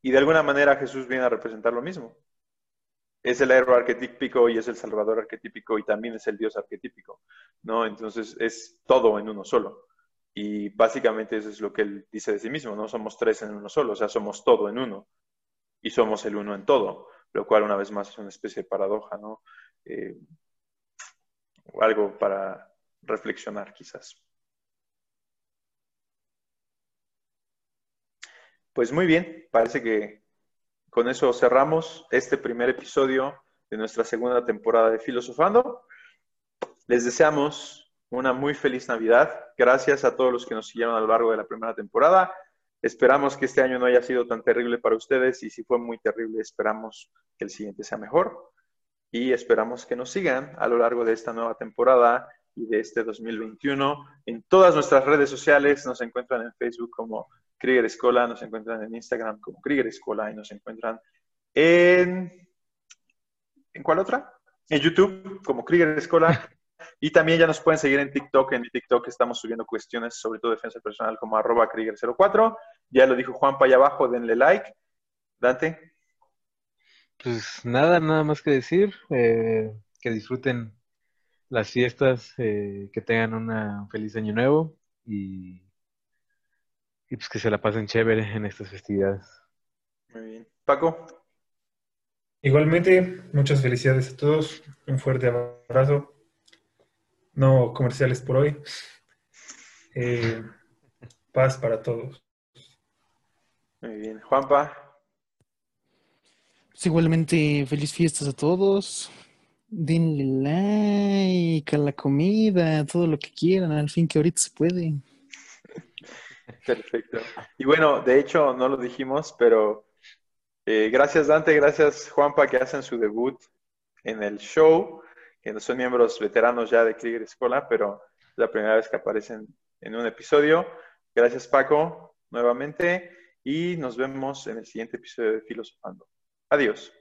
Y 0.01 0.11
de 0.11 0.19
alguna 0.19 0.43
manera 0.43 0.77
Jesús 0.77 1.07
viene 1.07 1.25
a 1.25 1.29
representar 1.29 1.73
lo 1.75 1.83
mismo. 1.83 2.17
Es 3.23 3.41
el 3.41 3.51
héroe 3.51 3.77
arquetípico 3.77 4.49
y 4.49 4.59
es 4.59 4.69
el 4.69 4.77
salvador 4.77 5.19
arquetípico 5.21 5.79
y 5.79 5.85
también 5.85 6.15
es 6.15 6.27
el 6.27 6.39
Dios 6.39 6.57
arquetípico, 6.57 7.21
¿no? 7.63 7.87
Entonces 7.87 8.35
es 8.41 8.81
todo 8.87 9.19
en 9.19 9.29
uno 9.29 9.45
solo. 9.45 9.87
Y 10.35 10.71
básicamente 10.71 11.37
eso 11.37 11.51
es 11.51 11.61
lo 11.61 11.73
que 11.73 11.83
él 11.83 12.07
dice 12.11 12.33
de 12.33 12.39
sí 12.39 12.51
mismo, 12.51 12.75
no 12.75 12.89
somos 12.89 13.19
tres 13.19 13.43
en 13.43 13.55
uno 13.55 13.69
solo, 13.69 13.93
o 13.93 13.97
sea, 13.97 14.09
somos 14.09 14.43
todo 14.43 14.69
en 14.71 14.79
uno 14.79 15.07
y 15.83 15.91
somos 15.91 16.25
el 16.25 16.37
uno 16.37 16.55
en 16.55 16.65
todo, 16.65 17.09
lo 17.33 17.47
cual 17.47 17.65
una 17.65 17.77
vez 17.77 17.91
más 17.91 18.09
es 18.09 18.19
una 18.19 18.29
especie 18.29 18.63
de 18.63 18.69
paradoja, 18.69 19.19
¿no? 19.19 19.43
Eh, 19.85 20.17
algo 21.81 22.17
para 22.19 22.73
reflexionar 23.03 23.75
quizás. 23.75 24.17
Pues 28.73 28.91
muy 28.93 29.07
bien, 29.07 29.49
parece 29.51 29.83
que 29.83 30.23
con 30.89 31.09
eso 31.09 31.33
cerramos 31.33 32.07
este 32.11 32.39
primer 32.39 32.71
episodio 32.71 33.43
de 33.71 33.77
nuestra 33.77 34.05
segunda 34.05 34.45
temporada 34.45 34.91
de 34.91 34.99
Filosofando. 34.99 35.87
Les 36.87 37.05
deseamos 37.05 37.93
una 38.11 38.33
muy 38.33 38.55
feliz 38.55 38.89
Navidad. 38.89 39.47
Gracias 39.57 40.05
a 40.05 40.17
todos 40.17 40.33
los 40.33 40.47
que 40.47 40.55
nos 40.55 40.69
siguieron 40.69 40.95
a 40.95 41.01
lo 41.01 41.07
largo 41.07 41.31
de 41.31 41.39
la 41.39 41.47
primera 41.47 41.75
temporada. 41.75 42.33
Esperamos 42.83 43.37
que 43.37 43.45
este 43.45 43.63
año 43.63 43.79
no 43.79 43.87
haya 43.87 44.03
sido 44.03 44.27
tan 44.27 44.43
terrible 44.43 44.79
para 44.79 44.97
ustedes 44.97 45.43
y 45.45 45.51
si 45.51 45.63
fue 45.63 45.79
muy 45.79 45.99
terrible, 45.99 46.41
esperamos 46.41 47.11
que 47.39 47.45
el 47.45 47.51
siguiente 47.51 47.85
sea 47.85 47.97
mejor. 47.97 48.51
Y 49.13 49.33
esperamos 49.33 49.87
que 49.87 49.95
nos 49.95 50.11
sigan 50.11 50.55
a 50.59 50.67
lo 50.67 50.79
largo 50.79 51.05
de 51.05 51.13
esta 51.13 51.33
nueva 51.33 51.55
temporada 51.55 52.29
y 52.57 52.67
de 52.67 52.81
este 52.81 53.05
2021. 53.05 54.05
En 54.27 54.43
todas 54.43 54.75
nuestras 54.75 55.05
redes 55.05 55.31
sociales 55.31 55.87
nos 55.87 56.01
encuentran 56.01 56.43
en 56.43 56.53
Facebook 56.55 56.91
como 56.91 57.29
Krieger 57.57 57.85
Escola, 57.85 58.27
nos 58.27 58.43
encuentran 58.43 58.83
en 58.83 58.95
Instagram 58.97 59.39
como 59.41 59.61
Krieger 59.61 59.87
Escola 59.87 60.31
y 60.31 60.35
nos 60.35 60.51
encuentran 60.51 60.99
en... 61.55 62.33
¿En 63.75 63.83
cuál 63.83 64.01
otra? 64.01 64.33
En 64.69 64.81
YouTube 64.81 65.41
como 65.45 65.65
Krieger 65.65 65.97
Escola. 65.97 66.51
Y 67.01 67.11
también 67.11 67.39
ya 67.39 67.47
nos 67.47 67.61
pueden 67.61 67.79
seguir 67.79 68.01
en 68.01 68.11
TikTok. 68.11 68.53
En 68.53 68.63
TikTok 68.63 69.09
estamos 69.09 69.39
subiendo 69.39 69.65
cuestiones, 69.65 70.15
sobre 70.15 70.41
todo 70.41 70.53
defensa 70.53 70.81
personal, 70.81 71.19
como 71.19 71.37
arroba 71.37 71.69
Krieger04. 71.69 72.57
Ya 72.91 73.07
lo 73.07 73.15
dijo 73.15 73.33
Juanpa 73.33 73.67
allá 73.67 73.77
abajo, 73.77 74.09
denle 74.09 74.37
like. 74.37 74.73
Dante. 75.39 75.93
Pues 77.23 77.65
nada, 77.65 78.01
nada 78.01 78.25
más 78.25 78.43
que 78.43 78.51
decir. 78.53 78.95
Eh, 79.11 79.73
que 80.01 80.11
disfruten 80.11 80.75
las 81.49 81.71
fiestas, 81.71 82.35
eh, 82.39 82.91
que 82.93 83.01
tengan 83.01 83.35
un 83.35 83.89
feliz 83.89 84.17
año 84.17 84.33
nuevo 84.35 84.77
y, 85.05 85.63
y 87.09 87.17
pues 87.17 87.29
que 87.29 87.39
se 87.39 87.51
la 87.51 87.61
pasen 87.61 87.87
chévere 87.87 88.23
en 88.35 88.47
estas 88.47 88.71
festividades. 88.71 89.27
Muy 90.15 90.25
bien. 90.25 90.49
Paco. 90.65 91.07
Igualmente, 92.41 93.23
muchas 93.33 93.63
felicidades 93.63 94.13
a 94.13 94.17
todos. 94.17 94.63
Un 94.87 94.99
fuerte 94.99 95.29
abrazo. 95.29 96.13
No 97.35 97.73
comerciales 97.73 98.21
por 98.21 98.37
hoy. 98.37 98.57
Eh, 99.95 100.43
paz 101.33 101.57
para 101.59 101.83
todos. 101.83 102.23
Muy 103.81 103.97
bien. 103.97 104.21
Juanpa. 104.21 104.77
Pues 106.71 106.87
igualmente, 106.87 107.67
feliz 107.67 107.93
fiestas 107.93 108.29
a 108.29 108.33
todos. 108.33 109.11
Denle 109.69 110.25
like 110.43 111.75
a 111.75 111.79
la 111.79 111.93
comida, 111.93 112.85
todo 112.85 113.07
lo 113.07 113.19
que 113.19 113.33
quieran, 113.33 113.73
al 113.73 113.89
fin 113.89 114.07
que 114.07 114.19
ahorita 114.19 114.41
se 114.41 114.51
puede. 114.51 114.95
Perfecto. 116.67 117.19
Y 117.59 117.65
bueno, 117.65 118.01
de 118.03 118.21
hecho, 118.21 118.55
no 118.55 118.69
lo 118.69 118.77
dijimos, 118.77 119.35
pero 119.39 119.87
eh, 120.65 120.91
gracias 120.93 121.27
Dante, 121.27 121.55
gracias 121.55 122.09
Juanpa 122.11 122.47
que 122.47 122.57
hacen 122.57 122.83
su 122.85 122.97
debut 122.97 123.41
en 124.05 124.23
el 124.23 124.39
show, 124.39 125.03
que 125.43 125.53
no 125.53 125.61
son 125.61 125.77
miembros 125.77 126.19
veteranos 126.21 126.71
ya 126.71 126.85
de 126.85 126.97
Krieger 126.97 127.23
Escola, 127.23 127.69
pero 127.69 128.01
es 128.19 128.33
la 128.37 128.51
primera 128.51 128.77
vez 128.77 128.89
que 128.89 128.97
aparecen 128.97 129.47
en 129.81 129.95
un 129.97 130.07
episodio. 130.07 130.67
Gracias 131.15 131.49
Paco, 131.49 132.17
nuevamente, 132.31 133.11
y 133.45 133.77
nos 133.77 133.97
vemos 133.97 134.47
en 134.47 134.59
el 134.59 134.67
siguiente 134.67 134.97
episodio 134.97 135.33
de 135.33 135.41
Filosofando. 135.43 136.09
Adiós. 136.49 136.93